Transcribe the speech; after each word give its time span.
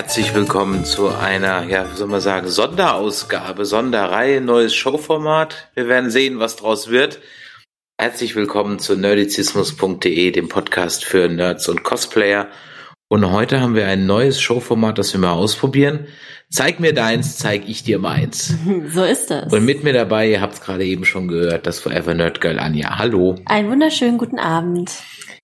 Herzlich 0.00 0.32
willkommen 0.32 0.84
zu 0.84 1.08
einer, 1.08 1.64
ja, 1.64 1.90
wie 1.90 1.96
soll 1.96 2.06
man 2.06 2.20
sagen, 2.20 2.46
Sonderausgabe, 2.46 3.64
Sonderreihe, 3.64 4.40
neues 4.40 4.72
Showformat. 4.72 5.72
Wir 5.74 5.88
werden 5.88 6.08
sehen, 6.08 6.38
was 6.38 6.54
draus 6.54 6.88
wird. 6.88 7.18
Herzlich 8.00 8.36
willkommen 8.36 8.78
zu 8.78 8.94
nerdizismus.de, 8.94 10.30
dem 10.30 10.48
Podcast 10.48 11.04
für 11.04 11.28
Nerds 11.28 11.68
und 11.68 11.82
Cosplayer. 11.82 12.46
Und 13.08 13.32
heute 13.32 13.60
haben 13.60 13.74
wir 13.74 13.88
ein 13.88 14.06
neues 14.06 14.40
Showformat, 14.40 14.98
das 14.98 15.12
wir 15.14 15.18
mal 15.18 15.32
ausprobieren. 15.32 16.06
Zeig 16.48 16.78
mir 16.78 16.94
deins, 16.94 17.36
zeig 17.36 17.68
ich 17.68 17.82
dir 17.82 17.98
meins. 17.98 18.54
So 18.94 19.02
ist 19.02 19.32
es. 19.32 19.52
Und 19.52 19.64
mit 19.64 19.82
mir 19.82 19.94
dabei, 19.94 20.30
ihr 20.30 20.40
habt 20.40 20.54
es 20.54 20.60
gerade 20.60 20.84
eben 20.84 21.06
schon 21.06 21.26
gehört, 21.26 21.66
das 21.66 21.80
Forever 21.80 22.14
Nerd 22.14 22.40
Girl 22.40 22.60
Anja. 22.60 22.98
Hallo. 22.98 23.34
Einen 23.46 23.68
wunderschönen 23.68 24.18
guten 24.18 24.38
Abend. 24.38 24.92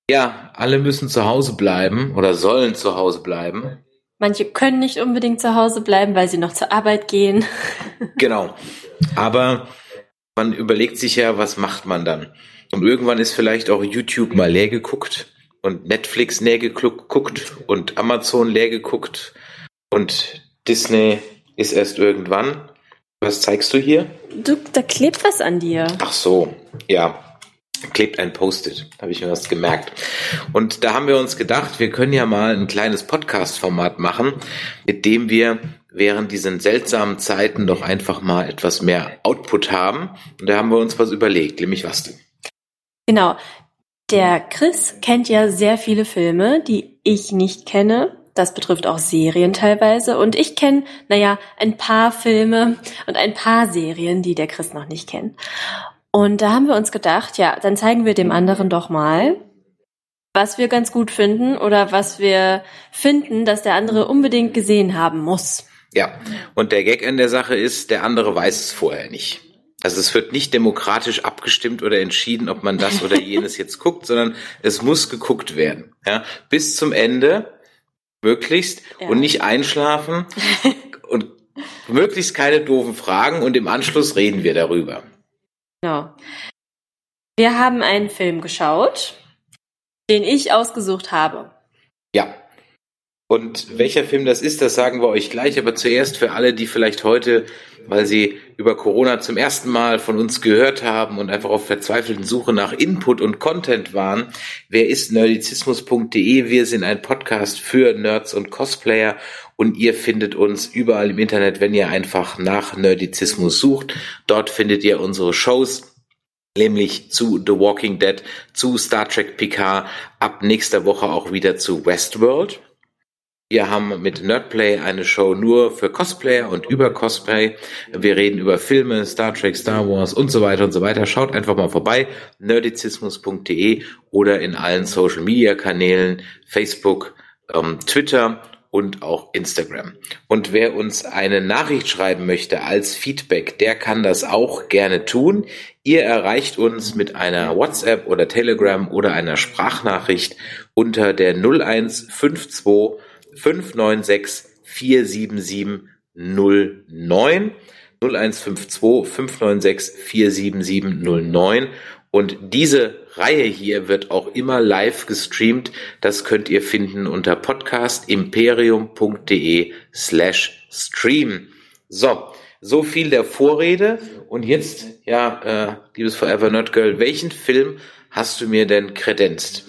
Ja, 0.08 0.52
alle 0.54 0.78
müssen 0.78 1.08
zu 1.08 1.24
Hause 1.24 1.56
bleiben 1.56 2.14
oder 2.14 2.34
sollen 2.34 2.76
zu 2.76 2.94
Hause 2.94 3.20
bleiben. 3.20 3.78
Manche 4.18 4.44
können 4.44 4.78
nicht 4.78 4.98
unbedingt 4.98 5.40
zu 5.40 5.54
Hause 5.54 5.80
bleiben, 5.80 6.14
weil 6.14 6.28
sie 6.28 6.38
noch 6.38 6.52
zur 6.52 6.72
Arbeit 6.72 7.08
gehen. 7.08 7.44
Genau. 8.16 8.54
Aber 9.16 9.68
man 10.36 10.52
überlegt 10.52 10.98
sich 10.98 11.16
ja, 11.16 11.38
was 11.38 11.56
macht 11.56 11.86
man 11.86 12.04
dann? 12.04 12.32
Und 12.72 12.82
irgendwann 12.82 13.18
ist 13.18 13.32
vielleicht 13.32 13.70
auch 13.70 13.82
YouTube 13.82 14.34
mal 14.34 14.50
leer 14.50 14.68
geguckt 14.68 15.26
und 15.62 15.86
Netflix 15.86 16.40
leer 16.40 16.58
geguckt 16.58 17.56
und 17.66 17.98
Amazon 17.98 18.48
leer 18.48 18.68
geguckt 18.68 19.34
und 19.90 20.42
Disney 20.68 21.20
ist 21.56 21.72
erst 21.72 21.98
irgendwann. 21.98 22.68
Was 23.20 23.40
zeigst 23.40 23.72
du 23.72 23.78
hier? 23.78 24.06
Du, 24.36 24.56
da 24.72 24.82
klebt 24.82 25.24
was 25.24 25.40
an 25.40 25.60
dir. 25.60 25.86
Ach 26.00 26.12
so, 26.12 26.54
ja. 26.88 27.33
Klebt 27.92 28.18
ein 28.18 28.32
Post-it, 28.32 28.86
habe 29.00 29.12
ich 29.12 29.20
mir 29.20 29.30
was 29.30 29.48
gemerkt. 29.48 29.92
Und 30.52 30.84
da 30.84 30.94
haben 30.94 31.06
wir 31.06 31.18
uns 31.18 31.36
gedacht, 31.36 31.78
wir 31.78 31.90
können 31.90 32.12
ja 32.12 32.26
mal 32.26 32.56
ein 32.56 32.66
kleines 32.66 33.04
Podcast-Format 33.04 33.98
machen, 33.98 34.34
mit 34.86 35.04
dem 35.04 35.28
wir 35.28 35.58
während 35.90 36.32
diesen 36.32 36.60
seltsamen 36.60 37.18
Zeiten 37.18 37.66
doch 37.66 37.82
einfach 37.82 38.20
mal 38.20 38.48
etwas 38.48 38.82
mehr 38.82 39.18
Output 39.22 39.70
haben. 39.70 40.10
Und 40.40 40.48
da 40.48 40.56
haben 40.56 40.70
wir 40.70 40.78
uns 40.78 40.98
was 40.98 41.12
überlegt, 41.12 41.60
nämlich 41.60 41.84
was 41.84 42.02
denn? 42.02 42.14
Genau. 43.06 43.36
Der 44.10 44.40
Chris 44.40 44.96
kennt 45.00 45.28
ja 45.28 45.48
sehr 45.48 45.78
viele 45.78 46.04
Filme, 46.04 46.62
die 46.62 46.98
ich 47.04 47.32
nicht 47.32 47.64
kenne. 47.64 48.16
Das 48.34 48.52
betrifft 48.52 48.86
auch 48.86 48.98
Serien 48.98 49.52
teilweise. 49.52 50.18
Und 50.18 50.34
ich 50.34 50.56
kenne, 50.56 50.84
naja, 51.08 51.38
ein 51.56 51.76
paar 51.76 52.12
Filme 52.12 52.76
und 53.06 53.16
ein 53.16 53.32
paar 53.32 53.72
Serien, 53.72 54.22
die 54.22 54.34
der 54.34 54.48
Chris 54.48 54.74
noch 54.74 54.88
nicht 54.88 55.08
kennt. 55.08 55.36
Und 56.14 56.42
da 56.42 56.52
haben 56.52 56.68
wir 56.68 56.76
uns 56.76 56.92
gedacht, 56.92 57.38
ja, 57.38 57.58
dann 57.60 57.76
zeigen 57.76 58.04
wir 58.04 58.14
dem 58.14 58.30
anderen 58.30 58.68
doch 58.68 58.88
mal, 58.88 59.34
was 60.32 60.58
wir 60.58 60.68
ganz 60.68 60.92
gut 60.92 61.10
finden 61.10 61.58
oder 61.58 61.90
was 61.90 62.20
wir 62.20 62.62
finden, 62.92 63.44
dass 63.44 63.62
der 63.62 63.74
andere 63.74 64.06
unbedingt 64.06 64.54
gesehen 64.54 64.96
haben 64.96 65.18
muss. 65.18 65.66
Ja, 65.92 66.16
und 66.54 66.70
der 66.70 66.84
Gag 66.84 67.04
an 67.04 67.16
der 67.16 67.28
Sache 67.28 67.56
ist, 67.56 67.90
der 67.90 68.04
andere 68.04 68.32
weiß 68.32 68.66
es 68.66 68.70
vorher 68.70 69.10
nicht. 69.10 69.40
Also 69.82 69.98
es 69.98 70.14
wird 70.14 70.30
nicht 70.30 70.54
demokratisch 70.54 71.24
abgestimmt 71.24 71.82
oder 71.82 71.98
entschieden, 71.98 72.48
ob 72.48 72.62
man 72.62 72.78
das 72.78 73.02
oder 73.02 73.18
jenes 73.20 73.56
jetzt 73.58 73.80
guckt, 73.80 74.06
sondern 74.06 74.36
es 74.62 74.82
muss 74.82 75.10
geguckt 75.10 75.56
werden. 75.56 75.96
Ja, 76.06 76.22
bis 76.48 76.76
zum 76.76 76.92
Ende, 76.92 77.58
möglichst, 78.22 78.82
Ja. 79.00 79.08
und 79.08 79.18
nicht 79.18 79.42
einschlafen 79.42 80.26
und 81.08 81.26
möglichst 81.88 82.36
keine 82.36 82.60
doofen 82.60 82.94
Fragen 82.94 83.42
und 83.42 83.56
im 83.56 83.66
Anschluss 83.66 84.14
reden 84.14 84.44
wir 84.44 84.54
darüber. 84.54 85.02
Genau. 85.84 86.14
Wir 87.36 87.58
haben 87.58 87.82
einen 87.82 88.08
Film 88.08 88.40
geschaut, 88.40 89.18
den 90.08 90.22
ich 90.22 90.50
ausgesucht 90.50 91.12
habe. 91.12 91.50
Ja. 92.16 92.34
Und 93.28 93.76
welcher 93.76 94.04
Film 94.04 94.24
das 94.24 94.40
ist, 94.40 94.62
das 94.62 94.74
sagen 94.74 95.02
wir 95.02 95.08
euch 95.08 95.28
gleich. 95.28 95.58
Aber 95.58 95.74
zuerst 95.74 96.16
für 96.16 96.32
alle, 96.32 96.54
die 96.54 96.66
vielleicht 96.66 97.04
heute, 97.04 97.44
weil 97.86 98.06
sie 98.06 98.38
über 98.56 98.76
Corona 98.76 99.20
zum 99.20 99.36
ersten 99.36 99.70
Mal 99.70 99.98
von 99.98 100.18
uns 100.18 100.40
gehört 100.40 100.82
haben 100.82 101.18
und 101.18 101.30
einfach 101.30 101.50
auf 101.50 101.66
verzweifelten 101.66 102.24
Suche 102.24 102.52
nach 102.52 102.72
Input 102.72 103.20
und 103.20 103.38
Content 103.38 103.94
waren. 103.94 104.28
Wer 104.68 104.88
ist 104.88 105.12
nerdizismus.de? 105.12 106.48
Wir 106.48 106.66
sind 106.66 106.84
ein 106.84 107.02
Podcast 107.02 107.60
für 107.60 107.92
Nerds 107.94 108.34
und 108.34 108.50
Cosplayer 108.50 109.16
und 109.56 109.76
ihr 109.76 109.94
findet 109.94 110.34
uns 110.34 110.66
überall 110.66 111.10
im 111.10 111.18
Internet, 111.18 111.60
wenn 111.60 111.74
ihr 111.74 111.88
einfach 111.88 112.38
nach 112.38 112.76
Nerdizismus 112.76 113.58
sucht. 113.58 113.94
Dort 114.26 114.50
findet 114.50 114.84
ihr 114.84 115.00
unsere 115.00 115.32
Shows 115.32 115.94
nämlich 116.56 117.10
zu 117.10 117.38
The 117.38 117.58
Walking 117.58 117.98
Dead, 117.98 118.22
zu 118.52 118.78
Star 118.78 119.08
Trek 119.08 119.36
Picard, 119.36 119.88
ab 120.20 120.42
nächster 120.42 120.84
Woche 120.84 121.06
auch 121.06 121.32
wieder 121.32 121.56
zu 121.56 121.84
Westworld. 121.84 122.60
Wir 123.50 123.70
haben 123.70 124.00
mit 124.00 124.24
Nerdplay 124.24 124.78
eine 124.78 125.04
Show 125.04 125.34
nur 125.34 125.70
für 125.70 125.90
Cosplayer 125.90 126.48
und 126.48 126.64
über 126.66 126.94
Cosplay. 126.94 127.56
Wir 127.92 128.16
reden 128.16 128.38
über 128.38 128.58
Filme, 128.58 129.04
Star 129.04 129.34
Trek, 129.34 129.54
Star 129.54 129.86
Wars 129.86 130.14
und 130.14 130.30
so 130.30 130.40
weiter 130.40 130.64
und 130.64 130.72
so 130.72 130.80
weiter. 130.80 131.04
Schaut 131.04 131.34
einfach 131.34 131.54
mal 131.54 131.68
vorbei, 131.68 132.08
nerdizismus.de 132.38 133.82
oder 134.10 134.40
in 134.40 134.54
allen 134.54 134.86
Social 134.86 135.22
Media 135.22 135.54
Kanälen, 135.54 136.22
Facebook, 136.46 137.14
ähm, 137.52 137.78
Twitter 137.86 138.40
und 138.70 139.02
auch 139.02 139.34
Instagram. 139.34 139.92
Und 140.26 140.54
wer 140.54 140.74
uns 140.74 141.04
eine 141.04 141.42
Nachricht 141.42 141.86
schreiben 141.86 142.24
möchte 142.24 142.62
als 142.62 142.96
Feedback, 142.96 143.58
der 143.58 143.74
kann 143.76 144.02
das 144.02 144.24
auch 144.24 144.68
gerne 144.68 145.04
tun. 145.04 145.44
Ihr 145.82 146.02
erreicht 146.02 146.58
uns 146.58 146.94
mit 146.94 147.14
einer 147.14 147.54
WhatsApp 147.54 148.06
oder 148.08 148.26
Telegram 148.26 148.90
oder 148.90 149.12
einer 149.12 149.36
Sprachnachricht 149.36 150.36
unter 150.72 151.12
der 151.12 151.34
0152 151.34 153.03
596 153.36 154.46
477 154.62 155.88
09 156.14 157.52
0152 158.00 159.06
596 159.06 159.94
47709 160.04 161.68
und 162.14 162.38
diese 162.40 162.94
Reihe 163.16 163.42
hier 163.42 163.88
wird 163.88 164.12
auch 164.12 164.28
immer 164.34 164.60
live 164.60 165.06
gestreamt. 165.06 165.72
Das 166.00 166.24
könnt 166.24 166.48
ihr 166.48 166.62
finden 166.62 167.08
unter 167.08 167.34
podcastimperium.de 167.34 169.72
slash 169.92 170.68
stream. 170.70 171.48
So, 171.88 172.28
so 172.60 172.84
viel 172.84 173.10
der 173.10 173.24
Vorrede. 173.24 173.98
Und 174.28 174.44
jetzt, 174.44 174.86
ja, 175.04 175.40
äh, 175.42 175.74
liebes 175.96 176.14
Forever 176.14 176.50
Nerd 176.50 176.72
Girl, 176.72 177.00
welchen 177.00 177.32
Film 177.32 177.78
hast 178.10 178.40
du 178.40 178.46
mir 178.46 178.66
denn 178.66 178.94
kredenzt? 178.94 179.64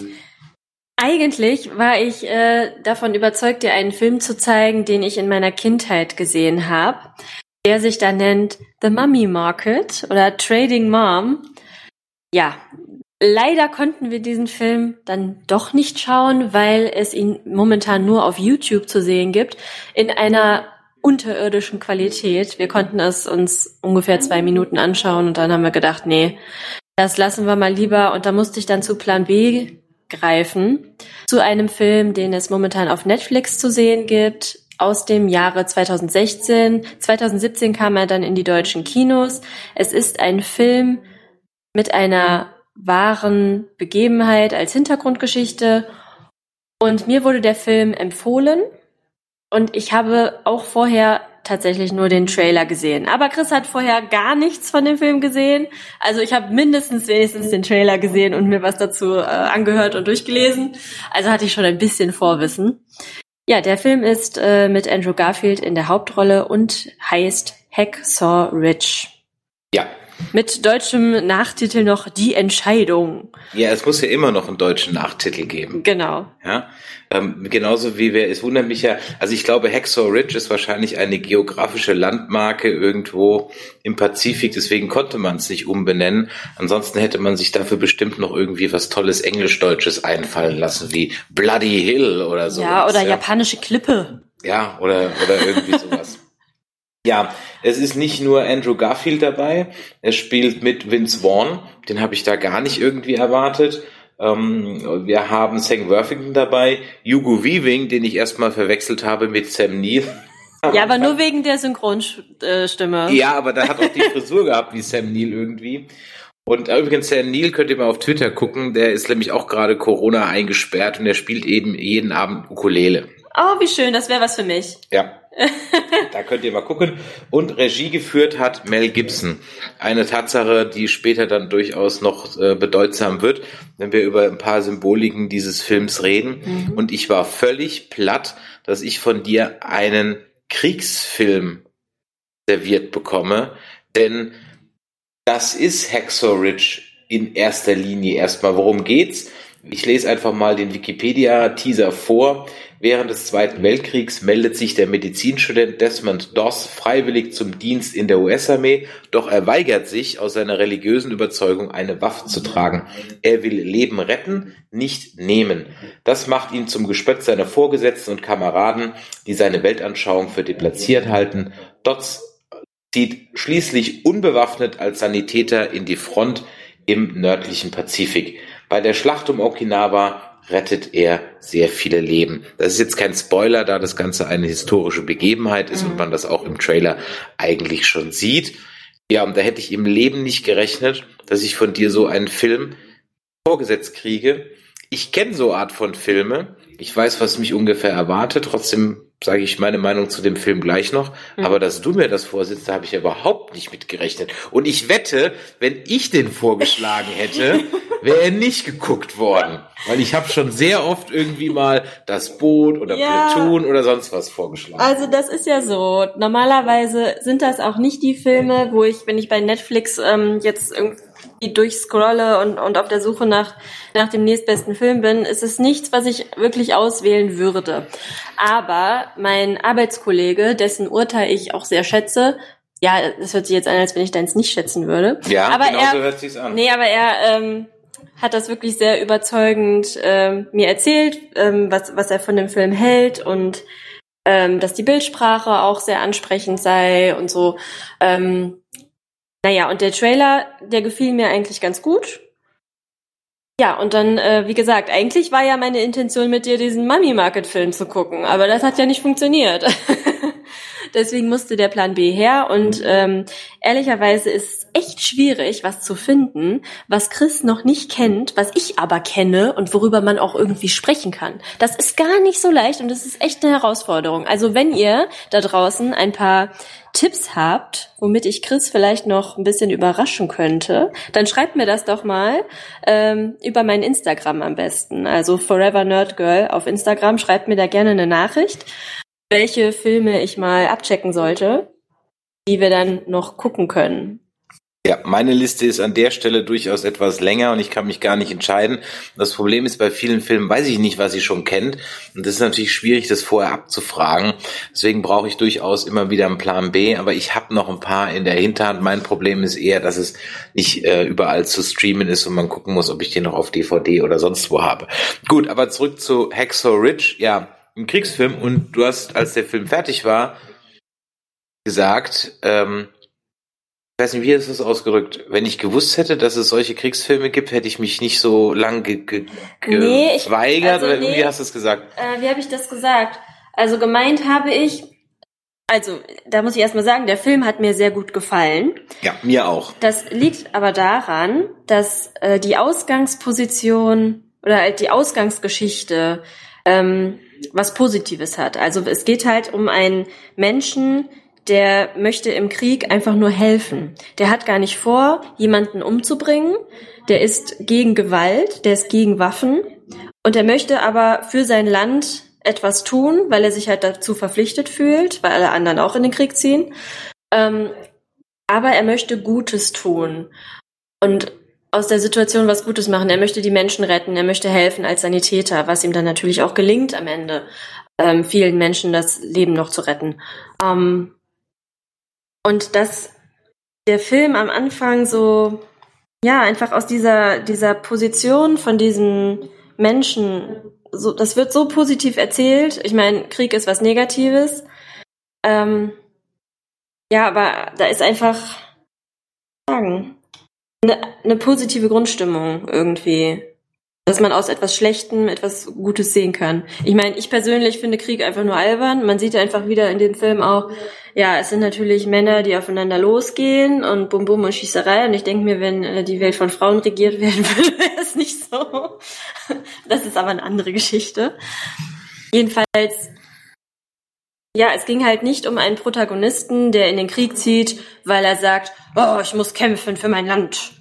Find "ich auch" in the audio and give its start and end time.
231.32-231.66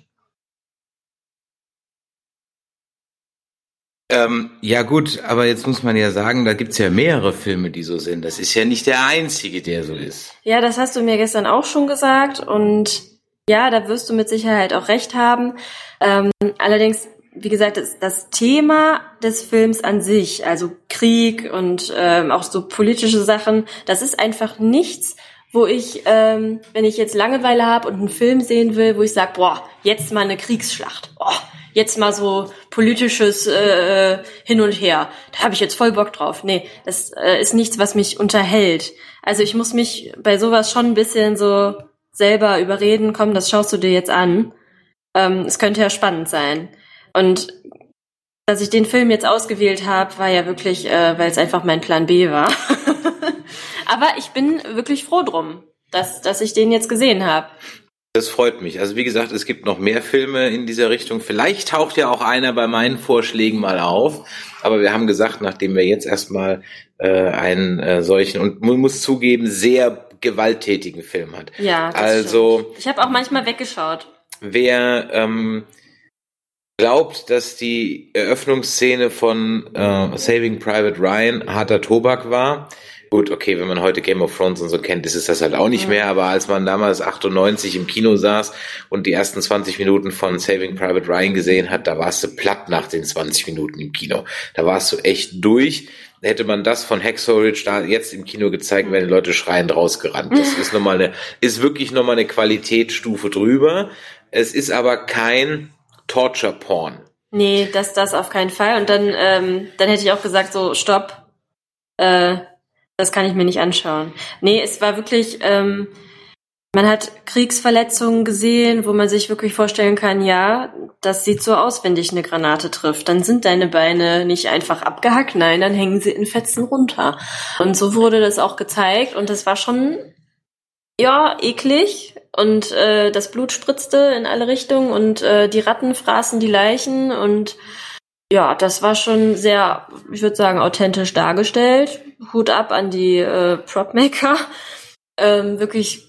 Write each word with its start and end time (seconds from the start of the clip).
Ähm, 4.10 4.50
ja 4.60 4.82
gut, 4.82 5.20
aber 5.26 5.46
jetzt 5.46 5.66
muss 5.66 5.82
man 5.82 5.96
ja 5.96 6.12
sagen, 6.12 6.44
da 6.44 6.52
gibt's 6.52 6.78
ja 6.78 6.88
mehrere 6.88 7.32
Filme, 7.32 7.70
die 7.70 7.82
so 7.82 7.98
sind. 7.98 8.24
Das 8.24 8.38
ist 8.38 8.54
ja 8.54 8.64
nicht 8.64 8.86
der 8.86 9.06
einzige, 9.06 9.60
der 9.60 9.82
so 9.82 9.94
ist. 9.94 10.34
Ja, 10.44 10.60
das 10.60 10.78
hast 10.78 10.94
du 10.94 11.02
mir 11.02 11.16
gestern 11.16 11.46
auch 11.46 11.64
schon 11.64 11.88
gesagt 11.88 12.38
und 12.38 13.02
ja, 13.48 13.70
da 13.70 13.88
wirst 13.88 14.08
du 14.08 14.14
mit 14.14 14.28
Sicherheit 14.28 14.72
auch 14.72 14.88
recht 14.88 15.14
haben. 15.14 15.54
Ähm, 16.00 16.30
allerdings 16.58 17.08
wie 17.34 17.48
gesagt, 17.48 17.76
das, 17.76 17.98
das 17.98 18.30
Thema 18.30 19.00
des 19.22 19.42
Films 19.42 19.82
an 19.82 20.00
sich, 20.00 20.46
also 20.46 20.72
Krieg 20.88 21.52
und 21.52 21.92
ähm, 21.96 22.30
auch 22.30 22.44
so 22.44 22.68
politische 22.68 23.22
Sachen, 23.22 23.66
das 23.86 24.02
ist 24.02 24.18
einfach 24.20 24.58
nichts, 24.58 25.16
wo 25.52 25.66
ich, 25.66 26.02
ähm, 26.06 26.60
wenn 26.72 26.84
ich 26.84 26.96
jetzt 26.96 27.14
Langeweile 27.14 27.66
habe 27.66 27.88
und 27.88 27.94
einen 27.94 28.08
Film 28.08 28.40
sehen 28.40 28.76
will, 28.76 28.96
wo 28.96 29.02
ich 29.02 29.12
sage, 29.12 29.32
boah, 29.36 29.62
jetzt 29.82 30.12
mal 30.12 30.22
eine 30.22 30.36
Kriegsschlacht, 30.36 31.14
boah, 31.16 31.32
jetzt 31.72 31.98
mal 31.98 32.12
so 32.12 32.52
politisches 32.70 33.46
äh, 33.46 34.18
Hin 34.44 34.60
und 34.60 34.72
Her, 34.72 35.08
da 35.32 35.44
habe 35.44 35.54
ich 35.54 35.60
jetzt 35.60 35.74
voll 35.74 35.92
Bock 35.92 36.12
drauf. 36.12 36.44
Nee, 36.44 36.68
das 36.84 37.12
äh, 37.12 37.40
ist 37.40 37.54
nichts, 37.54 37.78
was 37.78 37.94
mich 37.94 38.18
unterhält. 38.18 38.92
Also 39.22 39.42
ich 39.42 39.54
muss 39.54 39.72
mich 39.72 40.12
bei 40.18 40.38
sowas 40.38 40.70
schon 40.70 40.86
ein 40.86 40.94
bisschen 40.94 41.36
so 41.36 41.74
selber 42.12 42.60
überreden, 42.60 43.12
komm, 43.12 43.34
das 43.34 43.50
schaust 43.50 43.72
du 43.72 43.76
dir 43.76 43.90
jetzt 43.90 44.10
an. 44.10 44.52
Ähm, 45.14 45.44
es 45.46 45.58
könnte 45.58 45.80
ja 45.80 45.90
spannend 45.90 46.28
sein. 46.28 46.68
Und 47.16 47.48
dass 48.46 48.60
ich 48.60 48.70
den 48.70 48.84
Film 48.84 49.10
jetzt 49.10 49.26
ausgewählt 49.26 49.86
habe, 49.86 50.18
war 50.18 50.28
ja 50.28 50.46
wirklich, 50.46 50.86
äh, 50.86 51.18
weil 51.18 51.30
es 51.30 51.38
einfach 51.38 51.64
mein 51.64 51.80
Plan 51.80 52.06
B 52.06 52.30
war. 52.30 52.52
Aber 53.86 54.08
ich 54.18 54.28
bin 54.28 54.62
wirklich 54.74 55.04
froh 55.04 55.22
drum, 55.22 55.62
dass, 55.90 56.20
dass 56.20 56.40
ich 56.40 56.52
den 56.52 56.72
jetzt 56.72 56.88
gesehen 56.88 57.24
habe. 57.24 57.48
Das 58.12 58.28
freut 58.28 58.62
mich. 58.62 58.78
Also 58.78 58.94
wie 58.94 59.02
gesagt, 59.02 59.32
es 59.32 59.44
gibt 59.44 59.66
noch 59.66 59.78
mehr 59.78 60.00
Filme 60.00 60.48
in 60.48 60.66
dieser 60.66 60.88
Richtung. 60.88 61.20
Vielleicht 61.20 61.68
taucht 61.68 61.96
ja 61.96 62.08
auch 62.08 62.20
einer 62.20 62.52
bei 62.52 62.68
meinen 62.68 62.98
Vorschlägen 62.98 63.58
mal 63.58 63.80
auf. 63.80 64.28
Aber 64.62 64.80
wir 64.80 64.92
haben 64.92 65.06
gesagt, 65.06 65.40
nachdem 65.40 65.74
wir 65.74 65.84
jetzt 65.84 66.06
erstmal 66.06 66.62
äh, 66.98 67.08
einen 67.08 67.80
äh, 67.80 68.02
solchen 68.02 68.40
und 68.40 68.62
man 68.62 68.76
muss 68.76 69.02
zugeben, 69.02 69.48
sehr 69.48 70.08
gewalttätigen 70.20 71.02
Film 71.02 71.36
hat. 71.36 71.50
Ja, 71.58 71.90
das 71.90 72.00
also 72.00 72.60
stimmt. 72.60 72.78
ich 72.78 72.88
habe 72.88 73.02
auch 73.02 73.10
manchmal 73.10 73.46
weggeschaut. 73.46 74.06
Wer 74.40 75.08
ähm, 75.12 75.64
glaubt, 76.76 77.30
dass 77.30 77.56
die 77.56 78.10
Eröffnungsszene 78.14 79.10
von 79.10 79.66
äh, 79.74 80.16
Saving 80.18 80.58
Private 80.58 80.98
Ryan 80.98 81.44
harter 81.46 81.80
Tobak 81.80 82.30
war. 82.30 82.68
Gut, 83.10 83.30
okay, 83.30 83.60
wenn 83.60 83.68
man 83.68 83.80
heute 83.80 84.02
Game 84.02 84.22
of 84.22 84.36
Thrones 84.36 84.60
und 84.60 84.70
so 84.70 84.78
kennt, 84.78 85.06
ist 85.06 85.14
es 85.14 85.26
das 85.26 85.40
halt 85.40 85.54
auch 85.54 85.68
nicht 85.68 85.88
mehr, 85.88 86.08
aber 86.08 86.24
als 86.24 86.48
man 86.48 86.66
damals 86.66 87.00
98 87.00 87.76
im 87.76 87.86
Kino 87.86 88.16
saß 88.16 88.52
und 88.88 89.06
die 89.06 89.12
ersten 89.12 89.40
20 89.40 89.78
Minuten 89.78 90.10
von 90.10 90.40
Saving 90.40 90.74
Private 90.74 91.06
Ryan 91.06 91.32
gesehen 91.32 91.70
hat, 91.70 91.86
da 91.86 91.96
warst 91.96 92.24
du 92.24 92.34
platt 92.34 92.68
nach 92.68 92.88
den 92.88 93.04
20 93.04 93.46
Minuten 93.46 93.78
im 93.78 93.92
Kino. 93.92 94.24
Da 94.54 94.66
warst 94.66 94.90
du 94.90 94.96
echt 94.96 95.44
durch. 95.44 95.88
Hätte 96.22 96.42
man 96.42 96.64
das 96.64 96.84
von 96.84 97.00
Hacksaw 97.00 97.38
Ridge 97.38 97.62
da 97.64 97.84
jetzt 97.84 98.14
im 98.14 98.24
Kino 98.24 98.50
gezeigt, 98.50 98.90
wären 98.90 99.04
die 99.04 99.10
Leute 99.10 99.32
schreiend 99.32 99.76
rausgerannt. 99.76 100.32
Das 100.32 100.54
ist 100.54 100.72
nochmal 100.72 100.96
eine, 100.96 101.12
ist 101.40 101.62
wirklich 101.62 101.92
nochmal 101.92 102.16
eine 102.16 102.26
Qualitätsstufe 102.26 103.30
drüber. 103.30 103.90
Es 104.32 104.54
ist 104.54 104.72
aber 104.72 104.96
kein 104.96 105.73
Torture 106.06 106.52
Porn. 106.52 107.00
Nee, 107.30 107.68
das, 107.72 107.94
das 107.94 108.14
auf 108.14 108.30
keinen 108.30 108.50
Fall. 108.50 108.80
Und 108.80 108.88
dann, 108.88 109.12
ähm, 109.14 109.68
dann 109.76 109.88
hätte 109.88 110.02
ich 110.02 110.12
auch 110.12 110.22
gesagt, 110.22 110.52
so, 110.52 110.74
stopp, 110.74 111.26
äh, 111.96 112.36
das 112.96 113.10
kann 113.10 113.26
ich 113.26 113.34
mir 113.34 113.44
nicht 113.44 113.60
anschauen. 113.60 114.12
Nee, 114.40 114.62
es 114.62 114.80
war 114.80 114.96
wirklich, 114.96 115.38
ähm, 115.40 115.88
man 116.74 116.88
hat 116.88 117.26
Kriegsverletzungen 117.26 118.24
gesehen, 118.24 118.84
wo 118.84 118.92
man 118.92 119.08
sich 119.08 119.28
wirklich 119.28 119.54
vorstellen 119.54 119.96
kann, 119.96 120.24
ja, 120.24 120.72
das 121.00 121.24
sieht 121.24 121.42
so 121.42 121.54
aus, 121.54 121.84
wenn 121.84 121.94
dich 121.94 122.12
eine 122.12 122.22
Granate 122.22 122.70
trifft. 122.70 123.08
Dann 123.08 123.22
sind 123.22 123.44
deine 123.44 123.68
Beine 123.68 124.24
nicht 124.24 124.48
einfach 124.48 124.82
abgehackt, 124.82 125.34
nein, 125.34 125.60
dann 125.60 125.74
hängen 125.74 126.00
sie 126.00 126.10
in 126.10 126.26
Fetzen 126.26 126.64
runter. 126.64 127.18
Und 127.58 127.76
so 127.76 127.94
wurde 127.94 128.20
das 128.20 128.38
auch 128.38 128.56
gezeigt 128.56 129.14
und 129.14 129.30
das 129.30 129.46
war 129.46 129.56
schon, 129.56 129.98
ja, 131.00 131.36
eklig, 131.40 132.13
und 132.36 132.72
äh, 132.72 133.10
das 133.10 133.30
Blut 133.30 133.52
spritzte 133.52 134.14
in 134.16 134.26
alle 134.26 134.48
Richtungen 134.48 134.92
und 134.92 135.22
äh, 135.22 135.48
die 135.48 135.60
Ratten 135.60 135.94
fraßen 135.94 136.40
die 136.40 136.50
Leichen 136.50 137.12
und 137.12 137.56
ja, 138.32 138.54
das 138.54 138.82
war 138.82 138.94
schon 138.94 139.36
sehr, 139.36 139.86
ich 140.10 140.22
würde 140.22 140.36
sagen, 140.36 140.58
authentisch 140.58 141.14
dargestellt. 141.14 142.00
Hut 142.32 142.50
ab 142.50 142.72
an 142.72 142.90
die 142.90 143.18
äh, 143.18 143.56
Propmaker. 143.58 144.36
Ähm, 145.16 145.60
wirklich, 145.60 146.08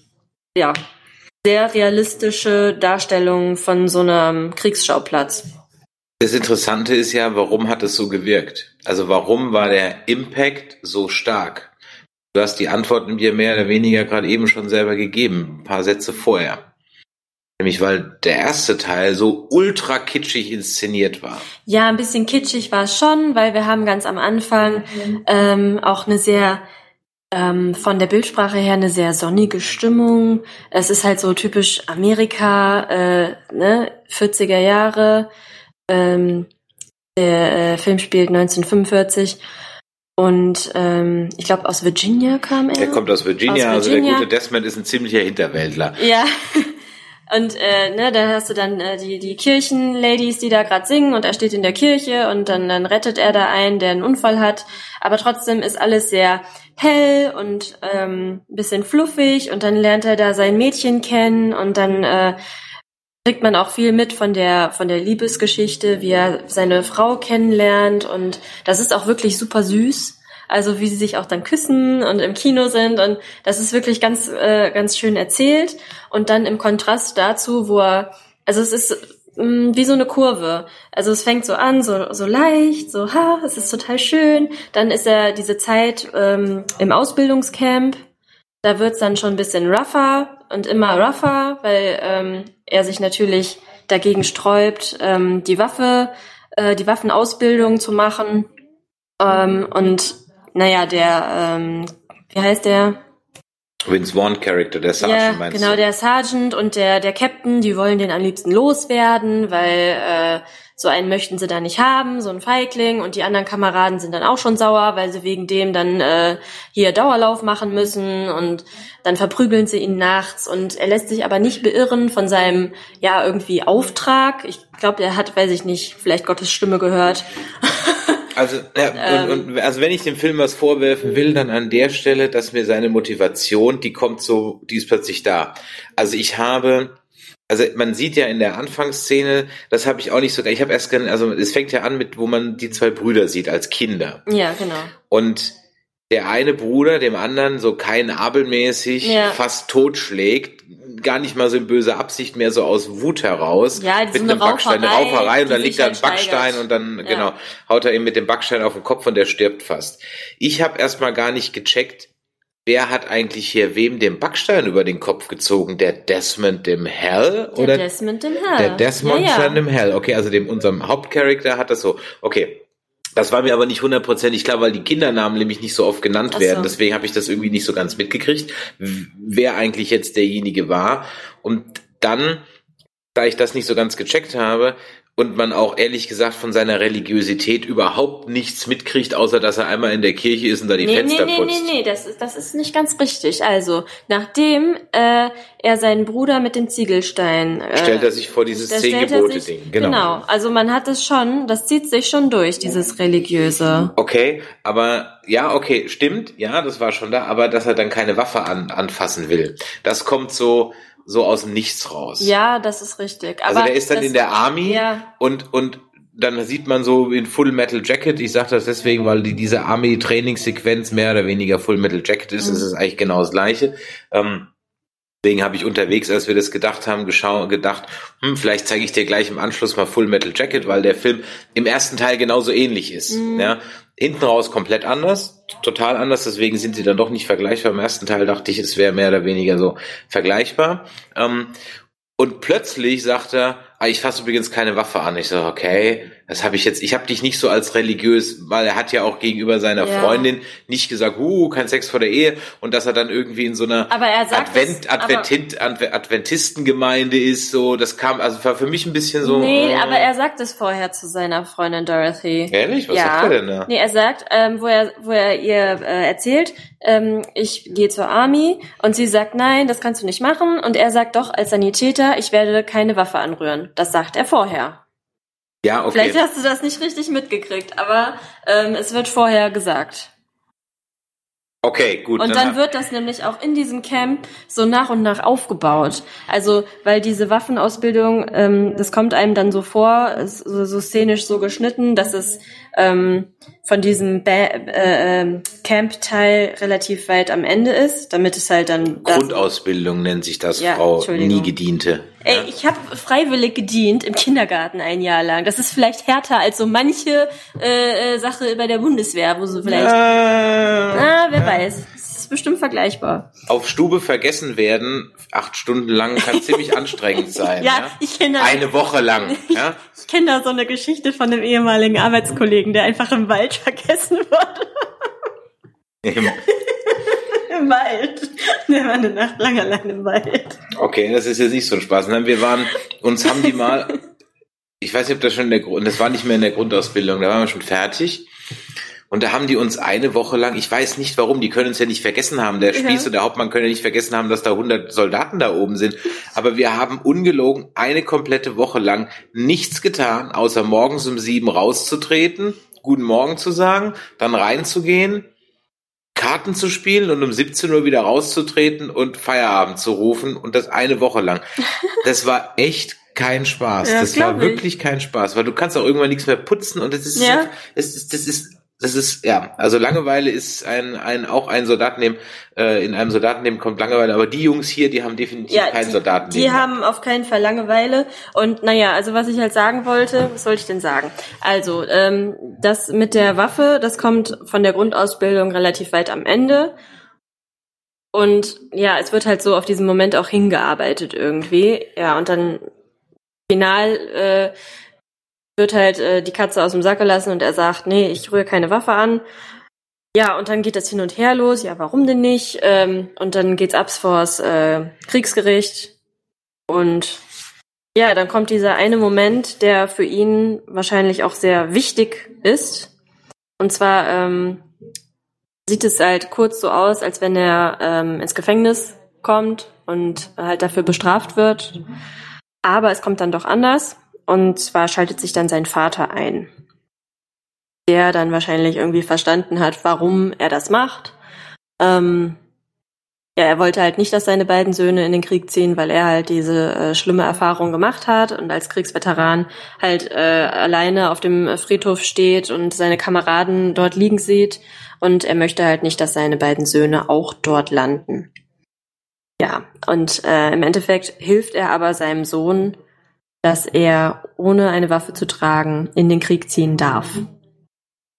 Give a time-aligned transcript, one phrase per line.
[0.58, 0.72] ja,
[1.46, 5.44] sehr realistische Darstellung von so einem Kriegsschauplatz.
[6.18, 8.74] Das Interessante ist ja, warum hat es so gewirkt?
[8.84, 11.75] Also warum war der Impact so stark?
[12.36, 15.82] Du hast die Antworten dir mehr oder weniger gerade eben schon selber gegeben, ein paar
[15.82, 16.74] Sätze vorher.
[17.58, 21.40] Nämlich weil der erste Teil so ultra kitschig inszeniert war.
[21.64, 24.84] Ja, ein bisschen kitschig war es schon, weil wir haben ganz am Anfang
[25.26, 26.60] ähm, auch eine sehr
[27.32, 30.42] ähm, von der Bildsprache her eine sehr sonnige Stimmung.
[30.70, 35.30] Es ist halt so typisch Amerika, äh, ne, 40er Jahre.
[35.88, 36.44] Ähm,
[37.16, 39.38] der äh, Film spielt 1945
[40.18, 42.78] und ähm, ich glaube, aus Virginia kam er.
[42.78, 44.14] Er kommt aus Virginia, aus Virginia.
[44.14, 45.94] also der gute Desmond ist ein ziemlicher Hinterwäldler.
[46.02, 46.24] Ja.
[47.34, 51.12] Und äh, ne, da hast du dann äh, die, die Kirchenladies, die da gerade singen
[51.12, 54.04] und er steht in der Kirche und dann, dann rettet er da einen, der einen
[54.04, 54.64] Unfall hat.
[55.00, 56.42] Aber trotzdem ist alles sehr
[56.76, 62.04] hell und ähm, bisschen fluffig und dann lernt er da sein Mädchen kennen und dann
[62.04, 62.36] äh,
[63.26, 68.04] kriegt man auch viel mit von der, von der Liebesgeschichte, wie er seine Frau kennenlernt
[68.04, 70.20] und das ist auch wirklich super süß.
[70.46, 74.00] Also wie sie sich auch dann küssen und im Kino sind und das ist wirklich
[74.00, 75.76] ganz, äh, ganz schön erzählt.
[76.08, 78.12] Und dann im Kontrast dazu, wo er,
[78.44, 78.96] also es ist
[79.34, 80.66] mh, mm, wie so eine Kurve.
[80.92, 84.50] Also es fängt so an, so, so leicht, so, ha, es ist total schön.
[84.70, 87.96] Dann ist er diese Zeit ähm, im Ausbildungscamp.
[88.62, 93.58] Da wird's dann schon ein bisschen rougher und immer rougher, weil ähm, er sich natürlich
[93.88, 96.10] dagegen sträubt, ähm, die Waffe,
[96.56, 98.46] äh, die Waffenausbildung zu machen.
[99.20, 100.14] Ähm, und
[100.54, 101.86] naja, der, ähm,
[102.30, 102.94] wie heißt der?
[103.86, 105.76] Vince Vaughn Character, der Sergeant ja, meinst genau, du?
[105.76, 110.40] der Sergeant und der, der Captain, die wollen den am liebsten loswerden, weil äh,
[110.78, 113.00] so einen möchten sie da nicht haben, so ein Feigling.
[113.00, 116.36] Und die anderen Kameraden sind dann auch schon sauer, weil sie wegen dem dann äh,
[116.72, 118.64] hier Dauerlauf machen müssen und
[119.02, 120.46] dann verprügeln sie ihn nachts.
[120.46, 124.44] Und er lässt sich aber nicht beirren von seinem, ja, irgendwie Auftrag.
[124.44, 127.24] Ich glaube, er hat, weiß ich nicht, vielleicht Gottes Stimme gehört.
[128.36, 129.30] Also, ja, Ähm.
[129.30, 132.52] und, und, also wenn ich dem Film was vorwerfen will, dann an der Stelle, dass
[132.52, 135.54] mir seine Motivation, die kommt so, die ist plötzlich da.
[135.96, 136.98] Also ich habe,
[137.48, 140.72] also man sieht ja in der Anfangsszene, das habe ich auch nicht so, ich habe
[140.72, 144.24] erst, also es fängt ja an mit, wo man die zwei Brüder sieht als Kinder.
[144.28, 144.74] Ja, genau.
[145.08, 145.52] Und
[146.10, 149.30] der eine Bruder dem anderen so kein abelmäßig Ja.
[149.30, 150.62] fast totschlägt,
[151.02, 153.80] gar nicht mal so in böser Absicht, mehr so aus Wut heraus.
[153.82, 155.96] Ja, mit so eine einem Backstein, eine Rauferei, Rauferei und dann liegt da ein halt
[155.98, 156.30] steigert.
[156.30, 157.04] Backstein und dann, Ja.
[157.04, 157.32] genau,
[157.68, 160.02] haut er ihm mit dem Backstein auf den Kopf und der stirbt fast.
[160.38, 162.08] Ich habe erstmal gar nicht gecheckt,
[162.66, 165.78] wer hat eigentlich hier wem den Backstein über den Kopf gezogen?
[165.78, 167.50] Der Desmond dem Hell?
[167.56, 168.58] Der oder Desmond im Hell.
[168.58, 169.54] der Desmond ja, ja.
[169.54, 169.94] im Hell.
[169.94, 171.98] Okay, also dem unserem Hauptcharakter hat das so.
[172.20, 172.60] Okay.
[173.14, 176.34] Das war mir aber nicht hundertprozentig klar, weil die Kindernamen nämlich nicht so oft genannt
[176.36, 176.58] Ach werden.
[176.58, 176.62] so.
[176.64, 181.06] Deswegen habe ich das irgendwie nicht so ganz mitgekriegt, wer eigentlich jetzt derjenige war.
[181.40, 181.64] Und
[182.00, 182.42] dann,
[183.14, 184.76] da ich das nicht so ganz gecheckt habe
[185.18, 189.92] und man auch ehrlich gesagt von seiner Religiosität überhaupt nichts mitkriegt, außer dass er einmal
[189.92, 191.62] in der Kirche ist und da die Nee, nee, Fenster nee, putzt.
[191.64, 193.42] nee, nee, das ist, das ist nicht ganz richtig.
[193.42, 195.30] Also, nachdem äh,
[195.62, 199.10] er seinen Bruder mit dem Ziegelstein äh, Stellt er sich vor dieses da zehn stellt
[199.10, 199.72] er Gebote sich- Ding.
[199.72, 200.22] Genau.
[200.26, 203.92] also man hat es schon, das zieht sich schon durch, dieses religiöse.
[203.96, 208.18] Okay, aber ja, okay, stimmt, ja, das war schon da, aber dass er dann keine
[208.18, 210.74] Waffe an, anfassen will, das kommt so
[211.06, 212.18] so aus dem Nichts raus.
[212.20, 213.42] Ja, das ist richtig.
[213.42, 215.14] also Aber der ist dann in der Army Ja.
[215.18, 215.80] und und
[216.18, 219.62] dann sieht man so in Full Metal Jacket, ich sage das deswegen, weil die, diese
[219.66, 222.54] Army-Trainingssequenz mehr oder weniger Full Metal Jacket ist, Mhm.
[222.56, 223.74] es ist eigentlich genau das Gleiche.
[224.10, 224.48] Ähm,
[225.26, 227.82] Deswegen habe ich unterwegs, als wir das gedacht haben, gedacht,
[228.22, 231.24] hm, vielleicht zeige ich dir gleich im Anschluss mal Full Metal Jacket, weil der Film
[231.52, 233.16] im ersten Teil genauso ähnlich ist.
[233.16, 233.40] Mhm.
[233.40, 233.58] Ja,
[233.98, 237.72] hinten raus komplett anders, total anders, deswegen sind sie dann doch nicht vergleichbar.
[237.72, 239.76] Im ersten Teil dachte ich, es wäre mehr oder weniger so
[240.08, 240.84] vergleichbar.
[241.16, 241.48] Ähm,
[242.16, 245.16] und plötzlich sagt er, ah, ich fasse übrigens keine Waffe an.
[245.16, 248.66] Ich so, okay, das habe ich jetzt, ich habe dich nicht so als religiös, weil
[248.66, 250.00] er hat ja auch gegenüber seiner Ja.
[250.00, 253.54] Freundin nicht gesagt, uh, kein Sex vor der Ehe und dass er dann irgendwie in
[253.54, 258.56] so einer er Advent, es, aber- Adventit, Adve- Adventistengemeinde ist, so, das kam, also war
[258.56, 259.38] für mich ein bisschen so.
[259.38, 262.48] Nee, äh, aber er sagt es vorher zu seiner Freundin Dorothy.
[262.50, 262.88] Ehrlich?
[262.88, 263.04] Was ja.
[263.04, 263.66] sagt er denn da?
[263.68, 268.08] Nee, er sagt, ähm, wo er, wo er ihr äh, erzählt, ähm, ich gehe zur
[268.08, 270.58] Army und sie sagt, nein, das kannst du nicht machen.
[270.58, 273.70] Und er sagt doch als Sanitäter, ich werde keine Waffe anrühren.
[273.74, 274.85] Das sagt er vorher.
[275.64, 275.92] Ja, okay.
[275.92, 280.10] Vielleicht hast du das nicht richtig mitgekriegt, aber ähm, es wird vorher gesagt.
[281.66, 282.20] Okay, gut.
[282.20, 286.04] Und dann wird das nämlich auch in diesem Camp so nach und nach aufgebaut.
[286.28, 291.40] Also, weil diese Waffenausbildung, ähm, das kommt einem dann so vor, so, so szenisch so
[291.40, 292.38] geschnitten, dass es
[292.76, 293.26] ähm,
[293.62, 299.02] von diesem ba äh, ähm, Camp-Teil relativ weit am Ende ist, damit es halt dann...
[299.02, 302.04] Grundausbildung nennt sich das, Ja, Frau nie gediente.
[302.22, 305.44] Ey, ich habe freiwillig gedient im Kindergarten ein Jahr lang.
[305.44, 307.28] Das ist vielleicht härter als so manche
[307.60, 309.86] äh, äh, Sache bei der Bundeswehr, wo so vielleicht...
[309.86, 311.86] Ah, wer weiß.
[312.26, 313.30] Ist bestimmt vergleichbar.
[313.46, 317.62] Auf Stube vergessen werden, acht Stunden lang, kann ziemlich anstrengend sein.
[317.62, 319.36] Ja, Ja, ich kenne Eine Woche lang.
[319.48, 319.76] Ja?
[319.96, 324.18] ich kenn da so eine Geschichte von einem ehemaligen Arbeitskollegen, der einfach im Wald vergessen
[324.18, 324.66] wurde.
[326.02, 328.28] Im Wald.
[328.66, 330.58] Der war eine Nacht lang allein im Wald.
[330.78, 332.08] Okay, das ist jetzt nicht so ein Spaß.
[332.08, 332.66] Nein, wir waren,
[333.02, 334.00] uns haben die mal,
[334.80, 336.50] ich weiß nicht, ob das schon in der Grund, das war nicht mehr in der
[336.50, 338.26] Grundausbildung, da waren wir schon fertig.
[339.08, 341.78] Und da haben die uns eine Woche lang, ich weiß nicht warum, die können uns
[341.78, 343.06] ja nicht vergessen haben, der Spieß Ja.
[343.06, 345.96] und der Hauptmann können ja nicht vergessen haben, dass da 100 Soldaten da oben sind.
[346.34, 352.54] Aber wir haben ungelogen eine komplette Woche lang nichts getan, außer morgens um sieben rauszutreten,
[352.82, 355.24] guten Morgen zu sagen, dann reinzugehen,
[356.14, 360.68] Karten zu spielen und um 17 Uhr wieder rauszutreten und Feierabend zu rufen und das
[360.68, 361.40] eine Woche lang.
[362.04, 363.90] Das war echt kein Spaß.
[363.90, 364.40] Ja, das war ich.
[364.40, 367.48] wirklich kein Spaß, weil du kannst auch irgendwann nichts mehr putzen und das ist, Ja.
[367.74, 372.18] das ist, das ist, das ist, ja, also Langeweile ist ein, ein, auch ein Soldatenleben,
[372.58, 375.86] äh, in einem Soldatenleben kommt Langeweile, aber die Jungs hier, die haben definitiv Ja, kein
[375.86, 376.42] die, Soldatenleben.
[376.42, 378.06] die haben auf keinen Fall Langeweile.
[378.34, 381.10] Und naja, also was ich halt sagen wollte, was wollte ich denn sagen?
[381.40, 386.74] Also, ähm, das mit der Waffe, das kommt von der Grundausbildung relativ weit am Ende.
[388.12, 391.86] Und ja, es wird halt so auf diesen Moment auch hingearbeitet irgendwie.
[391.96, 392.60] Ja, und dann
[393.50, 394.52] final äh,
[395.56, 398.44] wird halt äh, die Katze aus dem Sack gelassen und er sagt, nee, ich rühre
[398.44, 399.20] keine Waffe an.
[400.16, 401.62] Ja, und dann geht das hin und her los.
[401.62, 402.60] Ja, warum denn nicht?
[402.62, 405.94] Ähm, und dann geht's ab vors äh, Kriegsgericht.
[406.66, 407.18] Und
[407.96, 412.96] ja, dann kommt dieser eine Moment, der für ihn wahrscheinlich auch sehr wichtig ist.
[413.58, 414.62] Und zwar ähm,
[415.68, 420.62] sieht es halt kurz so aus, als wenn er ähm, ins Gefängnis kommt und halt
[420.62, 421.80] dafür bestraft wird.
[422.62, 423.96] Aber es kommt dann doch anders.
[424.26, 426.48] Und zwar schaltet sich dann sein Vater ein,
[427.88, 431.14] der dann wahrscheinlich irgendwie verstanden hat, warum er das macht.
[431.80, 432.36] Ähm,
[433.38, 436.06] ja, er wollte halt nicht, dass seine beiden Söhne in den Krieg ziehen, weil er
[436.06, 439.46] halt diese äh, schlimme Erfahrung gemacht hat und als Kriegsveteran
[439.80, 444.60] halt äh, alleine auf dem Friedhof steht und seine Kameraden dort liegen sieht
[445.00, 448.32] und er möchte halt nicht, dass seine beiden Söhne auch dort landen.
[449.38, 452.78] Ja, und äh, im Endeffekt hilft er aber seinem Sohn,
[453.46, 457.06] dass er ohne eine Waffe zu tragen in den Krieg ziehen darf.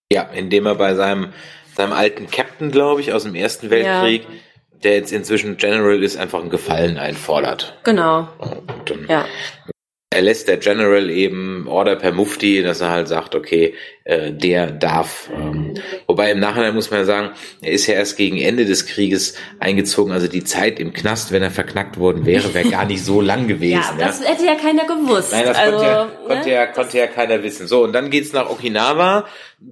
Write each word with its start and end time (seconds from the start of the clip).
Ja, 0.09 0.21
indem 0.21 0.65
er 0.65 0.75
bei 0.75 0.95
seinem, 0.95 1.33
seinem 1.75 1.91
alten 1.91 2.27
Captain, 2.27 2.71
glaube 2.71 3.01
ich, 3.01 3.11
aus 3.11 3.23
dem 3.23 3.35
Ersten 3.35 3.69
Weltkrieg, 3.69 4.23
ja. 4.23 4.29
der 4.85 4.93
jetzt 4.93 5.11
inzwischen 5.11 5.57
General 5.57 6.01
ist, 6.01 6.15
einfach 6.15 6.39
einen 6.39 6.49
Gefallen 6.49 6.97
einfordert. 6.97 7.77
Genau. 7.83 8.29
Und 8.37 8.89
dann 8.89 9.05
ja 9.09 9.25
erlässt 10.09 10.47
der 10.47 10.57
General 10.57 11.09
eben 11.09 11.67
Order 11.67 11.95
per 11.95 12.11
Mufti, 12.11 12.63
dass 12.63 12.81
er 12.81 12.89
halt 12.89 13.07
sagt, 13.07 13.35
okay, 13.35 13.75
äh, 14.07 14.31
der 14.31 14.71
darf. 14.71 15.29
Ähm, 15.35 15.73
wobei 16.07 16.31
im 16.31 16.39
Nachhinein 16.39 16.73
muss 16.73 16.89
man 16.89 17.01
ja 17.01 17.05
sagen, 17.05 17.31
er 17.61 17.73
ist 17.73 17.87
ja 17.87 17.95
erst 17.95 18.15
gegen 18.15 18.37
Ende 18.37 18.65
des 18.65 18.85
Krieges 18.85 19.33
eingezogen. 19.59 20.13
Also 20.13 20.29
die 20.29 20.45
Zeit 20.45 20.79
im 20.79 20.93
Knast, 20.93 21.33
wenn 21.33 21.43
er 21.43 21.51
verknackt 21.51 21.97
worden 21.97 22.25
wäre, 22.25 22.53
wäre 22.53 22.69
gar 22.69 22.85
nicht 22.85 23.03
so 23.03 23.19
lang 23.19 23.47
gewesen. 23.47 23.73
ja, 23.73 23.95
das 23.99 24.21
ja. 24.21 24.29
hätte 24.29 24.45
ja 24.45 24.55
keiner 24.55 24.85
gewusst. 24.85 25.33
Nein, 25.33 25.43
das 25.45 25.57
also, 25.57 25.71
konnte, 25.71 25.91
ja, 25.91 26.11
konnte, 26.25 26.47
ne? 26.47 26.55
ja, 26.55 26.65
konnte 26.67 26.97
ja 26.97 27.07
keiner 27.07 27.43
wissen. 27.43 27.67
So, 27.67 27.83
und 27.83 27.91
dann 27.91 28.09
geht's 28.09 28.31
nach 28.31 28.49
Okinawa 28.49 29.25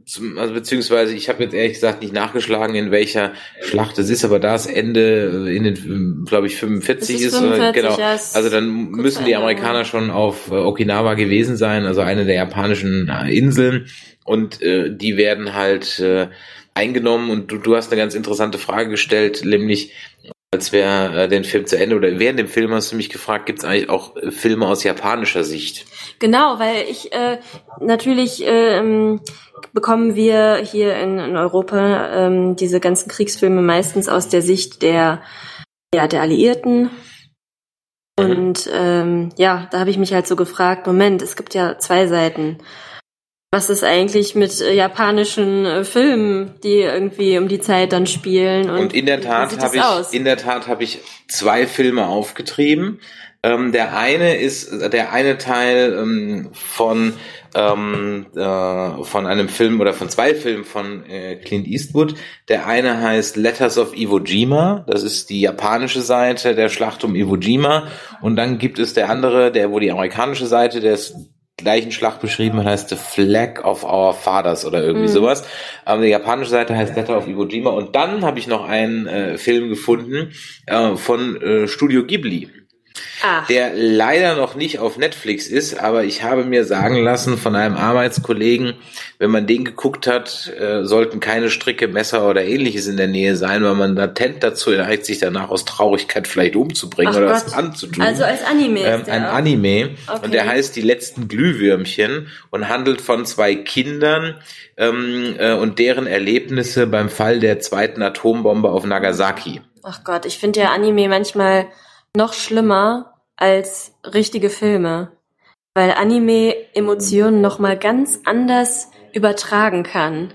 zum, 0.05 0.37
also 0.39 0.53
beziehungsweise 0.53 1.13
ich 1.13 1.29
habe 1.29 1.43
jetzt 1.43 1.53
ehrlich 1.53 1.73
gesagt 1.73 2.01
nicht 2.01 2.13
nachgeschlagen, 2.13 2.75
in 2.75 2.89
welcher 2.89 3.33
Schlacht 3.61 3.97
es 3.99 4.09
ist, 4.09 4.25
aber 4.25 4.39
da 4.39 4.55
es 4.55 4.65
Ende 4.65 5.49
in 5.53 5.63
den, 5.63 6.25
glaube 6.25 6.47
ich, 6.47 6.55
45 6.55 7.21
ist, 7.21 7.37
45, 7.37 7.83
genau. 7.83 7.97
Ja, 7.97 8.09
also 8.09 8.49
dann 8.49 8.89
müssen 8.89 9.25
die 9.25 9.35
Amerikaner 9.35 9.85
schon 9.85 10.09
auf 10.09 10.49
äh, 10.49 10.55
Okinawa 10.55 11.13
gewesen 11.13 11.55
sein, 11.55 11.85
also 11.85 12.01
eine 12.01 12.25
der 12.25 12.35
japanischen 12.35 13.09
äh, 13.09 13.31
Inseln 13.31 13.87
und 14.25 14.61
äh, 14.61 14.93
die 14.93 15.15
werden 15.15 15.53
halt 15.53 15.99
äh, 15.99 16.27
eingenommen 16.73 17.31
und 17.31 17.51
du, 17.51 17.57
du 17.57 17.75
hast 17.75 17.91
eine 17.91 18.01
ganz 18.01 18.15
interessante 18.15 18.57
Frage 18.57 18.89
gestellt, 18.89 19.45
nämlich 19.45 19.93
als 20.51 20.71
wir 20.71 21.13
äh, 21.13 21.27
den 21.27 21.43
Film 21.43 21.65
zu 21.65 21.77
Ende 21.77 21.95
oder 21.95 22.19
während 22.19 22.39
dem 22.39 22.47
Film 22.47 22.73
hast 22.73 22.91
du 22.91 22.95
mich 22.95 23.09
gefragt, 23.09 23.45
gibt 23.45 23.59
es 23.59 23.65
eigentlich 23.65 23.89
auch 23.89 24.15
äh, 24.15 24.31
Filme 24.31 24.67
aus 24.67 24.83
japanischer 24.83 25.43
Sicht? 25.43 25.85
Genau, 26.19 26.59
weil 26.59 26.85
ich 26.89 27.13
äh, 27.13 27.39
natürlich 27.79 28.41
ähm, 28.45 29.21
bekommen 29.73 30.15
wir 30.15 30.57
hier 30.57 30.95
in, 30.97 31.19
in 31.19 31.37
Europa 31.37 32.25
ähm, 32.25 32.55
diese 32.55 32.79
ganzen 32.79 33.09
Kriegsfilme 33.09 33.61
meistens 33.61 34.07
aus 34.07 34.29
der 34.29 34.41
Sicht 34.41 34.81
der 34.81 35.21
ja 35.93 36.07
der 36.07 36.21
Alliierten. 36.21 36.89
Mhm. 38.17 38.25
Und 38.25 38.69
ähm, 38.73 39.29
ja, 39.37 39.67
da 39.71 39.79
habe 39.79 39.89
ich 39.89 39.97
mich 39.97 40.13
halt 40.13 40.27
so 40.27 40.35
gefragt, 40.35 40.87
Moment, 40.87 41.21
es 41.21 41.35
gibt 41.35 41.53
ja 41.53 41.77
zwei 41.79 42.07
Seiten 42.07 42.59
was 43.55 43.69
ist 43.69 43.85
eigentlich 43.85 44.35
mit 44.35 44.59
äh, 44.59 44.73
japanischen 44.73 45.65
äh, 45.65 45.83
Filmen, 45.85 46.55
die 46.61 46.81
irgendwie 46.81 47.37
um 47.37 47.47
die 47.47 47.61
Zeit 47.61 47.93
dann 47.93 48.05
spielen? 48.05 48.69
Und, 48.69 48.79
und 48.79 48.93
in 48.93 49.05
der 49.05 49.21
Tat 49.21 49.57
habe 49.57 49.77
ich 49.77 49.81
aus? 49.81 50.11
in 50.11 50.25
der 50.25 50.35
Tat 50.35 50.67
habe 50.67 50.83
ich 50.83 50.99
zwei 51.29 51.65
Filme 51.65 52.05
aufgetrieben. 52.05 52.99
Ähm, 53.43 53.71
der 53.71 53.95
eine 53.97 54.35
ist 54.35 54.71
der 54.91 55.13
eine 55.13 55.37
Teil 55.37 55.97
ähm, 55.97 56.49
von 56.51 57.13
ähm, 57.55 58.25
äh, 58.35 59.03
von 59.03 59.25
einem 59.25 59.47
Film 59.47 59.79
oder 59.79 59.93
von 59.93 60.09
zwei 60.09 60.35
Filmen 60.35 60.65
von 60.65 61.05
äh, 61.05 61.37
Clint 61.37 61.65
Eastwood. 61.65 62.15
Der 62.49 62.67
eine 62.67 63.01
heißt 63.01 63.37
Letters 63.37 63.77
of 63.77 63.95
Iwo 63.95 64.19
Jima. 64.19 64.83
Das 64.87 65.03
ist 65.03 65.29
die 65.29 65.39
japanische 65.39 66.01
Seite 66.01 66.55
der 66.55 66.67
Schlacht 66.67 67.05
um 67.05 67.15
Iwo 67.15 67.37
Jima. 67.37 67.87
Und 68.21 68.35
dann 68.35 68.57
gibt 68.57 68.79
es 68.79 68.93
der 68.93 69.09
andere, 69.09 69.49
der 69.53 69.71
wo 69.71 69.79
die 69.79 69.91
amerikanische 69.91 70.47
Seite 70.47 70.81
des 70.81 71.15
gleichen 71.57 71.91
Schlacht 71.91 72.21
beschrieben 72.21 72.63
heißt 72.63 72.89
The 72.89 72.95
Flag 72.95 73.63
of 73.63 73.83
Our 73.83 74.13
Fathers 74.13 74.65
oder 74.65 74.83
irgendwie 74.83 75.07
mhm. 75.07 75.13
sowas. 75.13 75.45
Aber 75.85 76.01
die 76.01 76.09
japanische 76.09 76.51
Seite 76.51 76.75
heißt 76.75 76.95
Letter 76.95 77.17
of 77.17 77.27
Iwo 77.27 77.45
Jima. 77.45 77.69
Und 77.69 77.95
dann 77.95 78.25
habe 78.25 78.39
ich 78.39 78.47
noch 78.47 78.67
einen 78.67 79.07
äh, 79.07 79.37
Film 79.37 79.69
gefunden 79.69 80.33
äh, 80.65 80.95
von 80.95 81.41
äh, 81.41 81.67
Studio 81.67 82.05
Ghibli. 82.05 82.49
Ach. 83.23 83.47
der 83.47 83.73
leider 83.73 84.35
noch 84.35 84.55
nicht 84.55 84.79
auf 84.79 84.97
Netflix 84.97 85.47
ist, 85.47 85.79
aber 85.79 86.03
ich 86.03 86.23
habe 86.23 86.43
mir 86.43 86.63
sagen 86.65 86.97
lassen 87.03 87.37
von 87.37 87.55
einem 87.55 87.75
Arbeitskollegen, 87.75 88.73
wenn 89.19 89.31
man 89.31 89.47
den 89.47 89.65
geguckt 89.65 90.07
hat, 90.07 90.51
äh, 90.59 90.83
sollten 90.83 91.19
keine 91.19 91.49
Stricke, 91.49 91.87
Messer 91.87 92.29
oder 92.29 92.43
ähnliches 92.43 92.87
in 92.87 92.97
der 92.97 93.07
Nähe 93.07 93.35
sein, 93.35 93.63
weil 93.63 93.75
man 93.75 93.95
latent 93.95 94.43
dazu 94.43 94.71
neigt, 94.71 95.05
sich 95.05 95.19
danach 95.19 95.49
aus 95.49 95.65
Traurigkeit 95.65 96.27
vielleicht 96.27 96.55
umzubringen 96.55 97.13
Ach 97.13 97.17
oder 97.17 97.27
Gott. 97.27 97.45
was 97.45 97.53
anzutun. 97.53 98.03
Also 98.03 98.23
als 98.23 98.43
Anime. 98.43 98.81
Ähm, 98.81 99.03
ein 99.07 99.25
auch. 99.25 99.33
Anime 99.33 99.91
okay. 100.07 100.19
und 100.23 100.33
der 100.33 100.47
heißt 100.47 100.75
Die 100.75 100.81
letzten 100.81 101.27
Glühwürmchen 101.27 102.27
und 102.49 102.69
handelt 102.69 103.01
von 103.01 103.25
zwei 103.25 103.55
Kindern 103.55 104.35
ähm, 104.77 105.35
äh, 105.37 105.53
und 105.53 105.79
deren 105.79 106.07
Erlebnisse 106.07 106.87
beim 106.87 107.09
Fall 107.09 107.39
der 107.39 107.59
zweiten 107.59 108.01
Atombombe 108.01 108.69
auf 108.69 108.85
Nagasaki. 108.85 109.61
Ach 109.83 110.03
Gott, 110.03 110.25
ich 110.25 110.39
finde 110.39 110.61
ja 110.61 110.71
Anime 110.73 111.07
manchmal 111.07 111.67
noch 112.15 112.33
schlimmer 112.33 113.21
als 113.35 113.95
richtige 114.03 114.49
Filme, 114.49 115.11
weil 115.73 115.91
Anime 115.91 116.55
Emotionen 116.73 117.41
noch 117.41 117.59
mal 117.59 117.77
ganz 117.77 118.19
anders 118.25 118.89
übertragen 119.13 119.83
kann. 119.83 120.33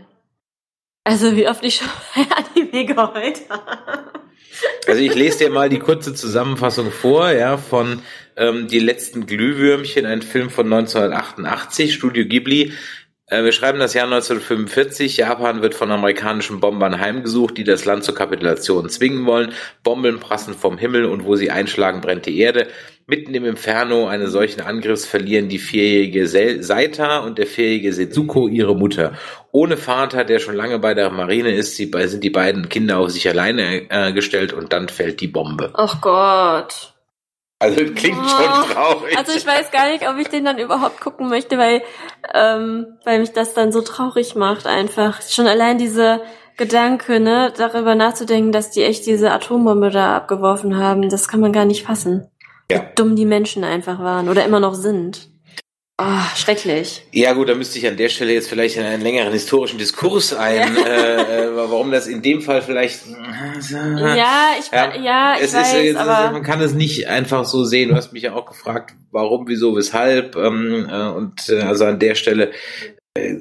Also 1.04 1.36
wie 1.36 1.48
oft 1.48 1.64
ich 1.64 1.76
schon 1.76 1.88
bei 2.14 2.26
Anime 2.36 2.84
geheult 2.84 3.40
habe. 3.48 4.12
Also 4.86 5.00
ich 5.00 5.14
lese 5.14 5.38
dir 5.38 5.50
mal 5.50 5.68
die 5.68 5.78
kurze 5.78 6.14
Zusammenfassung 6.14 6.90
vor, 6.90 7.30
ja, 7.30 7.56
von 7.56 8.02
ähm, 8.36 8.68
Die 8.68 8.80
letzten 8.80 9.26
Glühwürmchen, 9.26 10.06
ein 10.06 10.22
Film 10.22 10.50
von 10.50 10.66
1988, 10.66 11.94
Studio 11.94 12.24
Ghibli, 12.24 12.72
wir 13.30 13.52
schreiben 13.52 13.78
das 13.78 13.94
Jahr 13.94 14.06
1945. 14.06 15.16
Japan 15.16 15.62
wird 15.62 15.74
von 15.74 15.90
amerikanischen 15.90 16.58
Bombern 16.58 17.00
heimgesucht, 17.00 17.56
die 17.56 17.64
das 17.64 17.84
Land 17.84 18.02
zur 18.02 18.14
Kapitulation 18.14 18.88
zwingen 18.88 19.24
wollen. 19.24 19.52
Bomben 19.84 20.18
prassen 20.18 20.54
vom 20.54 20.78
Himmel 20.78 21.04
und 21.04 21.24
wo 21.24 21.36
sie 21.36 21.50
einschlagen, 21.50 22.00
brennt 22.00 22.26
die 22.26 22.38
Erde. 22.38 22.66
Mitten 23.06 23.34
im 23.34 23.44
Inferno 23.44 24.06
eines 24.06 24.30
solchen 24.30 24.60
Angriffs 24.60 25.04
verlieren 25.06 25.48
die 25.48 25.58
vierjährige 25.58 26.26
Saita 26.62 27.18
und 27.18 27.38
der 27.38 27.46
vierjährige 27.46 27.92
Setsuko 27.92 28.48
ihre 28.48 28.76
Mutter. 28.76 29.14
Ohne 29.52 29.76
Vater, 29.76 30.24
der 30.24 30.38
schon 30.38 30.54
lange 30.54 30.78
bei 30.78 30.94
der 30.94 31.10
Marine 31.10 31.52
ist, 31.52 31.76
sind 31.76 32.24
die 32.24 32.30
beiden 32.30 32.68
Kinder 32.68 32.98
auf 32.98 33.10
sich 33.10 33.28
alleine 33.28 33.90
äh, 33.90 34.12
gestellt 34.12 34.52
und 34.52 34.72
dann 34.72 34.88
fällt 34.88 35.20
die 35.20 35.28
Bombe. 35.28 35.70
Ach 35.74 36.00
Gott. 36.00 36.89
Also 37.60 37.84
klingt 37.94 38.18
oh, 38.18 38.26
schon 38.26 38.72
traurig. 38.72 39.18
Also 39.18 39.32
ich 39.32 39.46
weiß 39.46 39.70
gar 39.70 39.90
nicht, 39.90 40.08
ob 40.08 40.16
ich 40.16 40.28
den 40.28 40.46
dann 40.46 40.58
überhaupt 40.58 40.98
gucken 40.98 41.28
möchte, 41.28 41.58
weil, 41.58 41.82
ähm, 42.32 42.86
weil 43.04 43.20
mich 43.20 43.32
das 43.32 43.52
dann 43.52 43.70
so 43.70 43.82
traurig 43.82 44.34
macht 44.34 44.66
einfach. 44.66 45.20
Schon 45.20 45.46
allein 45.46 45.76
diese 45.76 46.22
Gedanke, 46.56 47.20
ne, 47.20 47.52
darüber 47.54 47.94
nachzudenken, 47.94 48.50
dass 48.50 48.70
die 48.70 48.82
echt 48.82 49.04
diese 49.04 49.30
Atombombe 49.30 49.90
da 49.90 50.16
abgeworfen 50.16 50.78
haben, 50.78 51.06
das 51.10 51.28
kann 51.28 51.40
man 51.40 51.52
gar 51.52 51.66
nicht 51.66 51.84
fassen. 51.84 52.28
Ja. 52.70 52.78
Wie 52.78 52.94
dumm 52.94 53.14
die 53.14 53.26
Menschen 53.26 53.62
einfach 53.62 53.98
waren 53.98 54.30
oder 54.30 54.42
immer 54.44 54.60
noch 54.60 54.74
sind. 54.74 55.29
Oh, 56.02 56.34
schrecklich. 56.34 57.02
Ja 57.12 57.34
gut, 57.34 57.50
da 57.50 57.54
müsste 57.54 57.78
ich 57.78 57.86
an 57.86 57.98
der 57.98 58.08
Stelle 58.08 58.32
jetzt 58.32 58.48
vielleicht 58.48 58.78
in 58.78 58.84
einen 58.84 59.02
längeren 59.02 59.34
historischen 59.34 59.78
Diskurs 59.78 60.32
ein, 60.32 60.74
äh, 60.78 61.44
äh 61.44 61.54
warum 61.54 61.90
das 61.90 62.06
in 62.06 62.22
dem 62.22 62.40
Fall 62.40 62.62
vielleicht. 62.62 63.02
Ja, 63.06 64.48
ich, 64.58 64.70
ja, 64.72 64.96
ja 64.96 65.34
ich 65.36 65.42
es 65.42 65.52
weiß, 65.52 65.74
ist, 65.74 65.96
aber 65.96 66.32
man 66.32 66.42
kann 66.42 66.62
es 66.62 66.72
nicht 66.72 67.06
einfach 67.08 67.44
so 67.44 67.64
sehen. 67.64 67.90
Du 67.90 67.96
hast 67.96 68.14
mich 68.14 68.22
ja 68.22 68.32
auch 68.32 68.46
gefragt, 68.46 68.94
warum, 69.10 69.46
wieso, 69.46 69.76
weshalb. 69.76 70.36
Ähm, 70.36 70.88
äh, 70.90 71.08
und 71.08 71.50
äh, 71.50 71.60
also 71.60 71.84
an 71.84 71.98
der 71.98 72.14
Stelle 72.14 72.52
äh, 73.12 73.36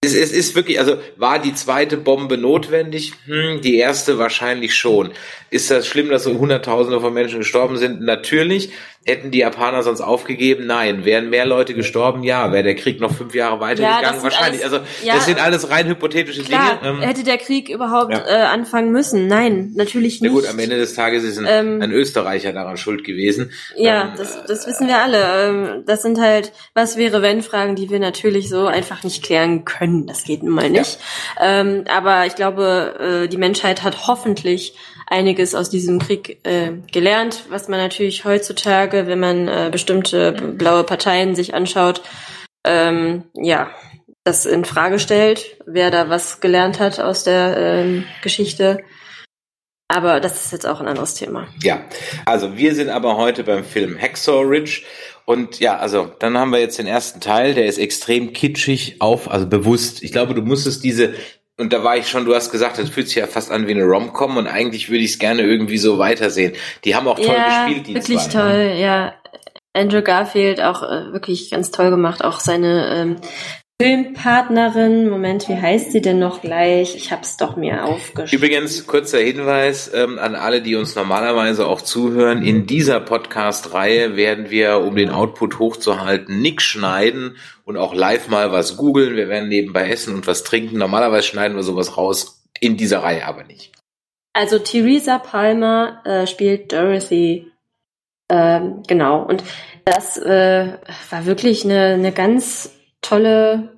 Es, 0.00 0.14
es 0.14 0.32
ist 0.32 0.54
wirklich, 0.54 0.78
also 0.78 0.96
war 1.16 1.38
die 1.38 1.54
zweite 1.54 1.98
Bombe 1.98 2.38
notwendig? 2.38 3.12
Hm, 3.26 3.60
die 3.60 3.76
erste 3.76 4.18
wahrscheinlich 4.18 4.74
schon. 4.74 5.12
Ist 5.50 5.70
das 5.70 5.86
schlimm, 5.86 6.08
dass 6.08 6.24
so 6.24 6.38
Hunderttausende 6.38 7.00
von 7.00 7.12
Menschen 7.12 7.40
gestorben 7.40 7.76
sind? 7.76 8.00
Natürlich. 8.00 8.70
Hätten 9.06 9.30
die 9.30 9.38
Japaner 9.40 9.82
sonst 9.82 10.00
aufgegeben? 10.00 10.66
Nein. 10.66 11.04
Wären 11.04 11.28
mehr 11.30 11.44
Leute 11.44 11.74
gestorben? 11.74 12.22
Ja. 12.22 12.52
Wäre 12.52 12.62
der 12.62 12.74
Krieg 12.74 13.00
noch 13.00 13.12
fünf 13.14 13.34
Jahre 13.34 13.60
weitergegangen? 13.60 14.14
sind 14.14 14.22
wahrscheinlich. 14.22 14.64
alles- 14.64 14.74
also 14.80 14.86
ja, 15.04 15.14
das 15.16 15.26
sind 15.26 15.40
alles 15.42 15.70
rein 15.70 15.86
hypothetische 15.88 16.42
Klar, 16.42 16.78
Dinge. 16.82 16.96
Ähm, 16.96 17.02
hätte 17.02 17.22
der 17.22 17.36
Krieg 17.38 17.68
überhaupt 17.68 18.12
Ja. 18.14 18.24
äh, 18.26 18.42
anfangen 18.44 18.92
müssen? 18.92 19.26
Nein, 19.26 19.72
natürlich 19.76 20.20
ja 20.20 20.24
nicht. 20.28 20.32
gut, 20.34 20.46
am 20.48 20.58
Ende 20.58 20.76
des 20.76 20.94
Tages 20.94 21.22
ist 21.24 21.38
ein, 21.38 21.46
Ähm, 21.48 21.82
ein 21.82 21.92
Österreicher 21.92 22.52
daran 22.52 22.76
schuld 22.76 23.04
gewesen. 23.04 23.50
Ja, 23.76 24.02
Ähm, 24.04 24.08
das, 24.16 24.44
das 24.46 24.66
wissen 24.66 24.88
wir 24.88 24.98
alle. 24.98 25.48
Ähm, 25.48 25.82
Das 25.86 26.02
sind 26.02 26.18
halt, 26.20 26.52
was 26.72 26.96
wäre 26.96 27.20
wenn 27.20 27.42
Fragen, 27.42 27.76
die 27.76 27.90
wir 27.90 27.98
natürlich 27.98 28.48
so 28.48 28.66
einfach 28.66 29.04
nicht 29.04 29.22
klären 29.22 29.64
können. 29.64 30.06
Das 30.06 30.24
geht 30.24 30.42
nun 30.42 30.54
mal 30.54 30.70
nicht. 30.70 30.98
Ähm, 31.40 31.84
aber 31.94 32.26
ich 32.26 32.36
glaube, 32.36 33.24
äh, 33.24 33.28
die 33.28 33.36
Menschheit 33.36 33.82
hat 33.82 34.06
hoffentlich 34.06 34.74
einiges 35.06 35.54
aus 35.54 35.68
diesem 35.68 35.98
Krieg 35.98 36.38
äh, 36.44 36.72
gelernt, 36.90 37.44
was 37.50 37.68
man 37.68 37.78
natürlich 37.78 38.24
heutzutage, 38.24 38.93
wenn 38.94 39.20
man 39.20 39.48
äh, 39.48 39.68
bestimmte 39.70 40.32
blaue 40.32 40.84
Parteien 40.84 41.34
sich 41.34 41.54
anschaut, 41.54 42.02
ähm, 42.64 43.24
ja, 43.34 43.70
das 44.24 44.46
in 44.46 44.64
Frage 44.64 44.98
stellt, 44.98 45.58
wer 45.66 45.90
da 45.90 46.08
was 46.08 46.40
gelernt 46.40 46.80
hat 46.80 46.98
aus 46.98 47.24
der 47.24 47.56
ähm, 47.56 48.04
Geschichte. 48.22 48.78
Aber 49.88 50.18
das 50.18 50.46
ist 50.46 50.52
jetzt 50.52 50.66
auch 50.66 50.80
ein 50.80 50.88
anderes 50.88 51.14
Thema. 51.14 51.46
Ja, 51.62 51.84
also 52.24 52.56
wir 52.56 52.74
sind 52.74 52.88
aber 52.88 53.18
heute 53.18 53.44
beim 53.44 53.64
Film 53.64 54.00
Hacksaw 54.00 54.40
Ridge 54.42 54.82
und 55.26 55.60
ja, 55.60 55.76
also 55.76 56.10
dann 56.18 56.38
haben 56.38 56.52
wir 56.52 56.60
jetzt 56.60 56.78
den 56.78 56.86
ersten 56.86 57.20
Teil, 57.20 57.54
der 57.54 57.66
ist 57.66 57.78
extrem 57.78 58.32
kitschig 58.32 58.96
auf, 59.00 59.30
also 59.30 59.46
bewusst. 59.46 60.02
Ich 60.02 60.12
glaube, 60.12 60.34
du 60.34 60.42
musstest 60.42 60.84
diese 60.84 61.14
und 61.56 61.72
da 61.72 61.84
war 61.84 61.96
ich 61.96 62.08
schon, 62.08 62.24
du 62.24 62.34
hast 62.34 62.50
gesagt, 62.50 62.78
das 62.78 62.90
fühlt 62.90 63.08
sich 63.08 63.16
ja 63.16 63.26
fast 63.26 63.50
an 63.50 63.66
wie 63.66 63.72
eine 63.72 63.84
Rom-Com 63.84 64.36
und 64.36 64.46
eigentlich 64.46 64.90
würde 64.90 65.04
ich 65.04 65.12
es 65.12 65.18
gerne 65.18 65.42
irgendwie 65.42 65.78
so 65.78 65.98
weitersehen. 65.98 66.54
Die 66.84 66.96
haben 66.96 67.06
auch 67.06 67.18
toll 67.18 67.26
ja, 67.26 67.66
gespielt, 67.66 67.86
die 67.86 67.94
wirklich 67.94 68.18
zwei. 68.18 68.42
ne? 68.42 68.72
toll, 68.72 68.80
ja. 68.80 69.14
Andrew 69.72 70.02
Garfield 70.02 70.60
auch 70.60 70.82
äh, 70.82 71.12
wirklich 71.12 71.50
ganz 71.50 71.70
toll 71.70 71.90
gemacht. 71.90 72.22
Auch 72.22 72.38
seine 72.38 72.94
ähm, 72.94 73.16
Filmpartnerin, 73.82 75.10
Moment, 75.10 75.48
wie 75.48 75.56
heißt 75.56 75.90
sie 75.90 76.00
denn 76.00 76.20
noch 76.20 76.40
gleich? 76.40 76.94
Ich 76.94 77.10
hab's 77.10 77.36
doch 77.36 77.56
mir 77.56 77.84
aufgeschrieben. 77.84 78.44
Übrigens, 78.44 78.86
kurzer 78.86 79.18
Hinweis 79.18 79.92
ähm, 79.92 80.20
an 80.20 80.36
alle, 80.36 80.62
die 80.62 80.76
uns 80.76 80.94
normalerweise 80.94 81.66
auch 81.66 81.82
zuhören. 81.82 82.44
In 82.44 82.66
dieser 82.66 83.00
Podcast-Reihe 83.00 84.14
werden 84.14 84.48
wir, 84.48 84.78
um 84.78 84.94
den 84.94 85.10
Output 85.10 85.58
hochzuhalten, 85.58 86.40
nix 86.40 86.62
schneiden 86.62 87.36
und 87.64 87.76
auch 87.76 87.94
live 87.94 88.28
mal 88.28 88.52
was 88.52 88.76
googeln. 88.76 89.16
Wir 89.16 89.28
werden 89.28 89.48
nebenbei 89.48 89.88
essen 89.88 90.14
und 90.14 90.28
was 90.28 90.44
trinken. 90.44 90.78
Normalerweise 90.78 91.26
schneiden 91.26 91.56
wir 91.56 91.64
sowas 91.64 91.96
raus, 91.96 92.44
in 92.60 92.76
dieser 92.76 93.02
Reihe 93.02 93.26
aber 93.26 93.42
nicht. 93.42 93.72
Also 94.34 94.60
Theresa 94.60 95.18
Palmer 95.18 96.00
äh, 96.04 96.28
spielt 96.28 96.72
Dorothy. 96.72 97.50
Ähm, 98.28 98.84
genau. 98.86 99.24
Und 99.24 99.42
das 99.84 100.16
äh, 100.16 100.78
war 101.10 101.26
wirklich 101.26 101.64
eine, 101.64 101.94
eine 101.94 102.12
ganz 102.12 102.73
tolle 103.04 103.76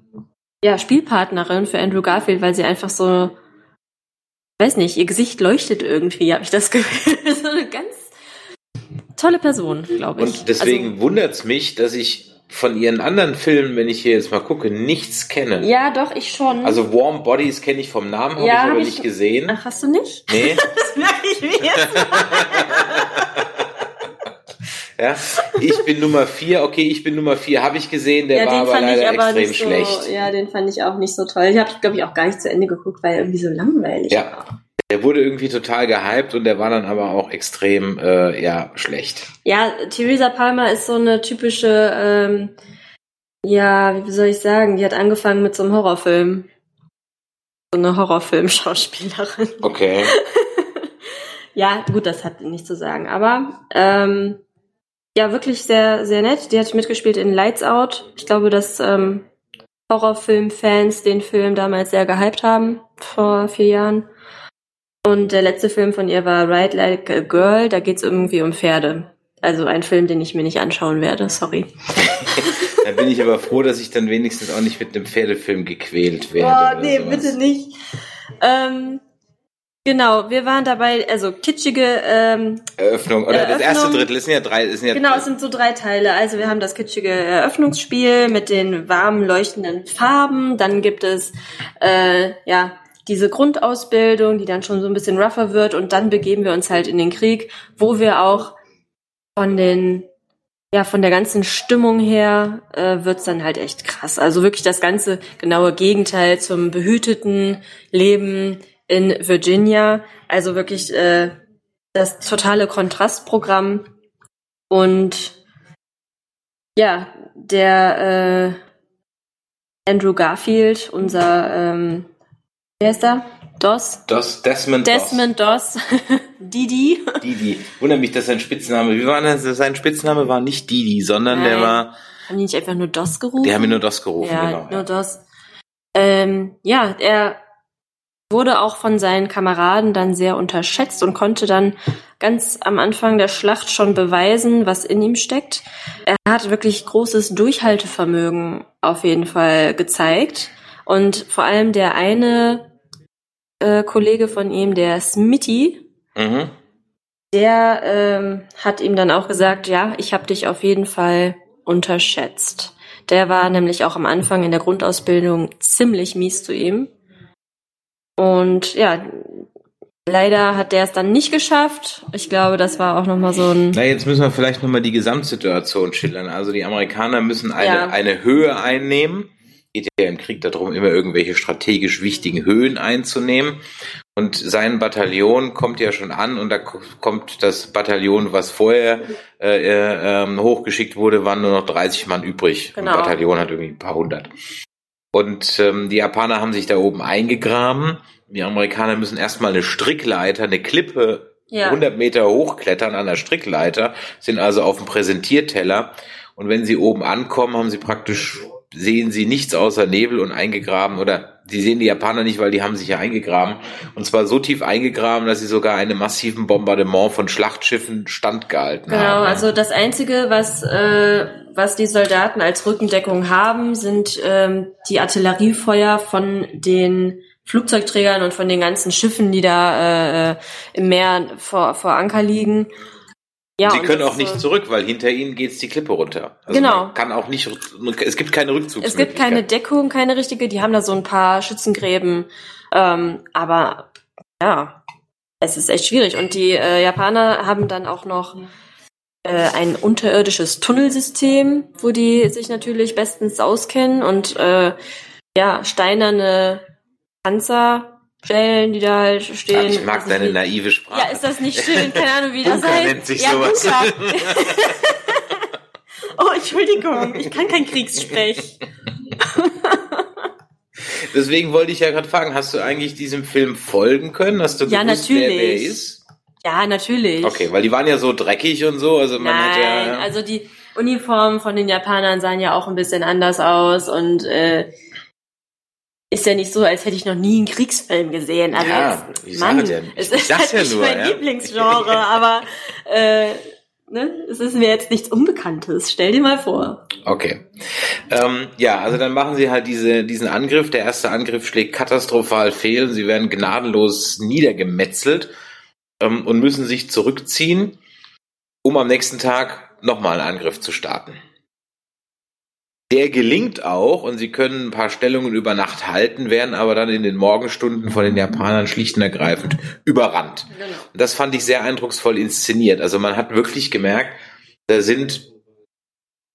ja, 0.65 0.79
Spielpartnerin 0.79 1.67
für 1.67 1.79
Andrew 1.79 2.03
Garfield, 2.03 2.41
weil 2.41 2.55
sie 2.55 2.65
einfach 2.65 2.91
so, 2.91 3.31
weiß 4.61 4.77
nicht, 4.79 4.97
ihr 4.97 5.05
Gesicht 5.07 5.41
leuchtet 5.41 5.83
irgendwie, 5.83 6.33
habe 6.33 6.43
ich 6.45 6.51
das 6.51 6.71
Gefühl. 6.73 7.35
so 7.35 7.49
eine 7.49 7.69
ganz 7.69 7.87
tolle 9.17 9.39
Person, 9.39 9.83
glaube 9.85 10.25
ich. 10.25 10.41
Und 10.41 10.49
deswegen 10.49 10.91
Also, 10.93 11.01
wundert's 11.01 11.45
mich, 11.45 11.75
dass 11.75 11.95
ich 11.95 12.33
von 12.49 12.77
ihren 12.81 13.01
anderen 13.01 13.35
Filmen, 13.35 13.75
wenn 13.77 13.89
ich 13.89 14.03
hier 14.03 14.13
jetzt 14.13 14.31
mal 14.31 14.39
gucke, 14.41 14.71
nichts 14.71 15.29
kenne. 15.29 15.67
ja, 15.69 15.91
doch, 15.91 16.15
ich 16.15 16.33
schon. 16.33 16.65
Also 16.65 16.93
Warm 16.95 17.23
Bodies 17.25 17.61
kenne 17.61 17.81
ich 17.81 17.91
vom 17.91 18.09
Namen, 18.09 18.37
habe 18.37 18.47
Ja, 18.47 18.55
ich 18.55 18.61
aber 18.61 18.71
hab 18.73 18.79
ich- 18.79 18.85
nicht 18.87 19.03
gesehen. 19.03 19.51
Ach, 19.51 19.65
hast 19.65 19.83
du 19.83 19.91
nicht? 19.91 20.25
Nee. 20.33 20.57
Das 20.77 20.97
merke 20.97 21.27
ich 21.33 21.41
mir 21.43 21.65
jetzt. 21.67 21.89
Ja, 24.99 25.15
ich 25.61 25.85
bin 25.85 26.01
Nummer 26.01 26.27
vier. 26.27 26.63
Okay, 26.63 26.83
ich 26.89 27.03
bin 27.03 27.15
Nummer 27.15 27.37
vier. 27.37 27.63
Habe 27.63 27.79
ich 27.79 27.91
gesehen. 27.91 28.29
Der 28.29 28.39
ja, 28.39 28.47
war 28.47 28.61
aber 28.63 28.75
ich 28.75 28.81
leider 28.81 29.09
aber 29.09 29.37
extrem 29.39 29.49
nicht 29.49 29.59
so, 29.59 29.65
schlecht. 29.67 30.11
ja, 30.13 30.31
den 30.31 30.49
fand 30.49 30.69
ich 30.71 30.83
auch 30.83 30.99
nicht 30.99 31.15
so 31.15 31.25
toll. 31.27 31.45
Ich 31.45 31.59
habe, 31.59 31.71
glaube 31.81 31.97
ich, 31.97 32.05
auch 32.05 32.15
gar 32.15 32.27
nicht 32.27 32.41
zu 32.41 32.51
Ende 32.51 32.67
geguckt, 32.67 33.03
weil 33.03 33.13
er 33.15 33.19
irgendwie 33.21 33.39
so 33.39 33.49
langweilig 33.49 34.13
Ja. 34.13 34.25
war. 34.25 34.63
Der 34.91 35.03
wurde 35.03 35.21
irgendwie 35.21 35.49
total 35.49 35.89
gehypt 35.89 36.35
und 36.35 36.45
der 36.45 36.61
war 36.61 36.71
dann 36.71 36.85
aber 36.85 37.11
auch 37.11 37.31
extrem, 37.31 37.99
äh, 37.99 38.41
ja, 38.41 38.71
schlecht. 38.77 39.27
Ja, 39.45 39.73
Theresa 39.91 40.29
Palmer 40.29 40.71
ist 40.71 40.87
so 40.87 40.95
eine 40.95 41.21
typische, 41.21 41.93
ähm, 41.93 42.51
ja, 43.45 44.07
wie 44.07 44.11
soll 44.13 44.27
ich 44.27 44.39
sagen, 44.39 44.77
die 44.77 44.85
hat 44.85 44.95
angefangen 44.95 45.43
mit 45.43 45.57
so 45.57 45.65
einem 45.65 45.73
Horrorfilm. 45.73 46.45
So 47.75 47.81
eine 47.81 47.97
Horrorfilm-Schauspielerin. 47.97 49.49
Okay. 49.63 50.05
Ja, 51.59 51.87
gut, 51.91 52.05
das 52.05 52.23
hat 52.23 52.43
nichts 52.43 52.69
zu 52.69 52.77
sagen. 52.77 53.09
Aber 53.09 53.61
ähm, 53.75 54.41
ja, 55.17 55.33
wirklich 55.33 55.63
sehr, 55.63 56.05
sehr 56.05 56.21
nett. 56.21 56.53
Die 56.53 56.59
hat 56.59 56.75
mitgespielt 56.75 57.17
in 57.17 57.33
Lights 57.33 57.63
Out. 57.63 58.13
Ich 58.17 58.27
glaube, 58.27 58.51
dass 58.51 58.81
ähm, 58.81 59.25
Horrorfilm-Fans 59.91 61.05
den 61.05 61.23
Film 61.23 61.55
damals 61.55 61.91
sehr 61.91 62.05
gehypt 62.05 62.43
haben, 62.43 62.81
vor 62.97 63.49
vier 63.49 63.67
Jahren. 63.67 64.09
Und 65.07 65.33
der 65.33 65.41
letzte 65.41 65.71
Film 65.71 65.95
von 65.95 66.09
ihr 66.09 66.25
war 66.25 66.49
Ride 66.49 66.77
Like 66.77 67.11
a 67.11 67.21
Girl. 67.21 67.69
Da 67.71 67.81
geht's 67.81 68.03
irgendwie 68.03 68.43
um 68.43 68.53
Pferde. 68.53 69.11
Also 69.41 69.65
ein 69.65 69.83
Film, 69.83 70.07
den 70.07 70.21
ich 70.21 70.35
mir 70.35 70.43
nicht 70.43 70.61
anschauen 70.61 71.01
werde, 71.01 71.29
sorry. 71.29 71.67
Da 72.85 72.93
bin 72.93 73.09
ich 73.09 73.21
aber 73.21 73.41
froh, 73.41 73.63
dass 73.63 73.81
ich 73.81 73.91
dann 73.91 74.09
wenigstens 74.09 74.49
auch 74.49 74.61
nicht 74.61 74.79
mit 74.79 74.95
einem 74.95 75.07
Pferdefilm 75.07 75.65
gequält 75.65 76.33
werde. 76.33 76.79
Oh, 76.79 76.81
nee, 76.81 76.99
sowas. 76.99 77.11
bitte 77.17 77.37
nicht. 77.37 77.73
Ähm, 78.41 79.01
genau, 79.87 80.29
wir 80.29 80.45
waren 80.45 80.65
dabei, 80.65 81.09
also 81.09 81.33
kitschige 81.33 82.03
ähm, 82.05 82.61
Eröffnung. 82.77 83.25
Oder 83.25 83.47
das 83.47 83.61
erste 83.61 83.65
Eröffnung. 83.65 83.93
Drittel, 83.93 84.17
es 84.17 84.25
sind 84.27 84.35
ja 84.35 84.41
drei, 84.41 84.69
sind 84.77 84.89
ja 84.89 84.95
Genau, 84.95 85.17
es 85.17 85.25
sind 85.25 85.41
so 85.41 85.49
drei 85.49 85.73
Teile. 85.73 86.13
Also 86.13 86.37
wir 86.37 86.49
haben 86.51 86.61
das 86.61 86.75
kitschige 86.75 87.09
Eröffnungsspiel 87.09 88.29
mit 88.29 88.51
den 88.51 88.89
warmen, 88.91 89.27
leuchtenden 89.27 89.87
Farben. 89.87 90.59
Dann 90.59 90.83
gibt 90.83 91.05
es 91.05 91.33
äh, 91.81 92.33
ja 92.45 92.73
diese 93.09 93.31
Grundausbildung, 93.31 94.39
die 94.39 94.45
dann 94.45 94.63
schon 94.63 94.83
so 94.83 94.89
ein 94.89 94.95
bisschen 94.95 95.17
rougher 95.17 95.53
wird. 95.53 95.75
Und 95.75 95.93
dann 95.93 96.11
begeben 96.11 96.45
wir 96.45 96.53
uns 96.53 96.69
halt 96.69 96.89
in 96.89 96.99
den 96.99 97.11
Krieg, 97.11 97.51
wo 97.79 97.99
wir 97.99 98.21
auch 98.21 98.55
von 99.39 99.57
den 99.57 100.05
ja, 100.75 100.85
von 100.85 101.01
der 101.01 101.13
ganzen 101.13 101.45
Stimmung 101.45 102.01
her 102.01 102.61
äh, 102.75 103.05
wird's 103.05 103.25
dann 103.25 103.45
halt 103.45 103.57
echt 103.57 103.85
krass. 103.85 104.19
Also 104.19 104.43
wirklich 104.43 104.65
das 104.65 104.81
ganze 104.81 105.21
genaue 105.39 105.73
Gegenteil 105.73 106.41
zum 106.41 106.71
behüteten 106.71 107.63
Leben 107.93 108.59
in 108.89 109.17
Virginia. 109.21 110.05
Also 110.29 110.55
wirklich 110.55 110.93
äh, 110.95 111.31
das 111.93 112.19
totale 112.21 112.67
Kontrastprogramm. 112.67 113.85
Und 114.69 115.45
ja, 116.79 117.09
der 117.35 118.57
äh, 119.87 119.91
Andrew 119.91 120.13
Garfield, 120.13 120.91
unser, 120.91 121.55
ähm, 121.55 122.07
wer 122.81 122.91
ist 122.91 123.03
da? 123.03 123.25
Doss? 123.59 124.05
Das 124.07 124.43
Desmond, 124.43 124.87
Desmond 124.87 125.41
Doss. 125.41 125.79
Didi. 126.39 127.01
Didi. 127.23 127.59
Wundert 127.81 128.01
mich, 128.01 128.13
dass 128.13 128.27
sein 128.27 128.41
Spitzname, 128.41 128.95
wie 128.97 129.07
war 129.07 129.23
das? 129.23 129.43
Sein 129.43 129.75
Spitzname 129.77 130.29
war 130.29 130.41
nicht 130.41 130.69
Didi, 130.69 131.01
sondern 131.01 131.43
der 131.43 131.55
Nein. 131.55 131.63
war, 131.63 131.97
Haben 132.29 132.37
die 132.37 132.43
nicht 132.43 132.55
einfach 132.55 132.75
nur 132.75 132.89
Doss 132.89 133.19
gerufen? 133.19 133.45
die 133.45 133.55
haben 133.55 133.65
ihn 133.65 133.71
nur 133.71 133.79
Doss 133.79 134.03
gerufen, 134.03 134.33
ja, 134.33 134.51
genau. 134.51 134.71
nur 134.71 134.83
das. 134.83 135.25
Ähm, 135.95 136.57
ja, 136.63 136.95
er 136.99 137.37
wurde 138.33 138.61
auch 138.61 138.77
von 138.77 138.99
seinen 138.99 139.29
Kameraden 139.29 139.93
dann 139.93 140.15
sehr 140.15 140.37
unterschätzt 140.37 141.03
und 141.03 141.15
konnte 141.15 141.47
dann 141.47 141.75
ganz 142.19 142.59
am 142.61 142.79
Anfang 142.79 143.19
der 143.19 143.29
Schlacht 143.29 143.71
schon 143.71 143.95
beweisen, 143.95 144.67
was 144.67 144.85
in 144.85 145.01
ihm 145.03 145.15
steckt. 145.15 145.63
Er 146.05 146.17
hat 146.29 146.51
wirklich 146.51 146.85
großes 146.87 147.35
Durchhaltevermögen 147.35 148.65
auf 148.81 149.05
jeden 149.05 149.27
Fall 149.27 149.75
gezeigt. 149.75 150.51
Und 150.85 151.27
vor 151.29 151.45
allem 151.45 151.73
der 151.73 151.95
eine 151.95 152.73
äh, 153.59 153.83
Kollege 153.85 154.29
von 154.29 154.51
ihm, 154.51 154.75
der 154.75 155.01
Smitty, 155.01 155.83
Mhm. 156.17 156.49
der 157.35 157.83
ähm, 157.85 158.43
hat 158.57 158.81
ihm 158.81 158.97
dann 158.97 159.11
auch 159.11 159.29
gesagt, 159.29 159.69
ja, 159.69 159.93
ich 159.99 160.15
habe 160.15 160.27
dich 160.27 160.47
auf 160.47 160.63
jeden 160.63 160.87
Fall 160.87 161.37
unterschätzt. 161.65 162.75
Der 163.11 163.29
war 163.29 163.51
nämlich 163.51 163.85
auch 163.85 163.97
am 163.97 164.07
Anfang 164.07 164.43
in 164.43 164.51
der 164.51 164.61
Grundausbildung 164.61 165.51
ziemlich 165.61 166.15
mies 166.15 166.43
zu 166.43 166.55
ihm. 166.55 166.89
Und 168.17 168.75
ja, 168.75 169.05
leider 170.09 170.57
hat 170.57 170.73
der 170.73 170.85
es 170.85 170.93
dann 170.93 171.13
nicht 171.13 171.33
geschafft. 171.33 172.05
Ich 172.13 172.29
glaube, 172.29 172.57
das 172.57 172.79
war 172.79 172.99
auch 172.99 173.07
nochmal 173.07 173.35
so 173.35 173.51
ein... 173.51 173.73
Na, 173.75 173.85
jetzt 173.85 174.07
müssen 174.07 174.23
wir 174.23 174.31
vielleicht 174.31 174.63
nochmal 174.63 174.81
die 174.83 174.93
Gesamtsituation 174.93 175.93
schildern. 175.93 176.29
Also 176.29 176.53
die 176.53 176.65
Amerikaner 176.65 177.21
müssen 177.21 177.53
eine, 177.53 177.67
Ja. 177.67 177.87
eine 177.89 178.23
Höhe 178.23 178.59
einnehmen. 178.61 179.31
Geht 179.75 179.89
ja 180.01 180.07
im 180.09 180.17
Krieg 180.17 180.41
darum, 180.41 180.73
immer 180.73 180.89
irgendwelche 180.89 181.35
strategisch 181.35 182.01
wichtigen 182.01 182.47
Höhen 182.47 182.79
einzunehmen. 182.79 183.57
Und 184.19 184.35
sein 184.35 184.79
Bataillon 184.79 185.53
kommt 185.53 185.81
ja 185.81 185.93
schon 185.93 186.11
an 186.13 186.39
und 186.39 186.49
da 186.49 186.57
ko- 186.59 186.81
kommt 187.03 187.43
das 187.43 187.67
Bataillon, 187.67 188.33
was 188.33 188.51
vorher 188.51 189.01
äh, 189.39 189.59
äh, 189.59 190.23
ähm, 190.23 190.41
hochgeschickt 190.41 190.97
wurde, 190.97 191.27
waren 191.27 191.43
nur 191.43 191.51
noch 191.51 191.67
30 191.67 192.07
Mann 192.07 192.23
übrig. 192.23 192.73
Genau. 192.75 192.93
Ein 192.93 192.97
Bataillon 193.01 193.39
hat 193.39 193.51
irgendwie 193.51 193.69
ein 193.69 193.79
paar 193.79 193.95
hundert. 193.95 194.31
Und 195.17 195.59
ähm, 195.61 195.89
die 195.89 195.97
Japaner 195.97 196.41
haben 196.41 196.53
sich 196.53 196.67
da 196.67 196.77
oben 196.77 197.01
eingegraben. 197.01 197.99
Die 198.29 198.43
Amerikaner 198.43 198.97
müssen 198.97 199.17
erstmal 199.19 199.53
eine 199.53 199.63
Strickleiter, 199.63 200.45
eine 200.45 200.61
Klippe 200.61 201.33
Ja. 201.49 201.67
100 201.67 201.97
Meter 201.97 202.29
hochklettern 202.29 202.95
an 202.95 203.07
der 203.07 203.17
Strickleiter, 203.17 203.95
sind 204.21 204.39
also 204.39 204.63
auf 204.63 204.77
dem 204.79 204.87
Präsentierteller. 204.87 205.93
Und 206.35 206.49
wenn 206.49 206.65
sie 206.67 206.77
oben 206.77 207.03
ankommen, 207.03 207.57
haben 207.57 207.71
sie 207.71 207.79
praktisch, 207.79 208.39
sehen 208.75 209.11
sie 209.13 209.27
nichts 209.27 209.55
außer 209.55 209.87
Nebel 209.87 210.19
und 210.21 210.33
eingegraben 210.33 210.99
oder 210.99 211.41
die 211.51 211.61
sehen 211.63 211.79
die 211.79 211.87
Japaner 211.87 212.25
nicht, 212.25 212.41
weil 212.41 212.51
die 212.51 212.61
haben 212.63 212.75
sich 212.77 212.89
ja 212.89 212.99
eingegraben. 212.99 213.57
Und 213.95 214.05
zwar 214.05 214.27
so 214.27 214.41
tief 214.41 214.63
eingegraben, 214.63 215.29
dass 215.29 215.39
sie 215.39 215.47
sogar 215.47 215.77
einem 215.77 215.97
massiven 215.99 216.49
Bombardement 216.49 217.13
von 217.13 217.29
Schlachtschiffen 217.29 218.09
standgehalten 218.09 218.91
Genau, 218.91 219.01
haben. 219.03 219.27
also 219.27 219.53
das 219.53 219.71
Einzige, 219.71 220.27
was, 220.29 220.65
äh, 220.65 221.27
was 221.57 221.77
die 221.77 221.87
Soldaten 221.87 222.41
als 222.41 222.67
Rückendeckung 222.67 223.29
haben, 223.29 223.75
sind 223.75 224.21
ähm, 224.25 224.69
die 224.89 225.01
Artilleriefeuer 225.01 225.99
von 225.99 226.47
den 226.53 227.21
Flugzeugträgern 227.45 228.23
und 228.23 228.35
von 228.35 228.49
den 228.49 228.61
ganzen 228.61 228.93
Schiffen, 228.93 229.33
die 229.33 229.41
da 229.41 230.33
äh, 230.33 230.37
im 230.73 230.89
Meer 230.89 231.31
vor, 231.39 231.75
vor 231.75 231.93
Anker 231.93 232.23
liegen. 232.23 232.67
Ja, 233.59 233.71
sie 233.71 233.79
können 233.79 234.03
auch 234.03 234.17
nicht 234.17 234.33
so- 234.35 234.39
zurück, 234.39 234.65
weil 234.69 234.85
hinter 234.85 235.09
ihnen 235.09 235.35
geht's 235.35 235.59
die 235.59 235.69
Klippe 235.69 235.93
runter. 235.93 236.39
Also 236.45 236.61
Genau. 236.61 236.85
Man 236.87 236.95
kann 236.95 237.13
auch 237.13 237.29
nicht, 237.29 237.49
es 238.05 238.17
gibt 238.17 238.33
keine 238.33 238.53
Rückzugsmöglichkeit. 238.53 238.85
Es 238.91 238.97
gibt 238.97 239.17
keine 239.17 239.43
Deckung, 239.45 239.89
keine 239.89 240.17
richtige. 240.17 240.49
Die 240.49 240.61
haben 240.61 240.75
da 240.75 240.83
so 240.83 240.93
ein 240.93 241.03
paar 241.05 241.41
Schützengräben. 241.41 242.27
Ähm, 242.73 243.25
aber 243.33 243.93
ja, 244.43 244.83
es 245.41 245.57
ist 245.57 245.71
echt 245.71 245.87
schwierig. 245.87 246.17
Und 246.17 246.35
die 246.35 246.51
äh, 246.51 246.83
Japaner 246.83 247.47
haben 247.47 247.67
dann 247.69 247.87
auch 247.87 248.05
noch 248.05 248.37
äh, 249.27 249.51
ein 249.55 249.77
unterirdisches 249.77 250.61
Tunnelsystem, 250.61 251.65
wo 251.79 251.91
die 251.91 252.29
sich 252.29 252.49
natürlich 252.49 252.95
bestens 252.95 253.41
auskennen 253.41 254.03
und 254.03 254.37
äh, 254.37 254.73
ja, 255.37 255.65
steinerne 255.65 256.61
Panzerstellen, 257.23 258.73
die 258.73 258.81
da 258.81 259.01
halt 259.01 259.23
stehen. 259.25 259.67
Ich 259.67 259.85
mag 259.85 260.07
nicht, 260.07 260.15
deine 260.17 260.29
wie- 260.29 260.33
naive 260.33 260.71
Sprache. 260.71 261.01
Ja, 261.01 261.13
ist 261.13 261.25
das 261.25 261.41
nicht 261.41 261.63
schön? 261.63 261.93
Keine 261.95 262.11
Ahnung, 262.13 262.33
wie 262.33 262.45
das 262.45 262.63
heißt. 262.63 262.85
nennt 262.85 263.07
sich 263.07 263.23
ja, 263.23 263.33
sowas. 263.33 263.67
Oh, 266.19 266.33
Entschuldigung, 266.35 267.15
ich 267.17 267.31
kann 267.31 267.47
kein 267.47 267.67
Kriegssprech. 267.67 268.59
Deswegen 271.15 271.53
wollte 271.53 271.73
ich 271.73 271.81
ja 271.81 271.91
gerade 271.91 272.09
fragen, 272.09 272.35
hast 272.35 272.55
du 272.55 272.59
eigentlich 272.63 272.95
diesem 272.95 273.25
Film 273.25 273.55
folgen 273.55 274.13
können? 274.13 274.41
Hast 274.43 274.61
du 274.61 274.65
Ja, 274.67 274.83
gewusst, 274.83 275.09
wer 275.11 275.21
wer 275.21 275.29
natürlich. 275.29 275.65
ist? 275.67 276.06
Ja, 276.47 276.65
natürlich. 276.65 277.25
Okay, 277.25 277.51
weil 277.51 277.63
die 277.63 277.73
waren 277.73 277.89
ja 277.89 277.99
so 277.99 278.13
dreckig 278.13 278.65
und 278.65 278.79
so, 278.79 278.99
also 278.99 279.19
man 279.19 279.35
hat 279.35 279.59
Nein, 279.59 279.89
ja 279.89 279.99
also 279.99 280.23
die 280.23 280.49
Uniformen 280.77 281.41
von 281.41 281.57
den 281.57 281.69
Japanern 281.69 282.21
sahen 282.21 282.39
ja 282.39 282.55
auch 282.55 282.69
ein 282.69 282.77
bisschen 282.77 283.03
anders 283.03 283.41
aus 283.41 283.89
und 283.89 284.25
äh, 284.25 284.71
ist 286.09 286.25
ja 286.25 286.35
nicht 286.35 286.53
so, 286.53 286.63
als 286.63 286.85
hätte 286.85 286.95
ich 286.95 287.05
noch 287.05 287.17
nie 287.17 287.39
einen 287.39 287.47
Kriegsfilm 287.47 288.13
gesehen. 288.13 288.55
Also 288.55 288.69
Ja, 288.71 289.09
jetzt, 289.11 289.27
ich 289.27 289.39
Mann, 289.41 289.67
ja- 289.67 289.81
es 289.97 290.13
ich 290.13 290.19
ist 290.21 290.29
sag's 290.29 290.41
halt 290.41 290.53
ja 290.53 290.59
nicht 290.61 290.73
nur, 290.73 290.83
mein 290.83 290.99
ja. 291.01 291.07
Lieblingsgenre, 291.09 291.97
aber 292.07 292.43
äh, 292.95 293.31
ne, 293.91 294.13
es 294.31 294.39
ist 294.39 294.55
mir 294.55 294.69
jetzt 294.69 294.93
nichts 294.93 295.09
Unbekanntes. 295.09 295.91
Stell 295.91 296.13
dir 296.13 296.21
mal 296.21 296.39
vor. 296.39 296.87
Okay. 297.05 297.41
Ähm, 298.13 298.47
ja, 298.57 298.79
also 298.79 298.99
dann 298.99 299.13
machen 299.15 299.35
sie 299.35 299.51
halt 299.51 299.67
diese, 299.67 300.05
diesen 300.05 300.29
Angriff. 300.29 300.71
Der 300.71 300.85
erste 300.85 301.11
Angriff 301.11 301.45
schlägt 301.45 301.75
katastrophal 301.75 302.53
fehl. 302.53 302.89
Sie 302.91 303.09
werden 303.09 303.31
gnadenlos 303.31 304.19
niedergemetzelt 304.21 305.31
ähm, 306.01 306.27
und 306.27 306.41
müssen 306.41 306.67
sich 306.67 306.91
zurückziehen, 306.91 307.79
um 308.63 308.77
am 308.77 308.89
nächsten 308.89 309.19
Tag 309.19 309.77
nochmal 309.83 310.21
einen 310.21 310.37
Angriff 310.37 310.61
zu 310.61 310.73
starten. 310.73 311.13
Der 312.93 313.11
gelingt 313.11 313.65
auch 313.65 314.05
und 314.05 314.19
sie 314.19 314.31
können 314.31 314.69
ein 314.69 314.71
paar 314.71 314.91
Stellungen 314.91 315.35
über 315.35 315.55
Nacht 315.55 315.89
halten, 315.89 316.31
werden 316.31 316.55
aber 316.55 316.77
dann 316.77 316.89
in 316.89 317.03
den 317.03 317.17
Morgenstunden 317.17 317.91
von 317.91 318.05
den 318.05 318.17
Japanern 318.17 318.69
schlicht 318.69 318.97
und 318.97 319.03
ergreifend 319.03 319.57
überrannt. 319.85 320.47
Genau. 320.57 320.79
Und 320.93 321.01
Das 321.01 321.15
fand 321.15 321.35
ich 321.35 321.45
sehr 321.45 321.65
eindrucksvoll 321.65 322.17
inszeniert. 322.17 322.81
Also 322.81 323.01
man 323.01 323.17
hat 323.17 323.35
wirklich 323.35 323.73
gemerkt, 323.73 324.13
da 324.69 324.83
sind 324.83 325.33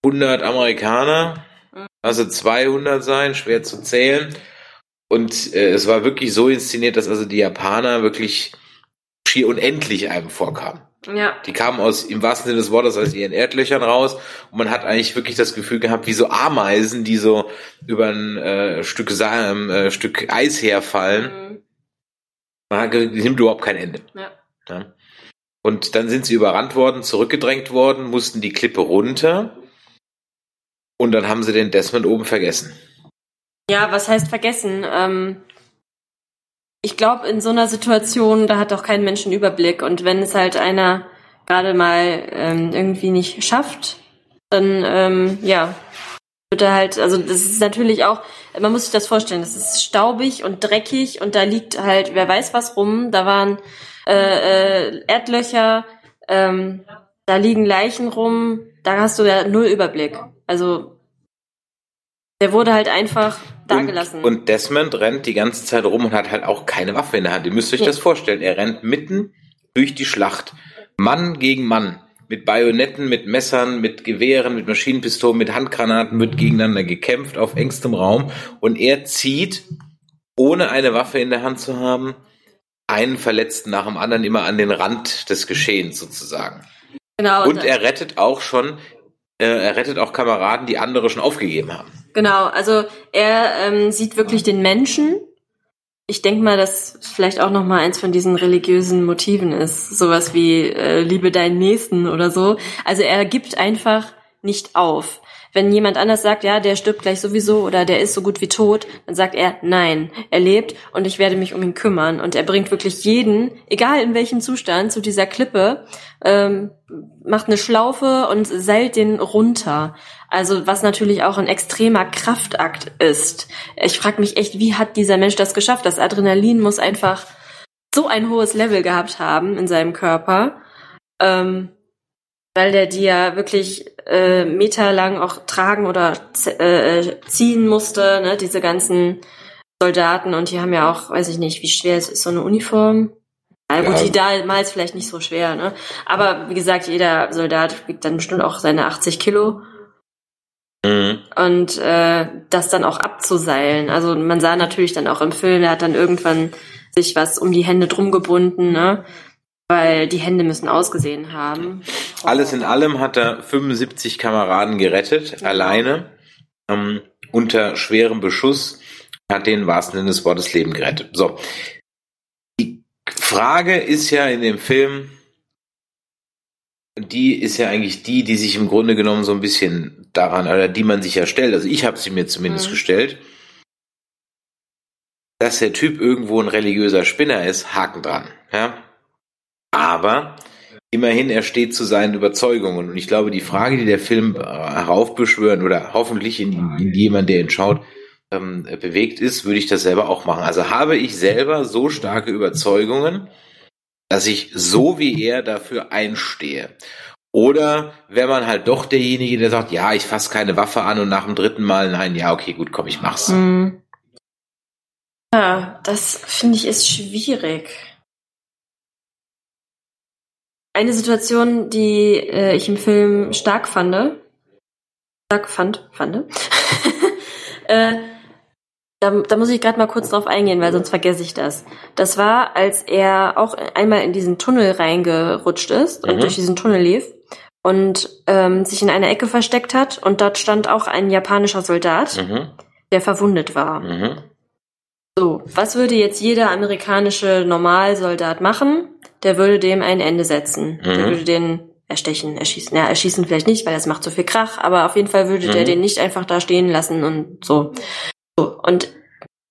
100 0.03 0.43
Amerikaner, 0.43 1.45
also 2.01 2.25
200 2.25 3.01
sein, 3.01 3.33
schwer 3.33 3.63
zu 3.63 3.81
zählen. 3.81 4.35
Und 5.09 5.53
äh, 5.53 5.69
es 5.69 5.87
war 5.87 6.03
wirklich 6.03 6.33
so 6.33 6.49
inszeniert, 6.49 6.97
dass 6.97 7.07
also 7.07 7.23
die 7.23 7.37
Japaner 7.37 8.01
wirklich 8.01 8.51
schier 9.27 9.47
unendlich 9.47 10.09
einem 10.09 10.29
vorkamen. 10.29 10.81
Ja. 11.07 11.35
Die 11.45 11.53
kamen 11.53 11.79
aus, 11.79 12.03
im 12.03 12.21
wahrsten 12.21 12.49
Sinne 12.49 12.59
des 12.59 12.69
Wortes, 12.69 12.95
aus 12.95 13.13
ihren 13.13 13.31
Erdlöchern 13.31 13.81
raus 13.81 14.15
und 14.51 14.57
man 14.57 14.69
hat 14.69 14.85
eigentlich 14.85 15.15
wirklich 15.15 15.35
das 15.35 15.55
Gefühl 15.55 15.79
gehabt, 15.79 16.05
wie 16.05 16.13
so 16.13 16.29
Ameisen, 16.29 17.03
die 17.03 17.17
so 17.17 17.49
über 17.87 18.09
ein 18.09 18.37
äh, 18.37 18.83
Stück, 18.83 19.09
Sa 19.09 19.51
äh, 19.51 19.89
Stück 19.89 20.31
Eis 20.31 20.61
herfallen. 20.61 21.31
Mhm. 21.31 21.63
Man 22.69 22.79
hat 22.79 22.93
nimmt 22.93 23.39
überhaupt 23.39 23.63
kein 23.63 23.77
Ende. 23.77 24.01
Ja. 24.13 24.31
Ja. 24.69 24.93
Und 25.63 25.95
dann 25.95 26.07
sind 26.09 26.25
sie 26.25 26.35
überrannt 26.35 26.75
worden, 26.75 27.03
zurückgedrängt 27.03 27.71
worden, 27.71 28.05
mussten 28.05 28.41
die 28.41 28.53
Klippe 28.53 28.81
runter 28.81 29.57
und 30.97 31.11
dann 31.13 31.27
haben 31.27 31.41
sie 31.41 31.53
den 31.53 31.71
Desmond 31.71 32.05
oben 32.05 32.25
vergessen. 32.25 32.77
Ja, 33.69 33.91
was 33.91 34.07
heißt 34.07 34.27
vergessen? 34.27 34.85
Ähm, 34.87 35.41
ich 36.81 36.97
glaube, 36.97 37.27
in 37.27 37.41
so 37.41 37.49
einer 37.49 37.67
Situation, 37.67 38.47
da 38.47 38.57
hat 38.57 38.71
doch 38.71 38.83
kein 38.83 39.03
Mensch 39.03 39.25
einen 39.25 39.35
Überblick. 39.35 39.83
Und 39.83 40.03
wenn 40.03 40.19
es 40.19 40.33
halt 40.33 40.57
einer 40.57 41.05
gerade 41.45 41.73
mal 41.73 42.23
ähm, 42.31 42.71
irgendwie 42.73 43.11
nicht 43.11 43.43
schafft, 43.43 43.97
dann 44.49 44.83
ähm, 44.85 45.39
ja, 45.41 45.75
wird 46.51 46.61
er 46.61 46.73
halt, 46.73 46.99
also 46.99 47.17
das 47.17 47.43
ist 47.43 47.61
natürlich 47.61 48.03
auch, 48.03 48.21
man 48.59 48.71
muss 48.71 48.83
sich 48.83 48.91
das 48.91 49.07
vorstellen, 49.07 49.41
das 49.41 49.55
ist 49.55 49.83
staubig 49.83 50.43
und 50.43 50.63
dreckig 50.63 51.21
und 51.21 51.35
da 51.35 51.43
liegt 51.43 51.79
halt, 51.79 52.13
wer 52.13 52.27
weiß 52.27 52.53
was 52.53 52.75
rum, 52.75 53.11
da 53.11 53.25
waren 53.25 53.57
äh, 54.07 54.89
äh, 54.89 55.03
Erdlöcher, 55.07 55.85
ähm, 56.27 56.83
da 57.25 57.37
liegen 57.37 57.65
Leichen 57.65 58.09
rum, 58.09 58.61
da 58.83 58.99
hast 58.99 59.19
du 59.19 59.23
ja 59.23 59.47
null 59.47 59.65
Überblick. 59.65 60.17
Also 60.47 60.97
der 62.41 62.51
wurde 62.51 62.73
halt 62.73 62.89
einfach 62.89 63.39
da 63.67 63.81
gelassen. 63.81 64.17
Und, 64.17 64.25
und 64.25 64.49
Desmond 64.49 64.95
rennt 64.95 65.25
die 65.27 65.33
ganze 65.33 65.63
Zeit 65.63 65.85
rum 65.85 66.05
und 66.05 66.11
hat 66.11 66.29
halt 66.31 66.43
auch 66.43 66.65
keine 66.65 66.95
Waffe 66.95 67.17
in 67.17 67.23
der 67.23 67.33
Hand. 67.33 67.45
Ihr 67.45 67.53
müsst 67.53 67.73
euch 67.73 67.79
Nee. 67.79 67.85
das 67.85 67.99
vorstellen. 67.99 68.41
Er 68.41 68.57
rennt 68.57 68.83
mitten 68.83 69.33
durch 69.73 69.95
die 69.95 70.05
Schlacht. 70.05 70.53
Mann 70.97 71.39
gegen 71.39 71.65
Mann. 71.65 72.01
Mit 72.27 72.45
Bajonetten, 72.45 73.07
mit 73.09 73.27
Messern, 73.27 73.79
mit 73.81 74.03
Gewehren, 74.03 74.55
mit 74.55 74.67
Maschinenpistolen, 74.67 75.37
mit 75.37 75.53
Handgranaten 75.53 76.19
wird 76.19 76.37
gegeneinander 76.37 76.83
gekämpft 76.83 77.37
auf 77.37 77.55
engstem 77.55 77.93
Raum. 77.93 78.31
Und 78.59 78.77
er 78.77 79.03
zieht, 79.05 79.63
ohne 80.37 80.69
eine 80.69 80.93
Waffe 80.93 81.19
in 81.19 81.29
der 81.29 81.43
Hand 81.43 81.59
zu 81.59 81.77
haben, 81.77 82.15
einen 82.87 83.17
Verletzten 83.17 83.69
nach 83.69 83.85
dem 83.85 83.97
anderen 83.97 84.23
immer 84.23 84.43
an 84.43 84.57
den 84.57 84.71
Rand 84.71 85.29
des 85.29 85.45
Geschehens 85.45 85.99
sozusagen. 85.99 86.65
genau, 87.17 87.45
Und 87.47 87.63
er 87.63 87.81
rettet 87.81 88.17
auch 88.17 88.41
schon, 88.41 88.79
äh, 89.37 89.45
er 89.45 89.75
rettet 89.75 89.99
auch 89.99 90.11
Kameraden, 90.13 90.65
die 90.67 90.77
andere 90.77 91.09
schon 91.09 91.21
aufgegeben 91.21 91.77
haben. 91.77 91.91
Genau, 92.13 92.45
also 92.45 92.83
er 93.11 93.67
ähm, 93.67 93.91
sieht 93.91 94.17
wirklich 94.17 94.43
den 94.43 94.61
Menschen. 94.61 95.19
Ich 96.07 96.21
denke 96.21 96.43
mal, 96.43 96.57
dass 96.57 96.99
vielleicht 97.01 97.39
auch 97.39 97.51
noch 97.51 97.63
mal 97.63 97.79
eins 97.79 97.99
von 97.99 98.11
diesen 98.11 98.35
religiösen 98.35 99.05
Motiven 99.05 99.53
ist, 99.53 99.97
sowas 99.97 100.33
wie 100.33 100.63
äh, 100.63 101.01
liebe 101.01 101.31
deinen 101.31 101.57
Nächsten 101.57 102.07
oder 102.07 102.31
so. 102.31 102.57
Also 102.83 103.01
er 103.03 103.23
gibt 103.25 103.57
einfach 103.57 104.11
nicht 104.41 104.75
auf. 104.75 105.21
Wenn 105.53 105.71
jemand 105.71 105.97
anders 105.97 106.21
sagt, 106.21 106.43
ja, 106.43 106.59
der 106.59 106.75
stirbt 106.75 107.01
gleich 107.01 107.19
sowieso 107.19 107.61
oder 107.61 107.83
der 107.83 107.99
ist 107.99 108.13
so 108.13 108.21
gut 108.21 108.39
wie 108.41 108.47
tot, 108.47 108.87
dann 109.05 109.15
sagt 109.15 109.35
er, 109.35 109.55
nein, 109.61 110.11
er 110.29 110.39
lebt 110.39 110.75
und 110.93 111.05
ich 111.05 111.19
werde 111.19 111.35
mich 111.35 111.53
um 111.53 111.61
ihn 111.61 111.73
kümmern. 111.73 112.21
Und 112.21 112.35
er 112.35 112.43
bringt 112.43 112.71
wirklich 112.71 113.03
jeden, 113.03 113.51
egal 113.67 114.01
in 114.01 114.13
welchem 114.13 114.39
Zustand, 114.39 114.91
zu 114.91 115.01
dieser 115.01 115.25
Klippe, 115.25 115.85
ähm, 116.23 116.71
macht 117.23 117.47
eine 117.47 117.57
Schlaufe 117.57 118.27
und 118.29 118.45
seilt 118.45 118.95
den 118.95 119.19
runter. 119.19 119.95
Also 120.29 120.67
was 120.67 120.83
natürlich 120.83 121.23
auch 121.23 121.37
ein 121.37 121.47
extremer 121.47 122.05
Kraftakt 122.05 122.91
ist. 122.99 123.49
Ich 123.75 123.99
frage 123.99 124.21
mich 124.21 124.37
echt, 124.37 124.57
wie 124.59 124.75
hat 124.75 124.95
dieser 124.95 125.17
Mensch 125.17 125.35
das 125.35 125.53
geschafft? 125.53 125.85
Das 125.85 125.99
Adrenalin 125.99 126.59
muss 126.61 126.79
einfach 126.79 127.25
so 127.93 128.07
ein 128.07 128.29
hohes 128.29 128.53
Level 128.53 128.81
gehabt 128.83 129.19
haben 129.19 129.57
in 129.57 129.67
seinem 129.67 129.91
Körper, 129.91 130.61
ähm, 131.21 131.69
weil 132.55 132.71
der 132.71 132.87
die 132.87 133.03
ja 133.03 133.35
wirklich 133.35 133.85
äh, 134.11 134.45
meterlang 134.45 135.17
auch 135.17 135.45
tragen 135.45 135.87
oder 135.87 136.13
äh, 136.45 137.15
ziehen 137.27 137.67
musste, 137.67 138.19
ne? 138.21 138.37
diese 138.37 138.59
ganzen 138.61 139.21
Soldaten. 139.81 140.33
Und 140.33 140.51
die 140.51 140.59
haben 140.59 140.73
ja 140.73 140.91
auch, 140.91 141.09
weiß 141.09 141.29
ich 141.29 141.37
nicht, 141.37 141.61
wie 141.63 141.69
schwer 141.69 141.97
ist, 141.97 142.11
ist 142.11 142.23
so 142.23 142.29
eine 142.29 142.41
Uniform? 142.41 143.13
Ja, 143.71 143.81
gut, 143.83 143.95
Ja. 143.97 144.03
die 144.03 144.11
damals 144.11 144.71
vielleicht 144.71 144.95
nicht 144.95 145.07
so 145.07 145.21
schwer, 145.21 145.55
ne? 145.55 145.73
Aber 146.05 146.49
wie 146.49 146.53
gesagt, 146.55 146.87
jeder 146.89 147.31
Soldat 147.31 147.87
wiegt 147.87 148.03
dann 148.03 148.17
bestimmt 148.17 148.41
auch 148.41 148.59
seine 148.59 148.85
80 148.85 149.17
Kilo 149.17 149.61
Mhm. 150.85 151.19
und 151.35 151.77
äh, 151.77 152.25
das 152.49 152.69
dann 152.69 152.83
auch 152.83 152.97
abzuseilen. 152.99 153.89
Also 153.89 154.15
man 154.15 154.39
sah 154.41 154.55
natürlich 154.55 154.93
dann 154.93 155.07
auch 155.07 155.21
im 155.21 155.31
Film, 155.31 155.61
er 155.63 155.69
hat 155.71 155.83
dann 155.83 155.93
irgendwann 155.95 156.51
sich 156.95 157.15
was 157.15 157.37
um 157.37 157.51
die 157.51 157.61
Hände 157.63 157.87
drum 157.87 158.11
gebunden, 158.11 158.71
ne? 158.73 159.05
Weil 159.71 160.07
die 160.09 160.17
Hände 160.17 160.43
müssen 160.43 160.67
ausgesehen 160.67 161.31
haben. 161.31 161.81
Alles 162.23 162.51
in 162.51 162.61
allem 162.63 162.99
hat 162.99 163.15
er 163.15 163.41
75 163.41 164.17
Kameraden 164.17 164.77
gerettet, 164.77 165.43
alleine. 165.43 166.11
Ähm, 166.69 166.99
unter 167.31 167.77
schwerem 167.77 168.19
Beschuss, 168.19 168.81
hat 169.31 169.47
den 169.47 169.67
wahrsten 169.67 169.97
Sinne 169.97 170.09
des 170.09 170.25
Wortes 170.25 170.51
Leben 170.53 170.73
gerettet. 170.73 171.11
So. 171.13 171.39
Die 172.59 172.83
Frage 173.09 173.77
ist 173.77 174.09
ja 174.09 174.27
in 174.27 174.41
dem 174.41 174.57
Film, 174.59 175.09
die 176.99 177.41
ist 177.41 177.55
ja 177.57 177.69
eigentlich 177.69 178.03
die, 178.03 178.25
die 178.25 178.35
sich 178.35 178.57
im 178.57 178.67
Grunde 178.67 178.95
genommen 178.97 179.23
so 179.23 179.31
ein 179.31 179.39
bisschen 179.39 180.09
daran, 180.11 180.47
oder 180.47 180.67
die 180.67 180.83
man 180.83 181.01
sich 181.01 181.15
ja 181.15 181.25
stellt, 181.25 181.53
also 181.53 181.69
ich 181.69 181.85
habe 181.85 181.97
sie 181.97 182.09
mir 182.09 182.27
zumindest 182.27 182.67
Mhm. 182.67 182.71
gestellt, 182.71 183.17
dass 185.39 185.59
der 185.59 185.71
Typ 185.71 186.01
irgendwo 186.01 186.41
ein 186.41 186.49
religiöser 186.49 187.05
Spinner 187.05 187.47
ist, 187.47 187.73
Haken 187.73 188.01
dran. 188.01 188.27
Ja? 188.51 188.80
Aber 190.01 190.35
immerhin, 190.89 191.29
er 191.29 191.43
steht 191.43 191.75
zu 191.75 191.83
seinen 191.83 192.15
Überzeugungen. 192.15 192.89
Und 192.89 192.97
ich 192.97 193.07
glaube, 193.07 193.29
die 193.29 193.39
Frage, 193.39 193.77
die 193.77 193.85
der 193.85 193.99
Film 193.99 194.35
äh, 194.35 194.39
heraufbeschwören 194.39 195.61
oder 195.61 195.93
hoffentlich 195.93 196.39
in, 196.39 196.53
in 196.79 196.91
jemand, 196.91 197.29
der 197.29 197.39
ihn 197.39 197.51
schaut, 197.51 197.81
ähm, 198.31 198.63
bewegt 198.63 199.19
ist, 199.19 199.45
würde 199.45 199.59
ich 199.59 199.67
das 199.67 199.83
selber 199.83 200.09
auch 200.09 200.25
machen. 200.25 200.41
Also 200.41 200.71
habe 200.71 200.97
ich 200.97 201.15
selber 201.15 201.65
so 201.65 201.89
starke 201.89 202.31
Überzeugungen, 202.31 203.27
dass 204.09 204.25
ich 204.25 204.49
so 204.55 204.97
wie 204.97 205.23
er 205.23 205.43
dafür 205.43 205.91
einstehe. 205.91 206.75
Oder 207.31 207.93
wenn 208.09 208.27
man 208.27 208.47
halt 208.47 208.67
doch 208.67 208.87
derjenige, 208.87 209.37
der 209.37 209.51
sagt, 209.51 209.71
ja, 209.71 209.93
ich 209.93 210.03
fasse 210.03 210.31
keine 210.31 210.57
Waffe 210.57 210.81
an 210.81 210.99
und 210.99 211.09
nach 211.09 211.25
dem 211.25 211.35
dritten 211.35 211.63
Mal, 211.63 211.91
nein, 211.91 212.15
ja, 212.15 212.33
okay, 212.33 212.53
gut, 212.53 212.71
komm, 212.71 212.87
ich 212.87 213.03
mach's. 213.03 213.27
Hm. 213.27 213.83
Ja, 215.33 215.79
das 215.83 216.19
finde 216.25 216.57
ich 216.57 216.65
ist 216.65 216.89
schwierig. 216.89 217.90
Eine 220.73 220.93
Situation, 220.93 221.69
die 221.69 222.15
äh, 222.15 222.55
ich 222.55 222.69
im 222.69 222.77
Film 222.77 223.33
stark 223.33 223.67
fand, 223.67 224.17
stark 225.31 225.49
fand, 225.49 225.89
fand, 225.91 226.15
äh, 227.67 227.93
da, 229.01 229.09
da 229.09 229.35
muss 229.37 229.49
ich 229.49 229.59
gerade 229.59 229.79
mal 229.79 229.87
kurz 229.87 230.09
drauf 230.09 230.27
eingehen, 230.27 230.61
weil 230.61 230.71
sonst 230.71 230.89
vergesse 230.89 231.23
ich 231.23 231.33
das. 231.33 231.65
Das 231.95 232.17
war, 232.17 232.55
als 232.55 232.83
er 232.83 233.33
auch 233.37 233.55
einmal 233.73 234.03
in 234.03 234.13
diesen 234.13 234.37
Tunnel 234.37 234.71
reingerutscht 234.71 235.71
ist 235.71 236.03
und 236.05 236.15
Mhm. 236.15 236.19
durch 236.21 236.35
diesen 236.35 236.55
Tunnel 236.55 236.81
lief 236.81 237.11
und 237.63 238.09
ähm, 238.27 238.63
sich 238.63 238.81
in 238.81 238.89
einer 238.89 239.09
Ecke 239.09 239.27
versteckt 239.27 239.73
hat 239.73 239.97
und 240.03 240.21
dort 240.21 240.37
stand 240.37 240.69
auch 240.69 240.87
ein 240.87 241.09
japanischer 241.09 241.63
Soldat, 241.63 242.15
Mhm, 242.17 242.51
der 242.91 243.01
verwundet 243.01 243.55
war. 243.55 243.79
mhm. 243.81 244.17
So, 245.17 245.41
was 245.45 245.75
würde 245.75 245.95
jetzt 245.95 246.21
jeder 246.21 246.51
amerikanische 246.51 247.43
Normalsoldat 247.45 248.41
machen? 248.41 248.87
Der 249.23 249.37
würde 249.37 249.59
dem 249.59 249.81
ein 249.81 249.99
Ende 249.99 250.23
setzen. 250.23 250.79
Der 250.83 251.05
Mhm. 251.05 251.09
würde 251.09 251.23
den 251.25 251.59
erstechen, 251.87 252.37
erschießen. 252.37 252.75
Ja, 252.75 252.87
erschießen 252.87 253.25
vielleicht 253.25 253.47
nicht, 253.47 253.65
weil 253.65 253.73
das 253.73 253.85
macht 253.85 254.03
so 254.03 254.09
viel 254.09 254.23
Krach, 254.23 254.57
aber 254.57 254.85
auf 254.85 254.95
jeden 254.95 255.09
Fall 255.09 255.27
würde 255.27 255.49
der 255.49 255.61
Mhm. 255.61 255.65
den 255.65 255.81
nicht 255.81 255.99
einfach 255.99 256.23
da 256.25 256.39
stehen 256.39 256.69
lassen 256.69 257.03
und 257.03 257.43
so. 257.43 257.73
So, 258.39 258.57
und 258.63 258.93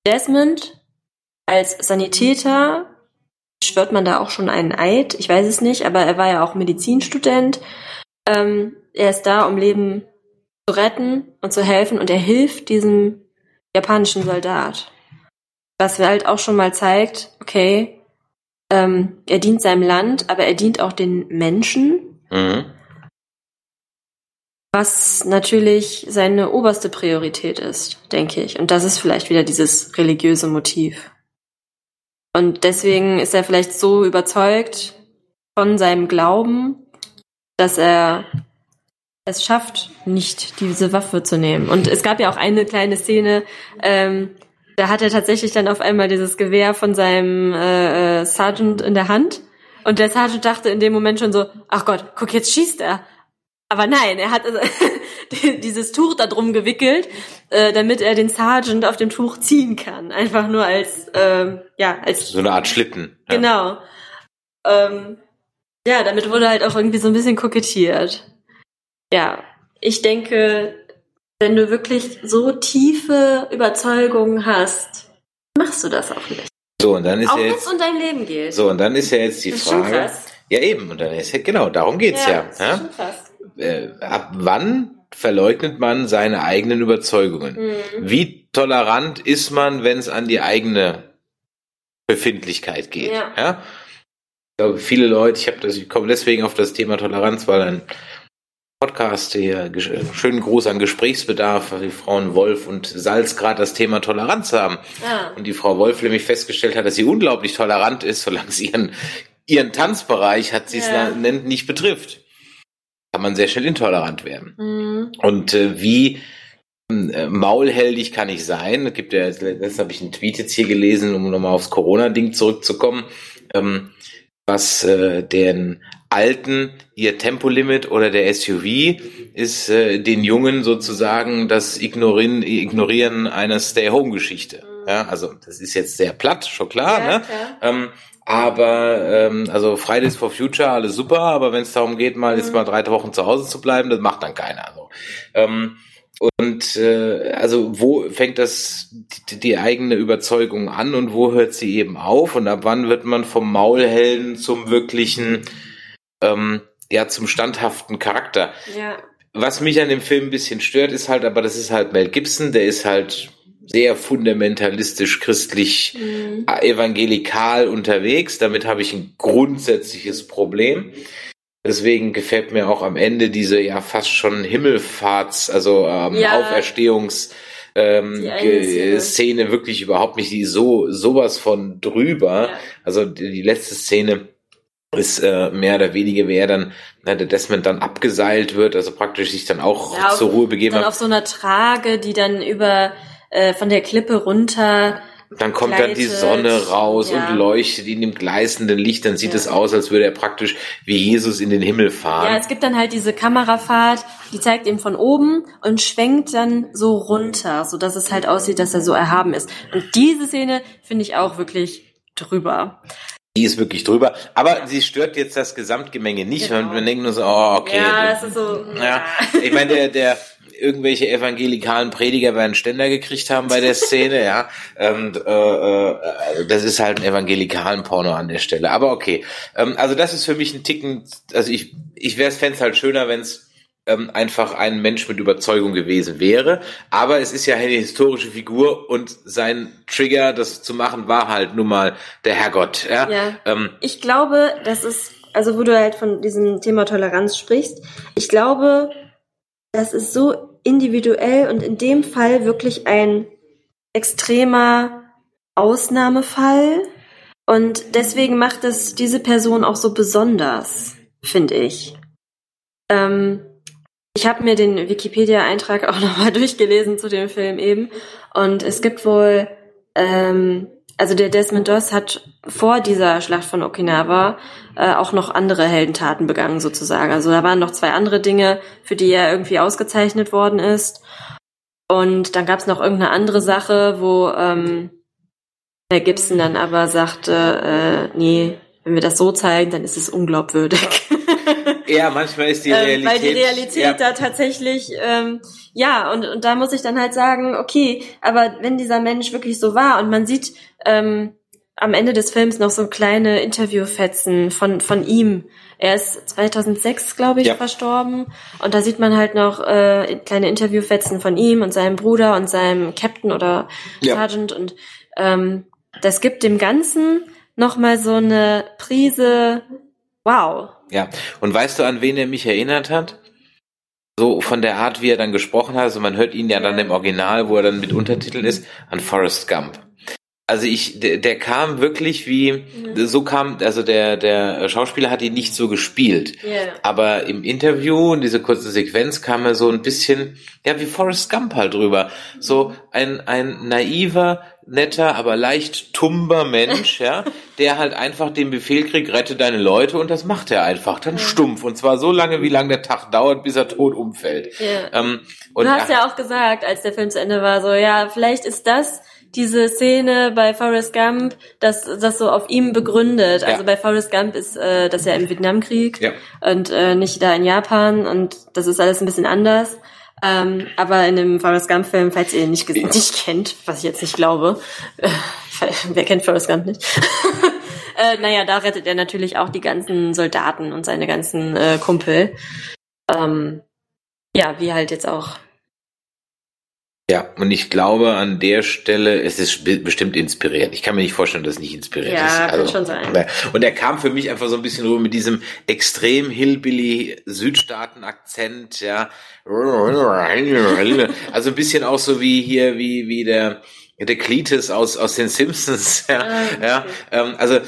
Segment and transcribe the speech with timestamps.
[0.06, 0.80] Desmond
[1.46, 2.86] als Sanitäter
[3.62, 5.14] schwört man da auch schon einen Eid?
[5.14, 7.61] Ich weiß es nicht, aber er war ja auch Medizinstudent.
[8.26, 10.04] Ähm, er ist da, um Leben
[10.66, 13.20] zu retten und zu helfen und er hilft diesem
[13.76, 14.90] japanischen Soldat.
[15.81, 17.99] Was halt auch schon mal zeigt, okay,
[18.70, 22.66] ähm, er dient seinem Land, aber er dient auch den Menschen, Mhm.
[24.72, 28.61] was natürlich seine oberste Priorität ist, denke ich.
[28.61, 31.11] Und das ist vielleicht wieder dieses religiöse Motiv.
[32.37, 34.95] Und deswegen ist er vielleicht so überzeugt
[35.59, 36.76] von seinem Glauben,
[37.57, 38.26] dass er
[39.24, 41.68] es schafft, nicht diese Waffe zu nehmen.
[41.68, 43.45] Und es gab ja auch eine kleine Szene,
[43.83, 44.37] ähm,
[44.81, 48.95] da hat er tatsächlich dann auf einmal dieses Gewehr von seinem äh, äh, Sergeant in
[48.95, 49.43] der Hand.
[49.85, 53.05] Und der Sergeant dachte in dem Moment schon so, ach Gott, guck, jetzt schießt er.
[53.68, 54.45] Aber nein, er hat
[55.62, 57.11] dieses Tuch da drum gewickelt,
[57.51, 60.12] äh, damit er den Sergeant auf dem Tuch ziehen kann.
[60.12, 63.18] Einfach nur als, ähm, ja, als So eine Art Schlitten.
[63.28, 63.35] Ja.
[63.37, 63.78] Genau.
[64.64, 65.18] Ähm,
[65.87, 68.33] ja, damit wurde halt auch irgendwie so ein bisschen kokettiert.
[69.12, 69.45] Ja,
[69.78, 70.80] ich denke,
[71.41, 75.11] wenn du wirklich so tiefe Überzeugungen hast,
[75.57, 76.49] machst du das auch nicht.
[76.80, 78.55] So, und dann ist auch ja wenn es jetzt, um dein Leben geht.
[78.55, 79.91] so, und dann ist ja jetzt die das ist Frage.
[79.91, 80.26] krass.
[80.51, 82.43] Ja, eben, und dann ist ja, genau, darum geht's ja.
[82.43, 82.74] das ja?
[82.74, 83.32] ist krass.
[83.57, 87.57] Äh, ab wann verleugnet man seine eigenen Überzeugungen?
[87.57, 88.09] Mhm.
[88.09, 91.14] Wie tolerant ist man, wenn es an die eigene
[92.07, 93.12] Befindlichkeit geht?
[93.12, 93.62] Ja.
[94.53, 97.62] Ich glaube, viele Leute, ich habe das, ich komme deswegen auf das Thema Toleranz, weil
[97.62, 97.82] ein
[98.91, 103.74] Podcast hier, gesch- schönen Gruß an Gesprächsbedarf, weil die Frauen Wolf und Salz gerade das
[103.74, 104.78] Thema Toleranz haben.
[105.07, 108.68] Ah, Und die Frau Wolf nämlich festgestellt hat, dass sie unglaublich tolerant ist, solange sie
[108.68, 108.93] ihren,
[109.47, 111.11] ihren Tanzbereich, hat sie es Ja.
[111.11, 112.20] nennt, nicht betrifft.
[113.12, 114.55] Kann man sehr schnell intolerant werden.
[114.57, 115.12] mhm.
[115.18, 116.22] Und äh, wie
[116.91, 118.87] äh, maulheldig kann ich sein?
[118.87, 122.33] Es gibt ja, letztens habe ich einen Tweet jetzt hier gelesen, um nochmal aufs Corona-Ding
[122.33, 123.05] zurückzukommen,
[123.53, 123.91] ähm,
[124.47, 129.00] was äh, den Alten ihr Tempolimit oder der SUV
[129.32, 134.64] ist äh, den Jungen sozusagen das Ignorieren, Ignorieren einer Stay-Home-Geschichte.
[134.86, 137.24] Ja, also das ist jetzt sehr platt, schon klar, Ja, ne?
[137.24, 137.58] klar.
[137.62, 137.88] Ähm,
[138.26, 142.52] aber ähm, also Fridays for Future, alles super, aber wenn es darum geht, mal jetzt
[142.52, 144.66] mal drei Wochen zu Hause zu bleiben, das macht dann keiner.
[144.74, 144.88] So.
[145.34, 145.76] Ähm,
[146.38, 148.94] und äh, also wo fängt das
[149.30, 153.04] die, die eigene Überzeugung an und wo hört sie eben auf und ab wann wird
[153.04, 155.42] man vom Maulhelden zum wirklichen,
[156.22, 156.60] ähm,
[156.90, 158.52] ja, zum standhaften Charakter?
[158.76, 158.98] Ja.
[159.32, 162.08] Was mich an dem Film ein bisschen stört, ist halt, aber das ist halt Mel
[162.08, 163.30] Gibson, der ist halt
[163.66, 166.46] sehr fundamentalistisch christlich Mhm.
[166.60, 168.38] evangelikal unterwegs.
[168.38, 170.92] Damit habe ich ein grundsätzliches Problem.
[171.64, 176.40] Deswegen gefällt mir auch am Ende diese ja fast schon Himmelfahrts, also ähm, Ja.
[176.40, 177.32] Auferstehungs
[177.76, 179.00] ähm, Ge- Szene.
[179.00, 180.32] Szene wirklich überhaupt nicht.
[180.32, 182.48] Die so sowas von drüber.
[182.50, 182.58] Ja.
[182.82, 184.26] Also die, die letzte Szene
[184.97, 186.72] ist äh, mehr oder weniger, wie er dann,
[187.05, 190.49] na, der Desmond dann abgeseilt wird, also praktisch sich dann auch Ja, auf- zur Ruhe
[190.49, 190.88] begeben Dann hat.
[190.88, 192.93] auf so einer Trage, die dann über
[193.30, 195.01] äh, von der Klippe runter
[195.38, 196.18] dann kommt dann die gleitet.
[196.18, 197.28] Sonne raus Ja.
[197.28, 199.36] und leuchtet in dem gleißenden Licht, dann sieht Ja.
[199.36, 202.36] es aus, als würde er praktisch wie Jesus in den Himmel Ja, fahren.
[202.41, 206.97] es gibt dann halt diese Kamerafahrt, die zeigt ihn von oben und schwenkt dann so
[206.97, 209.49] runter, so dass es halt aussieht, dass er so erhaben ist.
[209.72, 211.84] Und diese Szene finde ich auch wirklich
[212.16, 212.82] drüber.
[213.37, 216.62] Die ist wirklich drüber, aber sie stört jetzt das Gesamtgemenge nicht, Genau.
[216.62, 217.76] man, man denkt nur so, oh, okay.
[217.76, 218.64] Ja, das ist so.
[218.76, 219.05] Ja,
[219.41, 220.18] ich meine, der, der
[220.59, 224.49] irgendwelche evangelikalen Prediger werden Ständer gekriegt haben bei der Szene, ja.
[224.76, 228.70] Und, äh, äh, das ist halt ein evangelikalen Porno an der Stelle.
[228.72, 229.24] Aber okay.
[229.57, 232.76] Ähm, also das ist für mich ein Ticken, also ich, ich wäre es fände halt
[232.76, 233.49] schöner, wenn es
[233.91, 236.61] ähm, einfach ein Mensch mit Überzeugung gewesen wäre.
[236.91, 241.57] Aber es ist ja eine historische Figur und sein Trigger, das zu machen, war halt
[241.57, 242.86] nun mal der Herrgott.
[242.88, 243.11] Ja.
[243.11, 243.36] Ja.
[243.45, 247.82] Ähm, Ich glaube, das ist, also wo du halt von diesem Thema Toleranz sprichst,
[248.14, 248.91] ich glaube,
[249.72, 253.26] das ist so individuell und in dem Fall wirklich ein
[253.93, 255.03] extremer
[255.57, 256.82] Ausnahmefall.
[257.47, 261.97] Und deswegen macht es diese Person auch so besonders, finde ich.
[262.88, 263.49] Ähm,
[264.16, 267.90] ich habe mir den Wikipedia-Eintrag auch nochmal durchgelesen zu dem Film eben.
[268.34, 269.48] Und es gibt wohl,
[269.94, 274.38] ähm, also der Desmond Doss hat vor dieser Schlacht von Okinawa
[274.76, 277.12] äh, auch noch andere Heldentaten begangen sozusagen.
[277.12, 281.02] Also da waren noch zwei andere Dinge, für die er irgendwie ausgezeichnet worden ist.
[281.88, 284.90] Und dann gab es noch irgendeine andere Sache, wo ähm,
[285.90, 290.08] der Gibson dann aber sagte, äh, nee, wenn wir das so zeigen, dann ist es
[290.08, 291.08] unglaubwürdig.
[291.91, 293.07] Ja, manchmal ist die Ähm, Realität.
[293.12, 295.41] weil die Realität ja, da tatsächlich, ähm,
[295.72, 299.59] ja, und, und da muss ich dann halt sagen, okay, aber wenn dieser Mensch wirklich
[299.61, 300.53] so war und man sieht
[300.86, 301.34] ähm,
[301.76, 305.45] am Ende des Films noch so kleine Interviewfetzen von, von ihm.
[305.78, 307.55] Er ist 2006, glaube ich, Ja.
[307.55, 308.26] verstorben.
[308.62, 312.51] Und da sieht man halt noch äh, kleine Interviewfetzen von ihm und seinem Bruder und
[312.51, 313.66] seinem Captain oder
[314.03, 314.14] Ja.
[314.16, 314.53] Sergeant.
[314.53, 314.74] Und
[315.16, 315.64] ähm,
[316.03, 317.24] das gibt dem Ganzen
[317.57, 319.62] nochmal so eine Prise,
[320.22, 320.68] wow.
[320.91, 321.09] Ja,
[321.41, 323.20] und weißt du, an wen er mich erinnert hat?
[324.18, 326.78] So von der Art, wie er dann gesprochen hat, also man hört ihn ja dann
[326.78, 329.78] im Original, wo er dann mit Untertiteln ist, an Forrest Gump.
[330.51, 332.64] Also ich, der, der kam wirklich wie,
[332.96, 336.42] so kam, also der, der Schauspieler hat ihn nicht so gespielt.
[336.42, 336.72] Yeah.
[336.82, 341.30] Aber im Interview, in diese kurze Sequenz, kam er so ein bisschen, ja, wie Forrest
[341.30, 342.11] Gump halt drüber.
[342.40, 347.22] So ein, ein naiver, netter, aber leicht tumber Mensch, ja,
[347.59, 351.18] der halt einfach den Befehl kriegt, rette deine Leute und das macht er einfach, dann
[351.18, 351.62] stumpf.
[351.62, 354.59] Und zwar so lange, wie lange der Tag dauert, bis er tot umfällt.
[354.59, 355.01] Ja.
[355.01, 355.20] Ähm,
[355.55, 358.66] Du hast ja auch gesagt, als der Film zu Ende war, so, ja, vielleicht ist
[358.66, 359.01] das
[359.35, 363.45] diese Szene bei Forrest Gump, das, das so auf ihm begründet.
[363.45, 363.62] Also Ja.
[363.64, 366.12] bei Forrest Gump ist äh, das ja im Vietnamkrieg Ja.
[366.41, 369.78] und äh, nicht da in Japan und das ist alles ein bisschen anders.
[370.22, 373.85] Ähm, aber in dem Forrest Gump-Film, falls ihr ihn nicht, ges- nicht kennt, was ich
[373.85, 374.61] jetzt nicht glaube,
[374.99, 375.09] äh,
[375.95, 376.85] wer kennt Forrest Gump nicht?
[377.97, 382.35] äh, naja, da rettet er natürlich auch die ganzen Soldaten und seine ganzen äh, Kumpel.
[383.11, 383.62] Ähm,
[384.37, 385.39] ja, wie halt jetzt auch
[387.11, 390.72] Ja, und ich glaube an der Stelle, es ist be- bestimmt inspiriert.
[390.72, 392.50] Ich kann mir nicht vorstellen, dass es nicht inspiriert Ja, ist.
[392.52, 393.12] kann schon sein.
[393.12, 393.26] ne.
[393.52, 398.80] Und er kam für mich einfach so ein bisschen rüber mit diesem extrem Hillbilly Südstaaten-Akzent,
[398.80, 399.11] ja.
[401.32, 403.62] Also ein bisschen auch so wie hier, wie, wie der,
[403.98, 406.20] der Cletus aus, aus den Simpsons, ja.
[406.22, 407.61] Ah, ja ähm, also,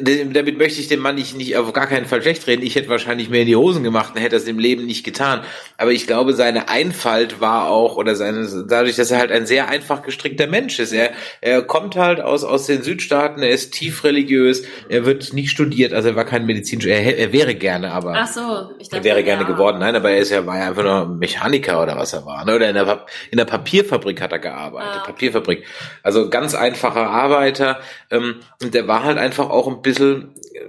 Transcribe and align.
damit 0.00 0.56
möchte 0.56 0.80
ich 0.80 0.88
dem 0.88 1.00
Mann 1.00 1.16
nicht, 1.16 1.36
nicht 1.36 1.54
auf 1.58 1.70
gar 1.74 1.86
keinen 1.86 2.06
Fall 2.06 2.22
schlecht 2.22 2.46
reden. 2.46 2.62
Ich 2.62 2.76
hätte 2.76 2.88
wahrscheinlich 2.88 3.28
mehr 3.28 3.42
in 3.42 3.46
die 3.46 3.56
Hosen 3.56 3.84
gemacht 3.84 4.14
und 4.14 4.20
hätte 4.22 4.36
das 4.36 4.44
im 4.44 4.58
Leben 4.58 4.86
nicht 4.86 5.04
getan. 5.04 5.42
Aber 5.76 5.92
ich 5.92 6.06
glaube, 6.06 6.32
seine 6.32 6.70
Einfalt 6.70 7.42
war 7.42 7.68
auch, 7.68 7.96
oder 7.96 8.16
seine, 8.16 8.64
dadurch, 8.66 8.96
dass 8.96 9.10
er 9.10 9.18
halt 9.18 9.30
ein 9.30 9.44
sehr 9.44 9.68
einfach 9.68 10.02
gestrickter 10.02 10.46
Mensch 10.46 10.78
ist. 10.78 10.92
Er, 10.92 11.10
er 11.42 11.60
kommt 11.60 11.96
halt 11.96 12.22
aus, 12.22 12.42
aus 12.42 12.64
den 12.64 12.82
Südstaaten, 12.82 13.42
er 13.42 13.50
ist 13.50 13.74
tief 13.74 14.02
religiös, 14.02 14.64
er 14.88 15.04
wird 15.04 15.34
nicht 15.34 15.50
studiert, 15.50 15.92
also 15.92 16.08
er 16.08 16.16
war 16.16 16.24
kein 16.24 16.46
Medizin, 16.46 16.80
er, 16.80 17.18
er 17.18 17.32
wäre 17.34 17.54
gerne, 17.54 17.92
aber. 17.92 18.14
Ach 18.16 18.26
so, 18.26 18.70
ich 18.78 18.88
dachte, 18.88 18.96
Er 18.96 19.04
wäre 19.04 19.22
gerne 19.22 19.42
ja. 19.42 19.48
geworden. 19.48 19.78
Nein, 19.78 19.94
aber 19.94 20.10
er 20.10 20.20
ist 20.20 20.30
ja, 20.30 20.46
war 20.46 20.58
ja 20.58 20.68
einfach 20.68 20.84
nur 20.84 21.06
Mechaniker 21.16 21.82
oder 21.82 21.98
was 21.98 22.14
er 22.14 22.24
war. 22.24 22.46
Ne? 22.46 22.54
Oder 22.54 22.70
in 22.70 22.74
der, 22.76 23.04
in 23.30 23.36
der 23.36 23.44
Papierfabrik 23.44 24.22
hat 24.22 24.32
er 24.32 24.38
gearbeitet. 24.38 25.00
Ah. 25.02 25.04
Papierfabrik. 25.04 25.66
Also 26.02 26.30
ganz 26.30 26.54
einfacher 26.54 27.10
Arbeiter. 27.10 27.80
Ähm, 28.10 28.36
und 28.62 28.72
der 28.72 28.88
war 28.88 29.04
halt 29.04 29.18
einfach 29.18 29.33
auch 29.38 29.68
ein 29.68 29.82
bisschen 29.82 30.34
äh, 30.54 30.68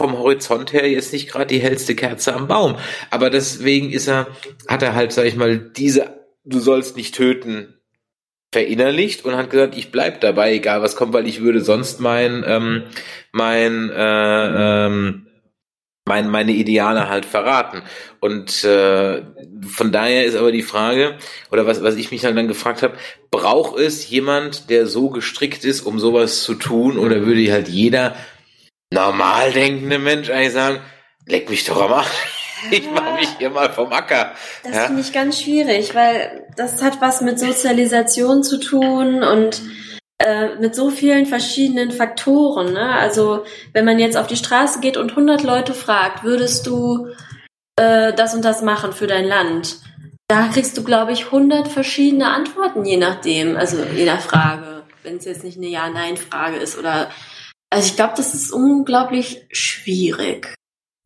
vom 0.00 0.18
Horizont 0.18 0.72
her 0.72 0.88
jetzt 0.88 1.12
nicht 1.12 1.30
gerade 1.30 1.46
die 1.46 1.60
hellste 1.60 1.94
Kerze 1.94 2.34
am 2.34 2.48
Baum. 2.48 2.76
Aber 3.10 3.30
deswegen 3.30 3.90
ist 3.90 4.08
er, 4.08 4.28
hat 4.68 4.82
er 4.82 4.94
halt, 4.94 5.12
sag 5.12 5.26
ich 5.26 5.36
mal, 5.36 5.58
diese 5.58 6.18
Du 6.44 6.60
sollst 6.60 6.96
nicht 6.96 7.14
töten 7.14 7.74
verinnerlicht 8.54 9.24
und 9.24 9.36
hat 9.36 9.50
gesagt, 9.50 9.76
ich 9.76 9.90
bleib 9.90 10.22
dabei, 10.22 10.54
egal 10.54 10.80
was 10.80 10.96
kommt, 10.96 11.12
weil 11.12 11.26
ich 11.28 11.42
würde 11.42 11.60
sonst 11.60 12.00
mein, 12.00 12.42
ähm, 12.46 12.84
mein, 13.32 13.90
äh, 13.90 14.86
ähm, 14.86 15.27
mein, 16.08 16.28
meine 16.28 16.52
Ideale 16.52 17.08
halt 17.08 17.24
verraten. 17.24 17.82
Und 18.18 18.64
äh, 18.64 19.22
von 19.68 19.92
daher 19.92 20.24
ist 20.24 20.34
aber 20.34 20.50
die 20.50 20.62
Frage, 20.62 21.16
oder 21.52 21.66
was, 21.66 21.82
was 21.84 21.94
ich 21.94 22.10
mich 22.10 22.22
dann, 22.22 22.34
dann 22.34 22.48
gefragt 22.48 22.82
habe, 22.82 22.96
braucht 23.30 23.78
es 23.78 24.08
jemand, 24.10 24.70
der 24.70 24.86
so 24.86 25.10
gestrickt 25.10 25.64
ist, 25.64 25.82
um 25.82 26.00
sowas 26.00 26.42
zu 26.42 26.54
tun, 26.54 26.98
oder 26.98 27.24
würde 27.24 27.52
halt 27.52 27.68
jeder 27.68 28.16
normal 28.90 29.52
denkende 29.52 29.98
Mensch 29.98 30.30
eigentlich 30.30 30.52
sagen, 30.52 30.80
leck 31.26 31.48
mich 31.48 31.64
doch 31.64 31.80
am 31.80 31.92
Arsch. 31.92 32.08
Ich 32.72 32.90
mach 32.92 33.14
mich 33.14 33.28
hier 33.38 33.50
mal 33.50 33.70
vom 33.72 33.92
Acker. 33.92 34.32
Das 34.64 34.74
Ja? 34.74 34.86
finde 34.86 35.00
ich 35.02 35.12
ganz 35.12 35.40
schwierig, 35.40 35.94
weil 35.94 36.44
das 36.56 36.82
hat 36.82 37.00
was 37.00 37.20
mit 37.20 37.38
Sozialisation 37.38 38.42
zu 38.42 38.58
tun 38.58 39.22
und 39.22 39.62
äh, 40.18 40.56
mit 40.56 40.74
so 40.74 40.90
vielen 40.90 41.26
verschiedenen 41.26 41.90
Faktoren. 41.90 42.72
Ne? 42.72 42.90
Also 42.92 43.44
wenn 43.72 43.84
man 43.84 43.98
jetzt 43.98 44.16
auf 44.16 44.26
die 44.26 44.36
Straße 44.36 44.80
geht 44.80 44.96
und 44.96 45.10
100 45.10 45.42
Leute 45.42 45.74
fragt, 45.74 46.24
würdest 46.24 46.66
du 46.66 47.08
äh, 47.76 48.12
das 48.12 48.34
und 48.34 48.44
das 48.44 48.62
machen 48.62 48.92
für 48.92 49.06
dein 49.06 49.24
Land? 49.24 49.78
Da 50.28 50.48
kriegst 50.48 50.76
du, 50.76 50.84
glaube 50.84 51.12
ich, 51.12 51.26
100 51.26 51.68
verschiedene 51.68 52.30
Antworten, 52.30 52.84
je 52.84 52.98
nachdem, 52.98 53.56
also 53.56 53.78
je 53.96 54.04
nach 54.04 54.20
Frage. 54.20 54.82
wenn 55.02 55.16
es 55.16 55.24
jetzt 55.24 55.44
nicht 55.44 55.56
eine 55.56 55.68
Ja-Nein-Frage 55.68 56.56
ist 56.56 56.76
oder 56.78 57.08
also 57.70 57.86
ich 57.86 57.96
glaube, 57.96 58.14
das 58.16 58.34
ist 58.34 58.50
unglaublich 58.50 59.46
schwierig. 59.50 60.54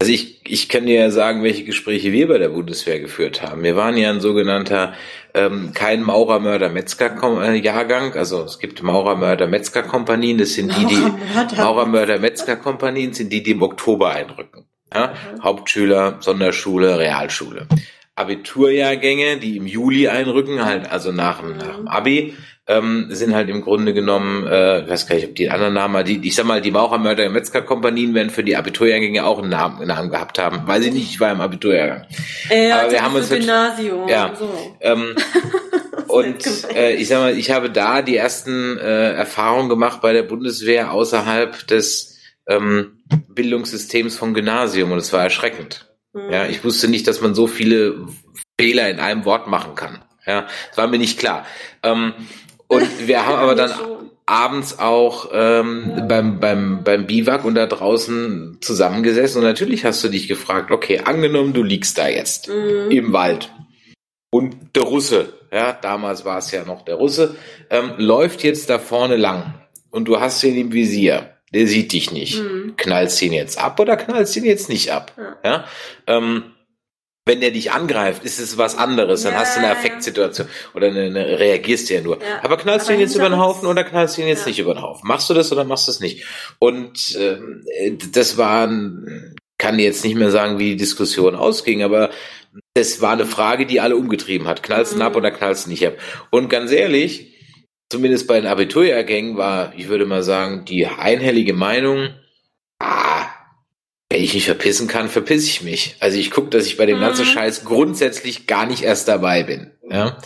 Also 0.02 0.12
ich, 0.14 0.40
ich 0.42 0.68
kann 0.68 0.86
dir 0.86 0.98
ja 0.98 1.12
sagen, 1.12 1.44
welche 1.44 1.62
Gespräche 1.62 2.10
wir 2.10 2.26
bei 2.26 2.38
der 2.38 2.48
Bundeswehr 2.48 2.98
geführt 2.98 3.40
haben. 3.40 3.62
Wir 3.62 3.76
waren 3.76 3.96
ja 3.96 4.10
ein 4.10 4.20
sogenannter 4.20 4.94
ähm, 5.32 5.70
kein 5.74 6.02
Maurer-Mörder-Metzger-Jahrgang. 6.02 8.14
Also 8.14 8.42
es 8.42 8.58
gibt 8.58 8.82
Maurer-Mörder-Metzger-Kompanien. 8.82 10.38
Das 10.38 10.54
sind 10.54 10.76
die, 10.76 10.86
die 10.86 10.96
Maurer-Mörder-Metzger-Kompanien 11.56 13.12
sind 13.12 13.32
die, 13.32 13.44
die 13.44 13.52
im 13.52 13.62
Oktober 13.62 14.10
einrücken. 14.10 14.66
Ja? 14.92 15.14
Mhm. 15.36 15.44
Hauptschüler, 15.44 16.16
Sonderschule, 16.18 16.98
Realschule. 16.98 17.68
Abiturjahrgänge, 18.16 19.36
die 19.36 19.56
im 19.56 19.68
Juli 19.68 20.08
einrücken, 20.08 20.64
halt 20.64 20.90
also 20.90 21.12
nach 21.12 21.42
dem, 21.42 21.58
nach 21.58 21.76
dem 21.76 21.86
Abi, 21.86 22.34
ähm, 22.68 23.06
sind 23.10 23.34
halt 23.34 23.48
im 23.48 23.60
Grunde 23.60 23.92
genommen, 23.92 24.46
äh, 24.46 24.82
ich 24.82 24.88
weiß 24.88 25.06
gar 25.08 25.16
nicht, 25.16 25.26
ob 25.26 25.34
die 25.34 25.50
anderen 25.50 25.74
Namen, 25.74 26.04
die, 26.04 26.20
ich 26.26 26.34
sag 26.36 26.46
mal, 26.46 26.60
die 26.60 26.70
Mauchermörder 26.70 27.26
und 27.26 27.32
Metzgerkompanien 27.32 28.14
werden 28.14 28.30
für 28.30 28.44
die 28.44 28.56
Abiturjahrgänge 28.56 29.24
auch 29.24 29.40
einen 29.40 29.50
Namen, 29.50 29.78
einen 29.78 29.88
Namen 29.88 30.10
gehabt 30.10 30.38
haben. 30.38 30.66
Weiß 30.66 30.84
ich 30.84 30.92
nicht, 30.92 31.10
ich 31.10 31.18
war 31.18 31.32
im 31.32 31.40
Abiturjahrgang. 31.40 32.06
Ja, 32.50 32.82
Aber 32.82 32.92
wir 32.92 33.02
haben 33.02 33.16
uns 33.16 33.30
Gymnasium. 33.30 34.08
Ja. 34.08 34.34
So. 34.36 34.76
Ähm, 34.80 35.16
und 36.06 36.74
äh, 36.74 36.94
ich 36.94 37.08
sag 37.08 37.18
mal, 37.18 37.36
ich 37.36 37.50
habe 37.50 37.68
da 37.68 38.00
die 38.00 38.16
ersten 38.16 38.78
äh, 38.78 39.12
Erfahrungen 39.12 39.68
gemacht 39.68 40.00
bei 40.00 40.12
der 40.12 40.22
Bundeswehr 40.22 40.92
außerhalb 40.92 41.66
des 41.66 42.16
ähm, 42.46 43.02
Bildungssystems 43.28 44.16
vom 44.16 44.34
Gymnasium 44.34 44.92
und 44.92 44.98
es 44.98 45.12
war 45.12 45.24
erschreckend. 45.24 45.92
Mhm. 46.12 46.30
Ja, 46.30 46.46
ich 46.46 46.62
wusste 46.62 46.86
nicht, 46.86 47.08
dass 47.08 47.20
man 47.20 47.34
so 47.34 47.48
viele 47.48 48.06
Fehler 48.58 48.88
in 48.88 49.00
einem 49.00 49.24
Wort 49.24 49.48
machen 49.48 49.74
kann. 49.74 50.04
Ja, 50.26 50.46
das 50.68 50.78
war 50.78 50.86
mir 50.86 50.98
nicht 50.98 51.18
klar. 51.18 51.44
Ähm, 51.82 52.14
und 52.72 53.06
wir 53.06 53.26
haben 53.26 53.36
aber 53.36 53.54
dann 53.54 53.72
abends 54.26 54.78
auch 54.78 55.30
ähm, 55.32 56.04
beim, 56.08 56.40
beim, 56.40 56.84
beim 56.84 57.06
Biwak 57.06 57.44
und 57.44 57.54
da 57.54 57.66
draußen 57.66 58.58
zusammengesessen 58.60 59.40
und 59.40 59.44
natürlich 59.44 59.84
hast 59.84 60.02
du 60.04 60.08
dich 60.08 60.28
gefragt, 60.28 60.70
okay, 60.70 61.00
angenommen, 61.04 61.52
du 61.52 61.62
liegst 61.62 61.98
da 61.98 62.08
jetzt 62.08 62.48
mhm. 62.48 62.90
im 62.90 63.12
Wald 63.12 63.50
und 64.30 64.74
der 64.74 64.84
Russe, 64.84 65.32
ja, 65.52 65.72
damals 65.72 66.24
war 66.24 66.38
es 66.38 66.50
ja 66.50 66.64
noch 66.64 66.82
der 66.84 66.94
Russe, 66.94 67.36
ähm, 67.68 67.92
läuft 67.98 68.42
jetzt 68.42 68.70
da 68.70 68.78
vorne 68.78 69.16
lang 69.16 69.54
und 69.90 70.06
du 70.06 70.20
hast 70.20 70.42
ihn 70.44 70.56
im 70.56 70.72
Visier. 70.72 71.28
Der 71.52 71.66
sieht 71.66 71.92
dich 71.92 72.10
nicht. 72.10 72.42
Mhm. 72.42 72.76
Knallst 72.78 73.20
ihn 73.20 73.34
jetzt 73.34 73.58
ab 73.58 73.78
oder 73.78 73.98
knallst 73.98 74.34
ihn 74.36 74.44
jetzt 74.44 74.70
nicht 74.70 74.90
ab? 74.90 75.12
Ja. 75.18 75.36
ja? 75.44 75.64
Ähm, 76.06 76.44
wenn 77.24 77.40
der 77.40 77.52
dich 77.52 77.70
angreift, 77.70 78.24
ist 78.24 78.40
es 78.40 78.58
was 78.58 78.76
anderes. 78.76 79.22
Dann 79.22 79.34
ja, 79.34 79.40
hast 79.40 79.56
du 79.56 79.60
eine 79.60 79.70
Affektsituation 79.70 80.48
oder 80.74 80.88
eine, 80.88 81.02
eine, 81.02 81.38
reagierst 81.38 81.88
du 81.88 81.94
ja 81.94 82.00
nur. 82.00 82.20
Ja, 82.20 82.42
aber 82.42 82.56
knallst 82.56 82.86
aber 82.86 82.96
du 82.96 83.00
ihn 83.00 83.06
jetzt 83.06 83.14
über 83.14 83.28
den 83.28 83.38
Haufen 83.38 83.68
oder 83.68 83.84
knallst 83.84 84.16
du 84.16 84.22
ihn 84.22 84.28
jetzt 84.28 84.42
ja. 84.42 84.48
nicht 84.48 84.58
über 84.58 84.74
den 84.74 84.82
Haufen? 84.82 85.06
Machst 85.06 85.30
du 85.30 85.34
das 85.34 85.52
oder 85.52 85.64
machst 85.64 85.86
du 85.86 85.92
es 85.92 86.00
nicht? 86.00 86.24
Und 86.58 87.14
äh, 87.14 87.38
das 88.12 88.38
war, 88.38 88.68
kann 89.58 89.78
jetzt 89.78 90.04
nicht 90.04 90.16
mehr 90.16 90.32
sagen, 90.32 90.58
wie 90.58 90.70
die 90.70 90.76
Diskussion 90.76 91.36
ausging, 91.36 91.82
aber 91.82 92.10
das 92.74 93.00
war 93.00 93.12
eine 93.12 93.26
Frage, 93.26 93.66
die 93.66 93.80
alle 93.80 93.96
umgetrieben 93.96 94.48
hat. 94.48 94.62
Knallst 94.62 94.92
du 94.92 94.96
mhm. 94.96 95.02
ab 95.02 95.16
oder 95.16 95.30
knallst 95.30 95.66
du 95.66 95.70
nicht 95.70 95.86
ab? 95.86 95.94
Und 96.30 96.48
ganz 96.48 96.72
ehrlich, 96.72 97.32
zumindest 97.88 98.26
bei 98.26 98.40
den 98.40 98.48
Abiturjahrgängen 98.48 99.36
war, 99.36 99.72
ich 99.76 99.88
würde 99.88 100.06
mal 100.06 100.24
sagen, 100.24 100.64
die 100.64 100.86
einhellige 100.86 101.52
Meinung, 101.52 102.10
ah, 102.80 103.26
wenn 104.12 104.22
ich 104.22 104.34
nicht 104.34 104.44
verpissen 104.44 104.88
kann, 104.88 105.08
verpiss 105.08 105.46
ich 105.46 105.62
mich. 105.62 105.96
Also 106.00 106.18
ich 106.18 106.30
gucke, 106.30 106.50
dass 106.50 106.66
ich 106.66 106.76
bei 106.76 106.84
dem 106.84 106.98
mhm. 106.98 107.02
ganzen 107.02 107.24
Scheiß 107.24 107.64
grundsätzlich 107.64 108.46
gar 108.46 108.66
nicht 108.66 108.82
erst 108.82 109.08
dabei 109.08 109.42
bin. 109.42 109.70
Ja. 109.88 110.18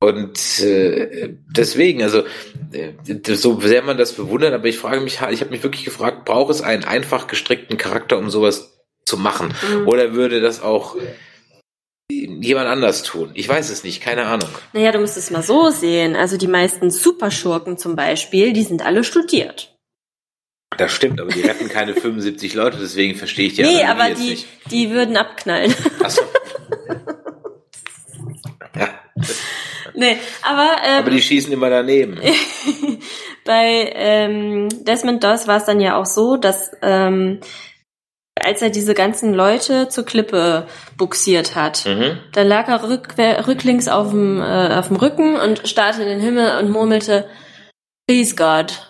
Und 0.00 0.60
äh, 0.60 1.34
deswegen, 1.48 2.04
also 2.04 2.22
äh, 2.70 2.92
so 3.34 3.60
sehr 3.60 3.82
man 3.82 3.98
das 3.98 4.12
bewundert, 4.12 4.54
aber 4.54 4.66
ich 4.66 4.78
frage 4.78 5.00
mich, 5.00 5.14
ich 5.32 5.40
habe 5.40 5.50
mich 5.50 5.64
wirklich 5.64 5.84
gefragt, 5.84 6.26
braucht 6.26 6.52
es 6.52 6.62
einen 6.62 6.84
einfach 6.84 7.26
gestrickten 7.26 7.76
Charakter, 7.76 8.18
um 8.18 8.30
sowas 8.30 8.78
zu 9.04 9.16
machen? 9.16 9.52
Mhm. 9.68 9.88
Oder 9.88 10.12
würde 10.12 10.40
das 10.40 10.62
auch 10.62 10.94
jemand 12.08 12.68
anders 12.68 13.02
tun? 13.02 13.32
Ich 13.34 13.48
weiß 13.48 13.68
es 13.70 13.82
nicht, 13.82 14.00
keine 14.00 14.26
Ahnung. 14.26 14.50
Naja, 14.72 14.92
du 14.92 15.00
musst 15.00 15.16
es 15.16 15.32
mal 15.32 15.42
so 15.42 15.70
sehen. 15.70 16.14
Also 16.14 16.36
die 16.36 16.46
meisten 16.46 16.92
Superschurken 16.92 17.78
zum 17.78 17.96
Beispiel, 17.96 18.52
die 18.52 18.62
sind 18.62 18.86
alle 18.86 19.02
studiert. 19.02 19.76
Das 20.76 20.92
stimmt, 20.92 21.20
aber 21.20 21.30
die 21.30 21.40
retten 21.40 21.68
keine 21.68 21.94
75 22.00 22.54
Leute, 22.54 22.78
deswegen 22.80 23.16
verstehe 23.16 23.46
ich 23.46 23.54
die 23.54 23.62
Nee, 23.62 23.84
aber 23.84 24.10
die, 24.10 24.30
nicht. 24.30 24.46
die 24.70 24.90
würden 24.90 25.16
abknallen. 25.16 25.74
Ach 26.02 26.10
so. 26.10 26.22
ja. 28.76 28.88
Nee, 29.94 30.16
aber. 30.42 30.76
Ähm, 30.84 30.98
aber 30.98 31.10
die 31.10 31.22
schießen 31.22 31.52
immer 31.52 31.70
daneben. 31.70 32.20
bei 33.44 33.92
ähm, 33.94 34.68
Desmond 34.84 35.24
Doss 35.24 35.48
war 35.48 35.56
es 35.56 35.64
dann 35.64 35.80
ja 35.80 35.96
auch 35.96 36.06
so, 36.06 36.36
dass 36.36 36.70
ähm, 36.82 37.40
als 38.40 38.62
er 38.62 38.70
diese 38.70 38.94
ganzen 38.94 39.34
Leute 39.34 39.88
zur 39.88 40.04
Klippe 40.04 40.66
buxiert 40.96 41.54
hat, 41.54 41.84
mhm. 41.86 42.18
da 42.32 42.42
lag 42.42 42.68
er 42.68 42.88
rückwär, 42.88 43.46
rücklings 43.46 43.88
auf 43.88 44.10
dem, 44.10 44.40
äh, 44.40 44.74
auf 44.76 44.88
dem 44.88 44.96
Rücken 44.96 45.36
und 45.36 45.66
starrte 45.66 46.02
in 46.02 46.08
den 46.08 46.20
Himmel 46.20 46.58
und 46.58 46.70
murmelte, 46.70 47.28
Please 48.06 48.36
God, 48.36 48.87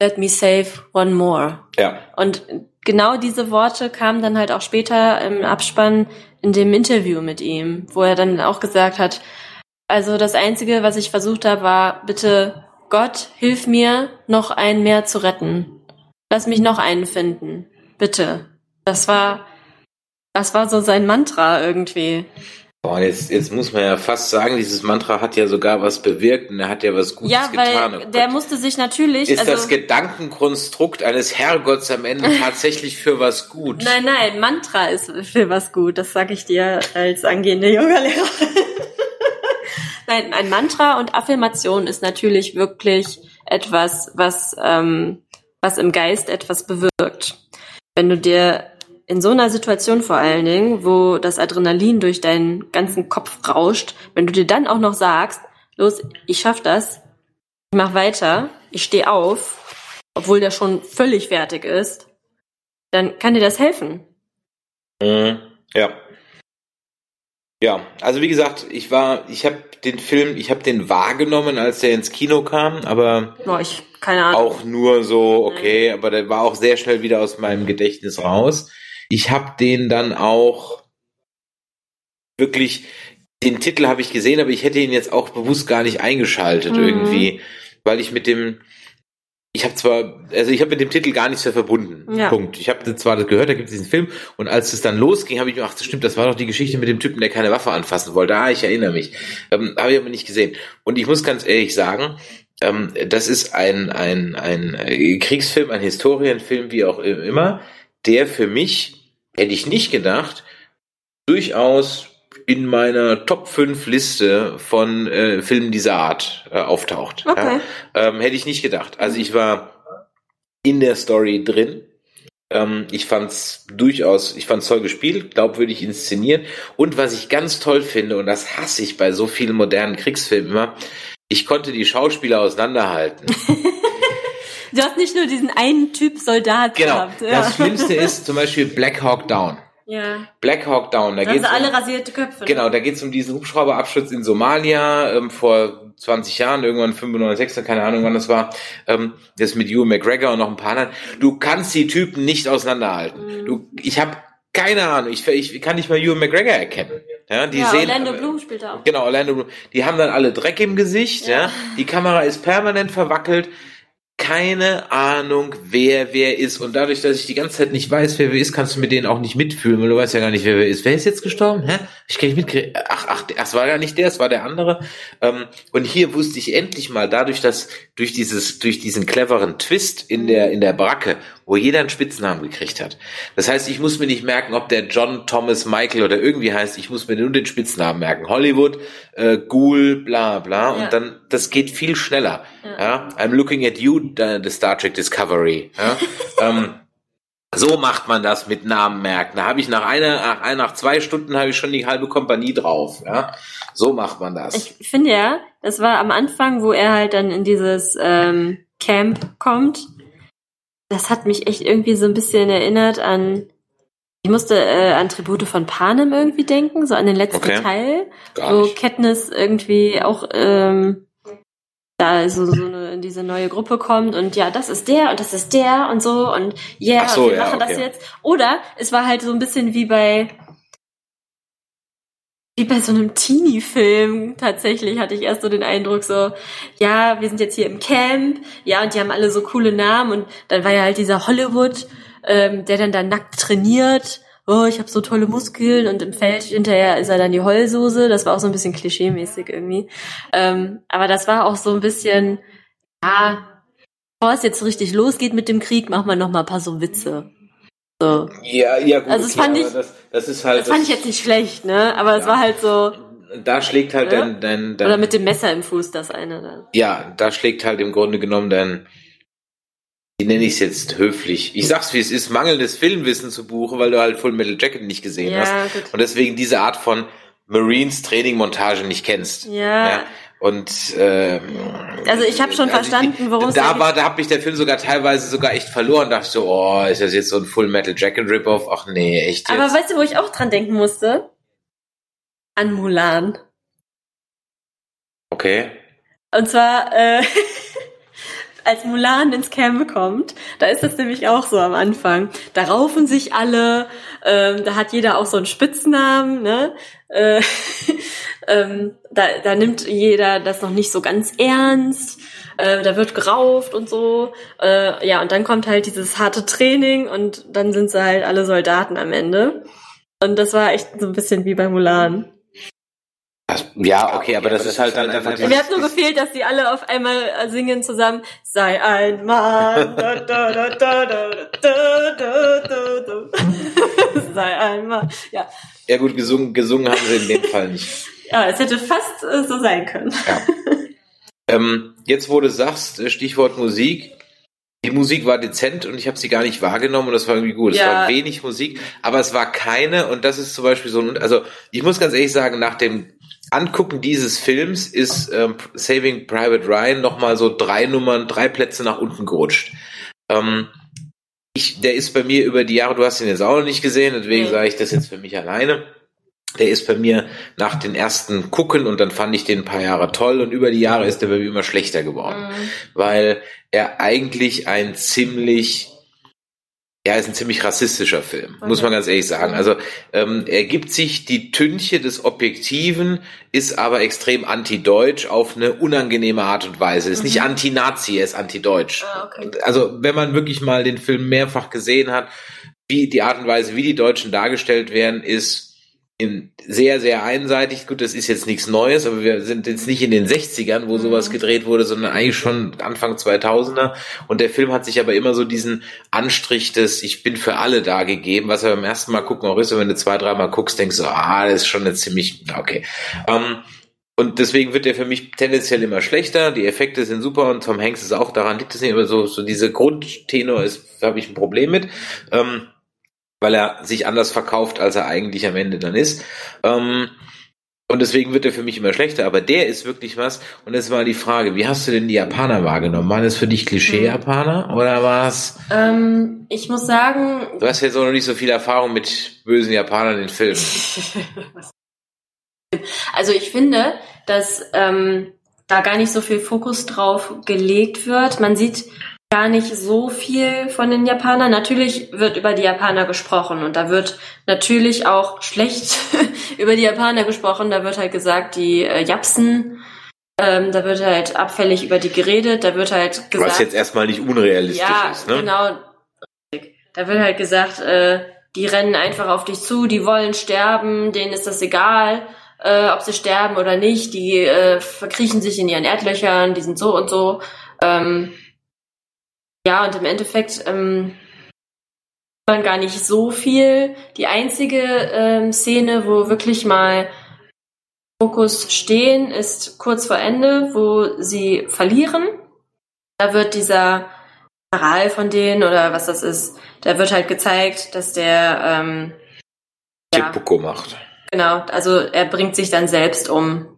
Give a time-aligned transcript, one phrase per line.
[0.00, 1.60] Let me save one more.
[1.76, 1.98] Ja.
[2.16, 2.42] Und
[2.84, 6.06] genau diese Worte kamen dann halt auch später im Abspann
[6.40, 9.20] in dem Interview mit ihm, wo er dann auch gesagt hat,
[9.88, 15.04] also das Einzige, was ich versucht habe, war, bitte Gott, hilf mir, noch einen mehr
[15.04, 15.82] zu retten.
[16.30, 17.66] Lass mich noch einen finden.
[17.98, 18.46] Bitte.
[18.84, 19.46] Das war,
[20.32, 22.24] das war so sein Mantra irgendwie.
[22.80, 26.50] Boah, jetzt, jetzt muss man ja fast sagen, dieses Mantra hat ja sogar was bewirkt
[26.50, 28.02] und er hat ja was Gutes ja, weil getan.
[28.06, 29.28] Oh der musste sich natürlich.
[29.28, 33.82] Ist also, das Gedankenkonstrukt eines Herrgotts am Ende tatsächlich für was gut?
[33.82, 35.98] Nein, nein, Mantra ist für was gut.
[35.98, 38.22] Das sage ich dir als angehende Yogalehrerin.
[40.06, 45.24] nein, ein Mantra und Affirmation ist natürlich wirklich etwas, was, ähm,
[45.60, 47.38] was im Geist etwas bewirkt.
[47.96, 48.70] Wenn du dir
[49.08, 53.94] in so einer Situation vor allen Dingen, wo das Adrenalin durch deinen ganzen Kopf rauscht,
[54.14, 55.40] wenn du dir dann auch noch sagst,
[55.76, 57.00] los, ich schaff das,
[57.72, 62.06] ich mach weiter, ich stehe auf, obwohl der schon völlig fertig ist,
[62.90, 64.06] dann kann dir das helfen.
[65.02, 65.40] Mhm,
[65.74, 65.90] ja.
[67.62, 71.80] Ja, also wie gesagt, ich war, ich habe den Film, ich habe den wahrgenommen, als
[71.80, 74.40] der ins Kino kam, aber Boah, ich, keine Ahnung.
[74.40, 78.70] auch nur so, okay, aber der war auch sehr schnell wieder aus meinem Gedächtnis raus.
[79.08, 80.82] Ich habe den dann auch
[82.38, 82.84] wirklich,
[83.42, 86.76] den Titel habe ich gesehen, aber ich hätte ihn jetzt auch bewusst gar nicht eingeschaltet
[86.76, 86.84] mhm.
[86.84, 87.40] irgendwie,
[87.84, 88.60] weil ich mit dem,
[89.52, 92.16] ich habe zwar, also ich habe mit dem Titel gar nichts mehr verbunden.
[92.16, 92.28] Ja.
[92.28, 92.60] Punkt.
[92.60, 95.40] Ich habe zwar das gehört, da gibt es diesen Film und als es dann losging,
[95.40, 97.50] habe ich mir gedacht, stimmt, das war doch die Geschichte mit dem Typen, der keine
[97.50, 98.36] Waffe anfassen wollte.
[98.36, 99.12] Ah, ich erinnere mich.
[99.50, 100.54] Ähm, habe ich aber nicht gesehen.
[100.84, 102.18] Und ich muss ganz ehrlich sagen,
[102.60, 107.62] ähm, das ist ein, ein, ein Kriegsfilm, ein Historienfilm, wie auch immer,
[108.06, 108.97] der für mich
[109.38, 110.44] hätte ich nicht gedacht,
[111.26, 112.08] durchaus
[112.46, 117.24] in meiner Top 5 Liste von äh, Filmen dieser Art äh, auftaucht.
[117.26, 117.60] Okay.
[117.94, 118.08] Ja?
[118.08, 118.98] Ähm, hätte ich nicht gedacht.
[119.00, 119.84] Also ich war
[120.62, 121.82] in der Story drin.
[122.50, 126.46] Ähm, ich fand's durchaus, ich fand's toll gespielt, glaubwürdig inszeniert.
[126.76, 130.50] Und was ich ganz toll finde, und das hasse ich bei so vielen modernen Kriegsfilmen
[130.50, 130.74] immer,
[131.28, 133.26] ich konnte die Schauspieler auseinanderhalten.
[134.72, 136.94] Du hast nicht nur diesen einen Typ Soldat Genau.
[136.94, 137.20] gehabt.
[137.20, 137.28] Ja.
[137.30, 139.58] Das Schlimmste ist zum Beispiel Black Hawk Down.
[139.86, 140.18] ja.
[140.40, 142.40] Black Hawk Down, da geht's alle um, rasierte Köpfe.
[142.40, 142.46] ne?
[142.46, 147.82] genau, da geht's um diesen Hubschrauberabsturz in Somalia ähm, vor 20 Jahren, irgendwann 95, keine
[147.82, 148.50] Ahnung wann das war.
[148.86, 150.90] Ähm, das mit Ewan McGregor und noch ein paar anderen.
[151.20, 153.42] Du kannst die Typen nicht auseinanderhalten.
[153.42, 153.46] Mhm.
[153.46, 154.16] Du, ich habe
[154.52, 157.00] keine Ahnung, ich, ich kann nicht mal Ewan McGregor erkennen.
[157.28, 158.84] Ja, die ja, sehen, Orlando Bloom spielt da auch.
[158.84, 159.48] Genau, Orlando Bloom.
[159.72, 161.42] Die haben dann alle Dreck im Gesicht, ja.
[161.42, 161.50] Ja.
[161.76, 163.48] Die Kamera ist permanent verwackelt.
[164.18, 166.58] Keine Ahnung, wer wer ist.
[166.58, 168.90] Und dadurch, dass ich die ganze Zeit nicht weiß, wer wer ist, kannst du mit
[168.90, 170.84] denen auch nicht mitfühlen, weil du weißt ja gar nicht, wer wer ist.
[170.84, 171.62] Wer ist jetzt gestorben?
[171.68, 171.78] Hä?
[172.08, 172.72] Ich kann nicht mitkriegen.
[172.88, 174.80] Ach, ach, das war ja nicht der, es war der andere.
[175.20, 180.10] Ähm, und hier wusste ich endlich mal, dadurch, dass durch dieses, durch diesen cleveren Twist
[180.10, 181.16] in der, in der Bracke,
[181.48, 182.98] wo jeder einen Spitznamen gekriegt hat.
[183.34, 186.76] Das heißt, ich muss mir nicht merken, ob der John Thomas Michael oder irgendwie heißt,
[186.76, 188.28] ich muss mir nur den Spitznamen merken.
[188.28, 188.78] Hollywood,
[189.14, 190.76] äh, Ghoul, bla bla.
[190.76, 190.84] Ja.
[190.84, 192.44] Und dann, das geht viel schneller.
[192.78, 193.08] Ja.
[193.16, 195.70] I'm looking at you, the the Star Trek Discovery.
[195.78, 195.96] Ja.
[196.48, 196.74] ähm,
[197.54, 199.38] so macht man das mit Namen merken.
[199.38, 202.06] Da habe ich nach einer, nach, ein- nach zwei Stunden habe ich schon die halbe
[202.08, 203.02] Kompanie drauf.
[203.06, 203.32] Ja.
[203.72, 204.54] So macht man das.
[204.78, 209.38] Ich finde ja, das war am Anfang, wo er halt dann in dieses ähm, Camp
[209.38, 209.80] kommt.
[210.88, 213.46] Das hat mich echt irgendwie so ein bisschen erinnert an.
[214.22, 217.60] Ich musste äh, an Tribute von Panem irgendwie denken, so an den letzten Okay.
[217.62, 218.76] Teil, Gar wo nicht.
[218.76, 221.06] Katniss irgendwie auch ähm,
[221.98, 225.20] da so, so eine, in diese neue Gruppe kommt und ja, das ist der und
[225.20, 227.80] das ist der und so und yeah, Ach so, und wir ja, machen das okay.
[227.80, 228.00] jetzt.
[228.22, 230.28] Oder es war halt so ein bisschen wie bei
[232.58, 234.36] wie bei so einem Teenie-Film.
[234.36, 236.32] Tatsächlich hatte ich erst so den Eindruck so,
[236.78, 240.22] ja, wir sind jetzt hier im Camp, ja, und die haben alle so coole Namen.
[240.22, 241.86] Und dann war ja halt dieser Hollywood,
[242.26, 245.86] ähm, der dann da nackt trainiert, oh, ich habe so tolle Muskeln.
[245.86, 248.74] Und im Feld hinterher ist er dann die Heulsoße, das war auch so ein bisschen
[248.74, 249.88] klischee-mäßig irgendwie.
[250.32, 252.40] Ähm, aber das war auch so ein bisschen,
[253.04, 253.46] ja,
[254.18, 256.80] bevor es jetzt richtig losgeht mit dem Krieg, machen wir noch mal ein paar so
[256.80, 257.30] Witze.
[258.00, 258.30] So.
[258.42, 259.10] Ja, ja, gut.
[259.10, 260.60] Also das okay, fand ich- das, das ist halt.
[260.60, 261.96] Das fand ich jetzt nicht schlecht, ne?
[261.96, 262.30] Aber es Ja.
[262.32, 262.92] war halt so,
[263.44, 264.20] da schlägt halt Ja?
[264.20, 266.66] dein, dein, dein, oder mit dem Messer im Fuß das eine dann.
[266.74, 268.86] ja, da schlägt halt im Grunde genommen dein,
[270.20, 271.56] wie nenne ich es jetzt höflich?
[271.56, 274.82] Ich sag's wie es ist, mangelndes Filmwissen zu buchen, weil du halt Full Metal Jacket
[274.82, 275.84] nicht gesehen Ja, hast gut.
[275.92, 277.04] und deswegen diese Art von
[277.46, 279.46] Marines Training Montage nicht kennst.
[279.46, 280.02] Ja.
[280.40, 281.58] Und ähm,
[282.06, 284.54] Also ich habe schon also verstanden, worum es da war, da hat mich der Film
[284.54, 286.10] sogar teilweise sogar echt verloren.
[286.10, 288.68] Dachte ich so, oh, ist das jetzt so ein Full Metal Jacket Rip-Off?
[288.70, 289.74] Ach nee, echt Aber jetzt.
[289.74, 291.30] weißt du, wo ich auch dran denken musste?
[292.54, 293.38] An Mulan.
[295.30, 295.70] okay.
[296.34, 297.22] Und zwar, äh,
[298.68, 302.28] als Mulan ins Camp kommt, da ist das nämlich auch so am Anfang.
[302.52, 303.86] Da raufen sich alle,
[304.24, 306.74] ähm, da hat jeder auch so einen Spitznamen, ne?
[307.08, 307.40] Äh,
[308.46, 312.20] ähm, da, da nimmt jeder das noch nicht so ganz ernst.
[312.58, 314.32] Äh, da wird gerauft und so.
[314.60, 318.44] Äh, ja, und dann kommt halt dieses harte Training und dann sind sie halt alle
[318.44, 319.64] Soldaten am Ende.
[320.22, 322.32] Und das war echt so ein bisschen wie bei Mulan
[323.76, 325.48] ja, okay, aber das, ja, das ist halt, halt dann einfach.
[325.48, 328.22] Mir hat nur gefehlt, dass die alle auf einmal äh, singen zusammen.
[328.42, 329.96] Sei ein Mann.
[334.34, 335.10] Sei ein Mann.
[335.30, 335.48] Ja.
[335.86, 337.88] Ja gut, gesungen, gesungen haben sie in dem Fall nicht.
[338.30, 340.14] Ja, es hätte fast äh, so sein können.
[340.26, 340.42] Ja.
[341.48, 344.12] Ähm, jetzt, wo du sagst, äh, Stichwort Musik,
[344.84, 347.54] die Musik war dezent und ich habe sie gar nicht wahrgenommen und das war irgendwie
[347.54, 347.74] gut.
[347.74, 347.82] Ja.
[347.82, 351.16] Es war wenig Musik, aber es war keine und das ist zum Beispiel so ein,
[351.16, 351.42] also
[351.72, 353.12] ich muss ganz ehrlich sagen, nach dem
[353.50, 358.98] Angucken dieses Films ist ähm, Saving Private Ryan nochmal so drei Nummern, drei Plätze nach
[358.98, 359.72] unten gerutscht.
[360.30, 360.68] Ähm,
[361.54, 363.82] ich, der ist bei mir über die Jahre, du hast ihn jetzt auch noch nicht
[363.82, 364.50] gesehen, deswegen Nee.
[364.50, 365.84] sage ich das jetzt für mich alleine.
[366.58, 367.26] Der ist bei mir
[367.56, 370.70] nach den ersten Gucken und dann fand ich den ein paar Jahre toll und über
[370.70, 372.48] die Jahre ist der bei mir immer schlechter geworden,
[372.94, 375.90] weil er eigentlich ein ziemlich
[377.06, 379.54] ja, ist ein ziemlich rassistischer Film, muss man ganz ehrlich sagen.
[379.54, 379.76] Also
[380.12, 383.20] ähm, er gibt sich die Tünche des Objektiven,
[383.50, 387.08] ist aber extrem anti-deutsch auf eine unangenehme Art und Weise.
[387.08, 389.04] Ist nicht anti-Nazi, er ist anti-deutsch.
[389.04, 389.50] Ah, okay.
[389.62, 392.28] Also wenn man wirklich mal den Film mehrfach gesehen hat,
[392.88, 395.67] wie die Art und Weise, wie die Deutschen dargestellt werden, ist
[396.66, 397.86] sehr, sehr einseitig.
[397.86, 400.98] Gut, das ist jetzt nichts Neues, aber wir sind jetzt nicht in den 60ern, wo
[400.98, 403.94] sowas gedreht wurde, sondern eigentlich schon Anfang 2000er.
[404.26, 407.82] Und der Film hat sich aber immer so diesen Anstrich des Ich bin für alle
[407.82, 409.70] da gegeben, was er beim ersten Mal gucken auch ist.
[409.70, 412.84] Und wenn du zwei, dreimal guckst, denkst du, ah, das ist schon eine ziemlich, okay.
[413.28, 413.58] Ähm,
[414.16, 416.50] und deswegen wird der für mich tendenziell immer schlechter.
[416.50, 419.26] Die Effekte sind super und Tom Hanks ist auch daran, liegt es nicht, aber so,
[419.26, 421.86] so diese Grundtenor ist, habe ich ein Problem mit.
[422.32, 422.62] Ähm,
[423.40, 426.24] weil er sich anders verkauft, als er eigentlich am Ende dann ist.
[426.62, 427.08] Ähm,
[427.90, 429.24] Und deswegen wird er für mich immer schlechter.
[429.24, 430.40] Aber der ist wirklich was.
[430.66, 433.08] Und jetzt mal die Frage, wie hast du denn die Japaner wahrgenommen?
[433.08, 435.58] Waren das für dich Klischee-Japaner oder war's?
[435.70, 439.72] Ähm, ich muss sagen, Du hast jetzt auch noch nicht so viel Erfahrung mit bösen
[439.72, 440.60] Japanern in Filmen.
[443.14, 443.94] also ich finde,
[444.26, 445.32] dass ähm,
[445.66, 448.40] da gar nicht so viel Fokus drauf gelegt wird.
[448.40, 448.84] Man sieht
[449.30, 451.50] gar nicht so viel von den Japanern.
[451.50, 455.98] Natürlich wird über die Japaner gesprochen und da wird natürlich auch schlecht
[456.58, 457.70] über die Japaner gesprochen.
[457.70, 459.82] Da wird halt gesagt, die äh, Japsen,
[460.40, 463.50] ähm, da wird halt abfällig über die geredet, da wird halt gesagt.
[463.50, 465.36] Was jetzt erstmal nicht unrealistisch ja, ist, ne?
[465.36, 465.76] genau.
[466.94, 468.20] Da wird halt gesagt, äh,
[468.56, 472.22] die rennen einfach auf dich zu, die wollen sterben, denen ist das egal,
[472.60, 476.78] äh, ob sie sterben oder nicht, die äh, verkriechen sich in ihren Erdlöchern, die sind
[476.78, 477.42] so und so.
[477.82, 478.32] Ähm,
[479.66, 481.16] ja, und im Endeffekt ähm,
[482.46, 483.94] man gar nicht so viel.
[484.16, 487.08] Die einzige ähm, Szene, wo wirklich mal
[488.20, 492.26] Fokus stehen, ist kurz vor Ende, wo sie verlieren.
[493.18, 494.08] Da wird dieser
[494.70, 499.12] General von denen oder was das ist, da wird halt gezeigt, dass der ähm,
[500.14, 500.96] ja, Seppuku macht.
[501.30, 503.77] genau, also er bringt sich dann selbst um.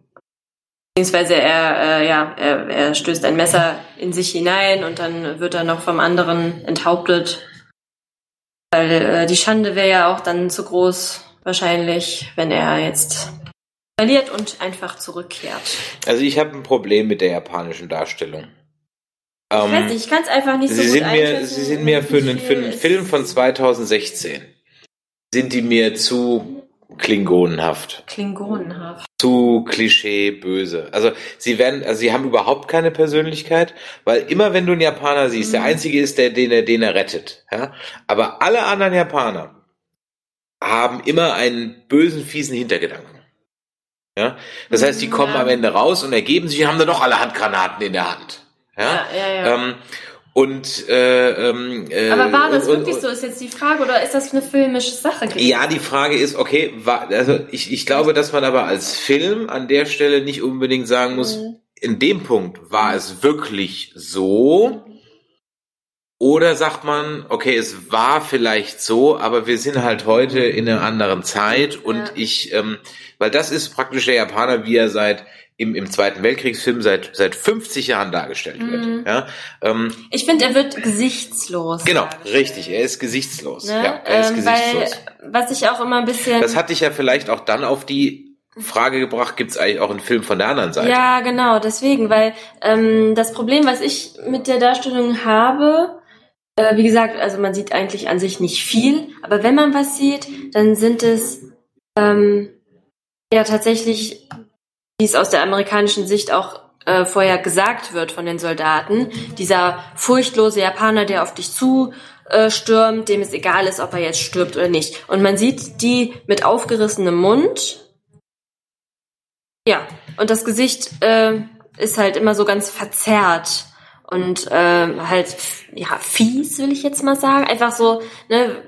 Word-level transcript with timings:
Beziehungsweise 0.93 1.35
er, 1.35 2.01
äh, 2.01 2.07
ja, 2.07 2.35
er, 2.37 2.67
er 2.67 2.95
stößt 2.95 3.23
ein 3.23 3.37
Messer 3.37 3.79
in 3.97 4.11
sich 4.11 4.31
hinein 4.31 4.83
und 4.83 4.99
dann 4.99 5.39
wird 5.39 5.53
er 5.53 5.63
noch 5.63 5.81
vom 5.81 5.99
anderen 5.99 6.65
enthauptet. 6.65 7.47
Weil 8.71 8.91
äh, 8.91 9.25
die 9.25 9.37
Schande 9.37 9.75
wäre 9.75 9.89
ja 9.89 10.13
auch 10.13 10.19
dann 10.19 10.49
zu 10.49 10.65
groß, 10.65 11.23
wahrscheinlich, 11.43 12.31
wenn 12.35 12.51
er 12.51 12.79
jetzt 12.79 13.29
verliert 13.97 14.29
und 14.29 14.57
einfach 14.59 14.97
zurückkehrt. 14.97 15.61
Also 16.07 16.23
ich 16.23 16.37
habe 16.37 16.51
ein 16.51 16.63
Problem 16.63 17.07
mit 17.07 17.21
der 17.21 17.31
japanischen 17.31 17.87
Darstellung. 17.87 18.47
Ich 19.51 19.57
Ähm, 19.57 19.71
weiß 19.71 19.91
nicht, 19.91 20.05
ich 20.05 20.09
kann 20.09 20.23
es 20.23 20.29
einfach 20.29 20.57
nicht 20.57 20.73
Sie 20.73 20.83
so 20.87 20.91
sind 20.91 21.03
gut 21.03 21.11
mir, 21.11 21.45
Sie 21.45 21.63
sind 21.63 21.83
mir 21.83 22.03
für 22.03 22.17
einen, 22.17 22.39
für 22.39 22.53
einen 22.53 22.73
Film 22.73 23.05
von 23.05 23.25
2016 23.25 24.41
sind 25.33 25.53
die 25.53 25.61
mir 25.61 25.95
zu 25.95 26.60
klingonenhaft, 26.97 28.03
Klingonenhaft. 28.07 29.05
zu 29.19 29.65
klischee 29.67 30.31
böse. 30.31 30.89
Also 30.91 31.11
sie 31.37 31.57
werden, 31.57 31.83
also 31.83 31.99
sie 31.99 32.11
haben 32.13 32.25
überhaupt 32.25 32.67
keine 32.67 32.91
Persönlichkeit, 32.91 33.73
weil 34.03 34.21
immer 34.29 34.53
wenn 34.53 34.65
du 34.65 34.71
einen 34.73 34.81
Japaner 34.81 35.29
siehst, 35.29 35.53
der 35.53 35.61
Mhm. 35.61 35.67
einzige 35.67 35.99
ist 35.99 36.17
der, 36.17 36.29
den 36.31 36.51
er, 36.51 36.61
den 36.63 36.81
er 36.81 36.95
rettet. 36.95 37.45
Ja, 37.51 37.73
aber 38.07 38.41
alle 38.41 38.63
anderen 38.63 38.93
Japaner 38.93 39.55
haben 40.63 41.01
immer 41.05 41.33
einen 41.33 41.87
bösen, 41.87 42.23
fiesen 42.23 42.55
Hintergedanken. 42.55 43.19
Ja, 44.17 44.37
das 44.69 44.83
heißt, 44.83 45.01
die 45.01 45.07
Mhm, 45.07 45.11
kommen 45.11 45.33
ja. 45.33 45.41
am 45.41 45.47
Ende 45.47 45.69
raus 45.69 46.03
und 46.03 46.11
ergeben 46.13 46.47
sich, 46.49 46.61
und 46.61 46.67
haben 46.67 46.77
dann 46.79 46.87
noch 46.87 47.01
alle 47.01 47.19
Handgranaten 47.19 47.81
in 47.85 47.93
der 47.93 48.11
Hand. 48.11 48.45
Ja, 48.77 48.83
Ja, 48.83 49.05
ja, 49.15 49.33
ja. 49.33 49.55
Ähm, 49.55 49.75
und 50.33 50.87
äh, 50.87 51.49
ähm, 51.49 51.87
äh, 51.89 52.09
Aber 52.09 52.31
war 52.31 52.49
das 52.51 52.67
und, 52.67 52.77
wirklich 52.79 52.95
und, 52.95 53.01
so, 53.01 53.07
ist 53.09 53.21
jetzt 53.23 53.41
die 53.41 53.49
Frage, 53.49 53.83
oder 53.83 54.01
ist 54.01 54.13
das 54.13 54.31
eine 54.31 54.41
filmische 54.41 54.91
Sache 54.91 55.27
gewesen? 55.27 55.45
Ja, 55.45 55.67
die 55.67 55.79
Frage 55.79 56.15
ist, 56.15 56.35
okay, 56.35 56.73
war, 56.77 57.09
also 57.09 57.39
ich, 57.51 57.71
ich 57.73 57.85
glaube, 57.85 58.13
dass 58.13 58.31
man 58.31 58.43
aber 58.45 58.65
als 58.65 58.95
Film 58.97 59.49
an 59.49 59.67
der 59.67 59.85
Stelle 59.85 60.21
nicht 60.21 60.41
unbedingt 60.41 60.87
sagen 60.87 61.15
muss, 61.17 61.37
Mhm. 61.37 61.55
in 61.75 61.99
dem 61.99 62.23
Punkt 62.23 62.71
war 62.71 62.95
es 62.95 63.23
wirklich 63.23 63.91
so. 63.95 64.85
Oder 66.17 66.55
sagt 66.55 66.83
man, 66.83 67.25
okay, 67.29 67.57
es 67.57 67.91
war 67.91 68.21
vielleicht 68.21 68.79
so, 68.79 69.17
aber 69.17 69.47
wir 69.47 69.57
sind 69.57 69.81
halt 69.81 70.05
heute 70.05 70.39
in 70.39 70.69
einer 70.69 70.81
anderen 70.81 71.23
Zeit 71.23 71.75
und 71.83 71.95
Ja. 71.97 72.11
ich, 72.13 72.53
ähm, 72.53 72.77
weil 73.17 73.31
das 73.31 73.51
ist 73.51 73.69
praktisch 73.69 74.05
der 74.05 74.13
Japaner, 74.15 74.65
wie 74.65 74.75
er 74.77 74.89
seit 74.89 75.25
im, 75.61 75.75
im 75.75 75.89
Zweiten 75.89 76.23
Weltkriegsfilm 76.23 76.81
seit 76.81 77.11
seit 77.13 77.35
50 77.35 77.87
Jahren 77.87 78.11
dargestellt 78.11 78.61
Mhm. 78.61 78.71
wird. 78.71 79.07
Ja, 79.07 79.27
ähm, 79.61 79.93
Ich 80.09 80.25
finde, 80.25 80.45
er 80.45 80.55
wird 80.55 80.81
gesichtslos. 80.83 81.85
genau, 81.85 82.07
richtig. 82.25 82.69
Er 82.69 82.81
ist 82.81 82.99
gesichtslos. 82.99 83.65
Ne? 83.65 83.73
Ja, 83.83 84.01
er 84.03 84.19
ist 84.21 84.29
ähm, 84.31 84.35
gesichtslos. 84.37 84.99
weil, 85.21 85.31
was 85.33 85.51
ich 85.51 85.69
auch 85.69 85.79
immer 85.79 85.97
ein 85.99 86.05
bisschen. 86.05 86.41
Das 86.41 86.55
hat 86.55 86.69
dich 86.69 86.79
ja 86.81 86.91
vielleicht 86.91 87.29
auch 87.29 87.41
dann 87.41 87.63
auf 87.63 87.85
die 87.85 88.35
Frage 88.57 88.99
gebracht, 88.99 89.37
gibt 89.37 89.51
es 89.51 89.57
eigentlich 89.57 89.79
auch 89.79 89.89
einen 89.91 90.01
Film 90.01 90.23
von 90.23 90.37
der 90.37 90.49
anderen 90.49 90.73
Seite? 90.73 90.89
Ja, 90.89 91.21
genau, 91.21 91.59
deswegen, 91.59 92.09
weil 92.09 92.33
ähm, 92.61 93.15
das 93.15 93.31
Problem, 93.31 93.65
was 93.65 93.79
ich 93.79 94.13
mit 94.27 94.47
der 94.47 94.57
Darstellung 94.59 95.23
habe, 95.23 96.01
äh, 96.57 96.75
wie 96.75 96.83
gesagt, 96.83 97.17
also 97.17 97.37
man 97.37 97.53
sieht 97.53 97.71
eigentlich 97.71 98.09
an 98.09 98.19
sich 98.19 98.41
nicht 98.41 98.61
viel, 98.65 99.07
aber 99.21 99.41
wenn 99.43 99.55
man 99.55 99.73
was 99.73 99.97
sieht, 99.97 100.27
dann 100.53 100.75
sind 100.75 101.01
es 101.01 101.41
ähm, 101.97 102.49
ja 103.33 103.45
tatsächlich, 103.45 104.27
wie 105.01 105.05
es 105.05 105.15
aus 105.15 105.31
der 105.31 105.41
amerikanischen 105.41 106.05
Sicht 106.05 106.31
auch 106.31 106.59
äh, 106.85 107.05
vorher 107.05 107.39
gesagt 107.39 107.93
wird 107.93 108.11
von 108.11 108.27
den 108.27 108.37
Soldaten, 108.37 109.09
dieser 109.35 109.83
furchtlose 109.95 110.59
Japaner, 110.59 111.05
der 111.05 111.23
auf 111.23 111.33
dich 111.33 111.51
zu 111.51 111.91
äh, 112.29 112.51
stürmt, 112.51 113.09
dem 113.09 113.21
es 113.21 113.33
egal 113.33 113.65
ist, 113.65 113.79
ob 113.79 113.93
er 113.93 113.99
jetzt 113.99 114.19
stirbt 114.19 114.55
oder 114.55 114.67
nicht. 114.67 115.09
Und 115.09 115.23
man 115.23 115.37
sieht 115.37 115.81
die 115.81 116.13
mit 116.27 116.45
aufgerissenem 116.45 117.15
Mund. 117.15 117.83
Ja, 119.67 119.87
und 120.17 120.29
das 120.29 120.45
Gesicht 120.45 120.91
äh, 121.01 121.39
ist 121.79 121.97
halt 121.97 122.15
immer 122.15 122.35
so 122.35 122.45
ganz 122.45 122.69
verzerrt 122.69 123.65
und 124.11 124.47
ähm, 124.51 125.09
halt 125.09 125.35
ja 125.73 125.87
fies 125.99 126.59
will 126.59 126.71
ich 126.71 126.83
jetzt 126.83 127.01
mal 127.03 127.15
sagen. 127.15 127.45
Einfach 127.47 127.71
so 127.71 128.01
ne 128.29 128.61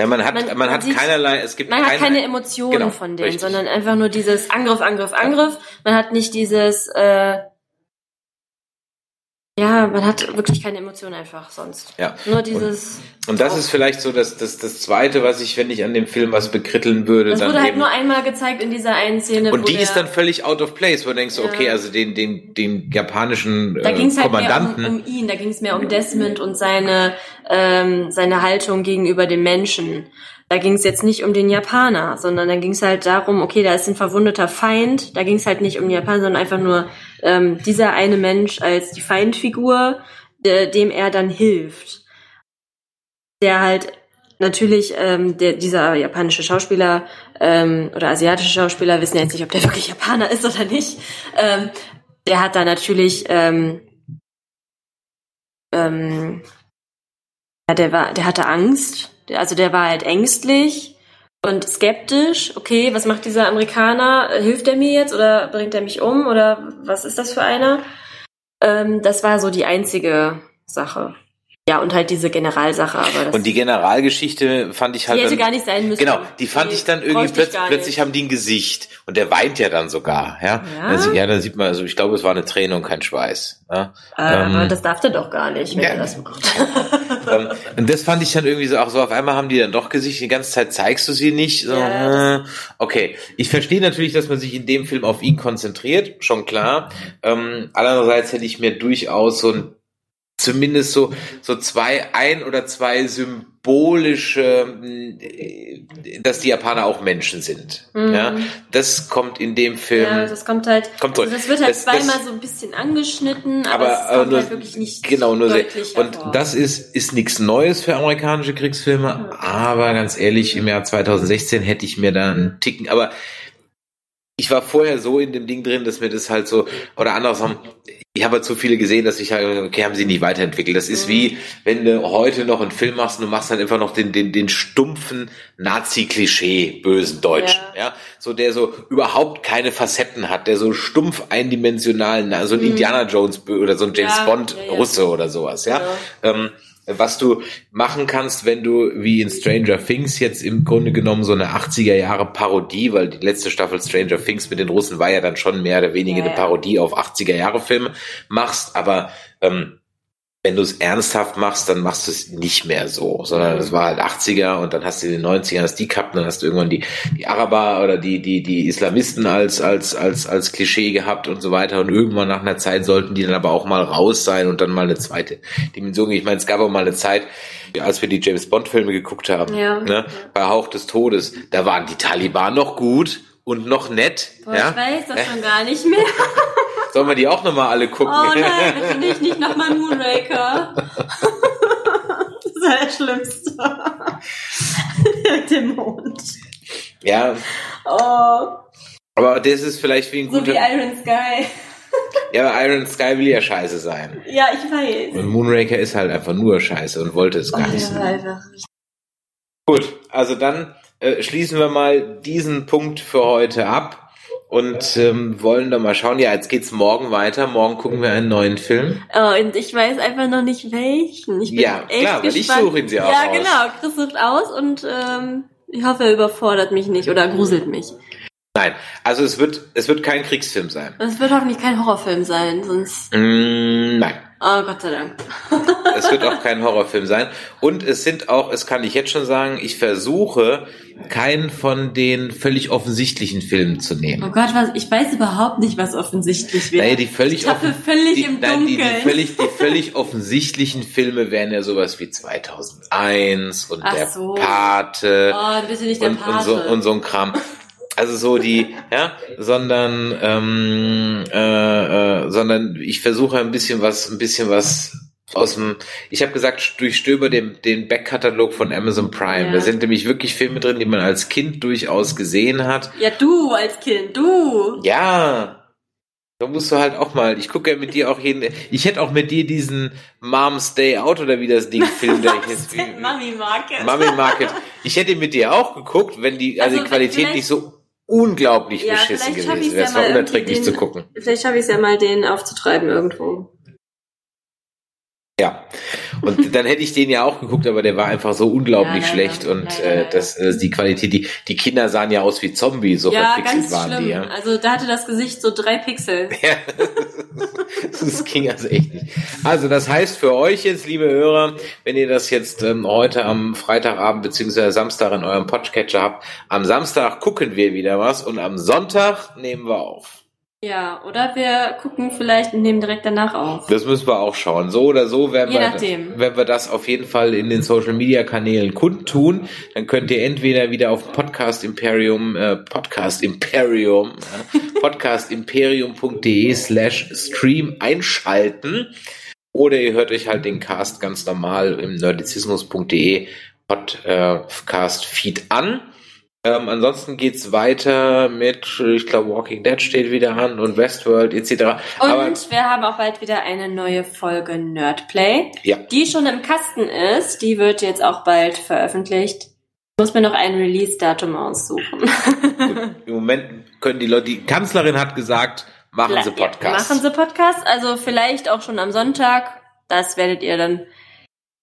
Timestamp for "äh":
6.94-7.38, 23.90-23.92, 92.36-92.44, 105.20-105.82, 211.00-211.22, 261.32-262.24, 262.24-262.30, 299.84-300.06, 300.36-300.56, 332.34-332.56, 334.54-334.58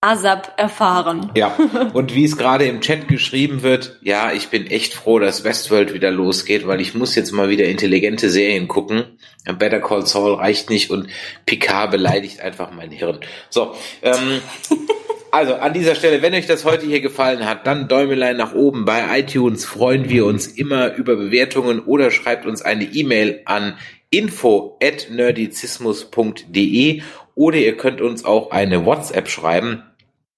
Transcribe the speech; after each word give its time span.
ASAP 0.02 0.54
erfahren. 0.58 1.32
Ja, 1.36 1.56
und 1.94 2.16
wie 2.16 2.26
es 2.26 2.38
gerade 2.38 2.66
im 2.66 2.82
Chat 2.82 3.08
geschrieben 3.08 3.62
wird, 3.62 4.00
ja, 4.02 4.32
ich 4.34 4.50
bin 4.50 4.66
echt 4.68 4.94
froh, 4.94 5.20
dass 5.20 5.44
Westworld 5.44 5.94
wieder 5.94 6.10
losgeht, 6.10 6.66
weil 6.66 6.82
ich 6.82 6.96
muss 6.96 7.16
jetzt 7.16 7.32
mal 7.32 7.50
wieder 7.50 7.66
intelligente 7.66 8.30
Serien 8.30 8.68
gucken. 8.68 9.06
Better 9.58 9.80
Call 9.80 10.06
Saul 10.06 10.36
reicht 10.36 10.70
nicht 10.70 10.90
und 10.90 11.08
Picard 11.46 11.92
beleidigt 11.92 12.42
einfach 12.42 12.72
mein 12.72 12.92
Hirn. 12.92 13.20
So, 13.50 13.76
ähm, 14.02 14.42
Also 15.32 15.56
an 15.56 15.74
dieser 15.74 15.96
Stelle, 15.96 16.22
wenn 16.22 16.34
euch 16.34 16.46
das 16.46 16.66
heute 16.66 16.86
hier 16.86 17.00
gefallen 17.00 17.46
hat, 17.46 17.66
dann 17.66 17.88
Däumelein 17.88 18.36
nach 18.36 18.54
oben. 18.54 18.84
Bei 18.84 19.18
iTunes 19.18 19.64
freuen 19.64 20.10
wir 20.10 20.26
uns 20.26 20.46
immer 20.48 20.94
über 20.96 21.16
Bewertungen 21.16 21.80
oder 21.80 22.12
schreibt 22.12 22.46
uns 22.46 22.62
eine 22.62 22.84
E-Mail 22.84 23.42
an 23.46 23.78
info 24.10 24.78
at 24.84 25.08
nerdizismus.de 25.10 27.02
oder 27.34 27.58
ihr 27.58 27.78
könnt 27.78 28.02
uns 28.02 28.26
auch 28.26 28.52
eine 28.52 28.86
WhatsApp 28.86 29.30
schreiben 29.30 29.84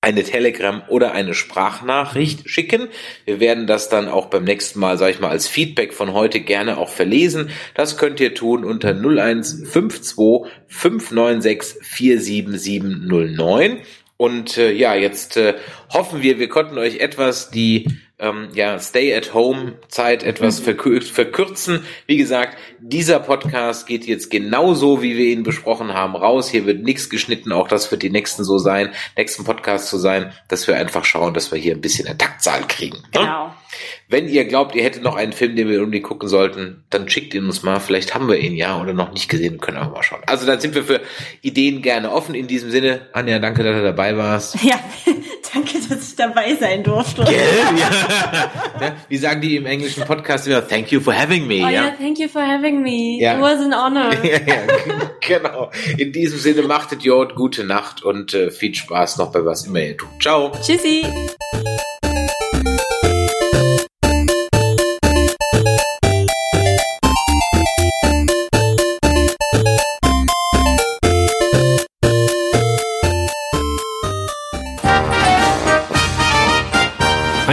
eine 0.04 0.24
Telegram 0.24 0.84
oder 0.90 1.14
eine 1.14 1.34
Sprachnachricht 1.34 2.50
schicken. 2.50 2.90
Wir 3.24 3.40
werden 3.40 3.68
das 3.68 3.88
dann 3.88 4.10
auch 4.10 4.26
beim 4.26 4.44
nächsten 4.44 4.80
Mal, 4.80 4.98
sage 4.98 5.14
ich 5.14 5.22
mal, 5.22 5.30
als 5.30 5.48
Feedback 5.48 5.94
von 5.94 6.12
heute 6.12 6.42
gerne 6.42 6.78
auch 6.78 6.90
verlesen. 6.90 7.52
Das 7.74 7.98
könnt 7.98 8.20
ihr 8.20 8.36
tun 8.36 8.66
unter 8.66 8.90
0152 8.90 10.52
596 10.68 11.82
47709. 11.82 13.78
Und 14.18 14.58
äh, 14.58 14.74
ja, 14.74 14.94
jetzt 14.94 15.38
äh, 15.38 15.54
hoffen 15.94 16.22
wir, 16.22 16.38
wir 16.38 16.50
konnten 16.50 16.78
euch 16.78 17.00
etwas 17.00 17.50
die 17.50 17.88
ähm, 18.20 18.50
ja, 18.54 18.80
Stay-at-Home-Zeit 18.80 20.24
etwas 20.24 20.60
mhm. 20.60 20.64
verkür 20.64 21.02
verkürzen. 21.02 21.84
Wie 22.06 22.18
gesagt, 22.18 22.58
dieser 22.80 23.20
Podcast 23.20 23.88
geht 23.88 24.06
jetzt 24.06 24.30
genauso, 24.30 25.02
wie 25.02 25.18
wir 25.18 25.26
ihn 25.26 25.44
besprochen 25.44 25.94
haben, 25.94 26.16
raus. 26.16 26.50
Hier 26.50 26.66
wird 26.66 26.84
nichts 26.84 27.10
geschnitten. 27.10 27.52
Auch 27.52 27.68
das 27.68 27.92
wird 27.92 28.04
die 28.04 28.10
nächsten 28.10 28.44
so 28.44 28.58
sein, 28.58 28.94
nächsten 29.18 29.44
Podcast 29.44 29.90
so 29.90 29.98
sein, 29.98 30.32
dass 30.48 30.68
wir 30.68 30.78
einfach 30.78 31.06
schauen, 31.06 31.34
dass 31.34 31.52
wir 31.52 31.60
hier 31.60 31.74
ein 31.74 31.82
bisschen 31.82 32.08
eine 32.08 32.18
Taktzahl 32.18 32.62
kriegen. 32.68 32.98
Ne? 32.98 33.22
Genau. 33.22 33.54
Wenn 34.08 34.28
ihr 34.28 34.46
glaubt, 34.46 34.76
ihr 34.76 34.84
hättet 34.84 35.04
noch 35.04 35.16
einen 35.16 35.34
Film, 35.34 35.56
den 35.56 35.68
wir 35.68 35.76
irgendwie 35.76 36.02
gucken 36.02 36.30
sollten, 36.30 36.84
dann 36.90 37.10
schickt 37.10 37.34
ihn 37.34 37.46
uns 37.46 37.64
mal. 37.64 37.80
Vielleicht 37.80 38.14
haben 38.14 38.28
wir 38.28 38.38
ihn 38.38 38.56
ja 38.56 38.80
oder 38.80 38.94
noch 38.94 39.12
nicht 39.12 39.30
gesehen, 39.30 39.60
können 39.60 39.78
wir 39.78 39.90
mal 39.90 40.04
schauen. 40.04 40.22
Also 40.28 40.46
dann 40.46 40.60
sind 40.60 40.76
wir 40.76 40.84
für 40.84 41.02
Ideen 41.42 41.82
gerne 41.82 42.12
offen. 42.12 42.36
In 42.36 42.48
diesem 42.48 42.70
Sinne, 42.72 43.08
Anja, 43.14 43.40
danke, 43.40 43.64
dass 43.64 43.76
du 43.76 43.84
dabei 43.84 44.18
warst. 44.18 44.58
Ja, 44.64 44.80
danke, 45.54 45.74
dass 45.90 46.10
ich 46.10 46.16
dabei 46.16 46.56
sein 46.56 46.84
durfte. 46.84 47.24
Gell? 47.24 47.36
Ja. 48.80 48.96
Wie 49.08 49.18
sagen 49.18 49.42
die 49.42 49.56
im 49.56 49.66
englischen 49.66 50.04
Podcast 50.06 50.48
immer? 50.48 50.66
Thank 50.68 50.92
you 50.92 51.00
for 51.00 51.14
having 51.14 51.48
me. 51.48 51.56
Oh 51.64 51.70
ja, 51.70 51.70
yeah, 51.70 51.96
thank 51.98 52.20
you 52.20 52.28
for 52.28 52.42
having 52.42 52.82
me. 52.82 53.20
Ja. 53.20 53.36
It 53.36 53.42
was 53.42 53.60
an 53.60 53.74
honor. 53.74 54.12
ja, 54.24 54.40
ja, 54.46 55.10
genau. 55.22 55.72
In 55.98 56.12
diesem 56.12 56.40
Sinne, 56.40 56.64
machtet 56.64 57.04
Jod, 57.04 57.36
gute 57.36 57.64
Nacht 57.64 58.04
und 58.04 58.34
äh, 58.34 58.52
viel 58.52 58.74
Spaß 58.74 59.18
noch 59.18 59.32
bei 59.32 59.46
was 59.46 59.66
immer 59.66 59.80
ihr 59.80 59.98
tut. 59.98 60.10
Ciao. 60.22 60.52
Tschüssi. 60.62 61.06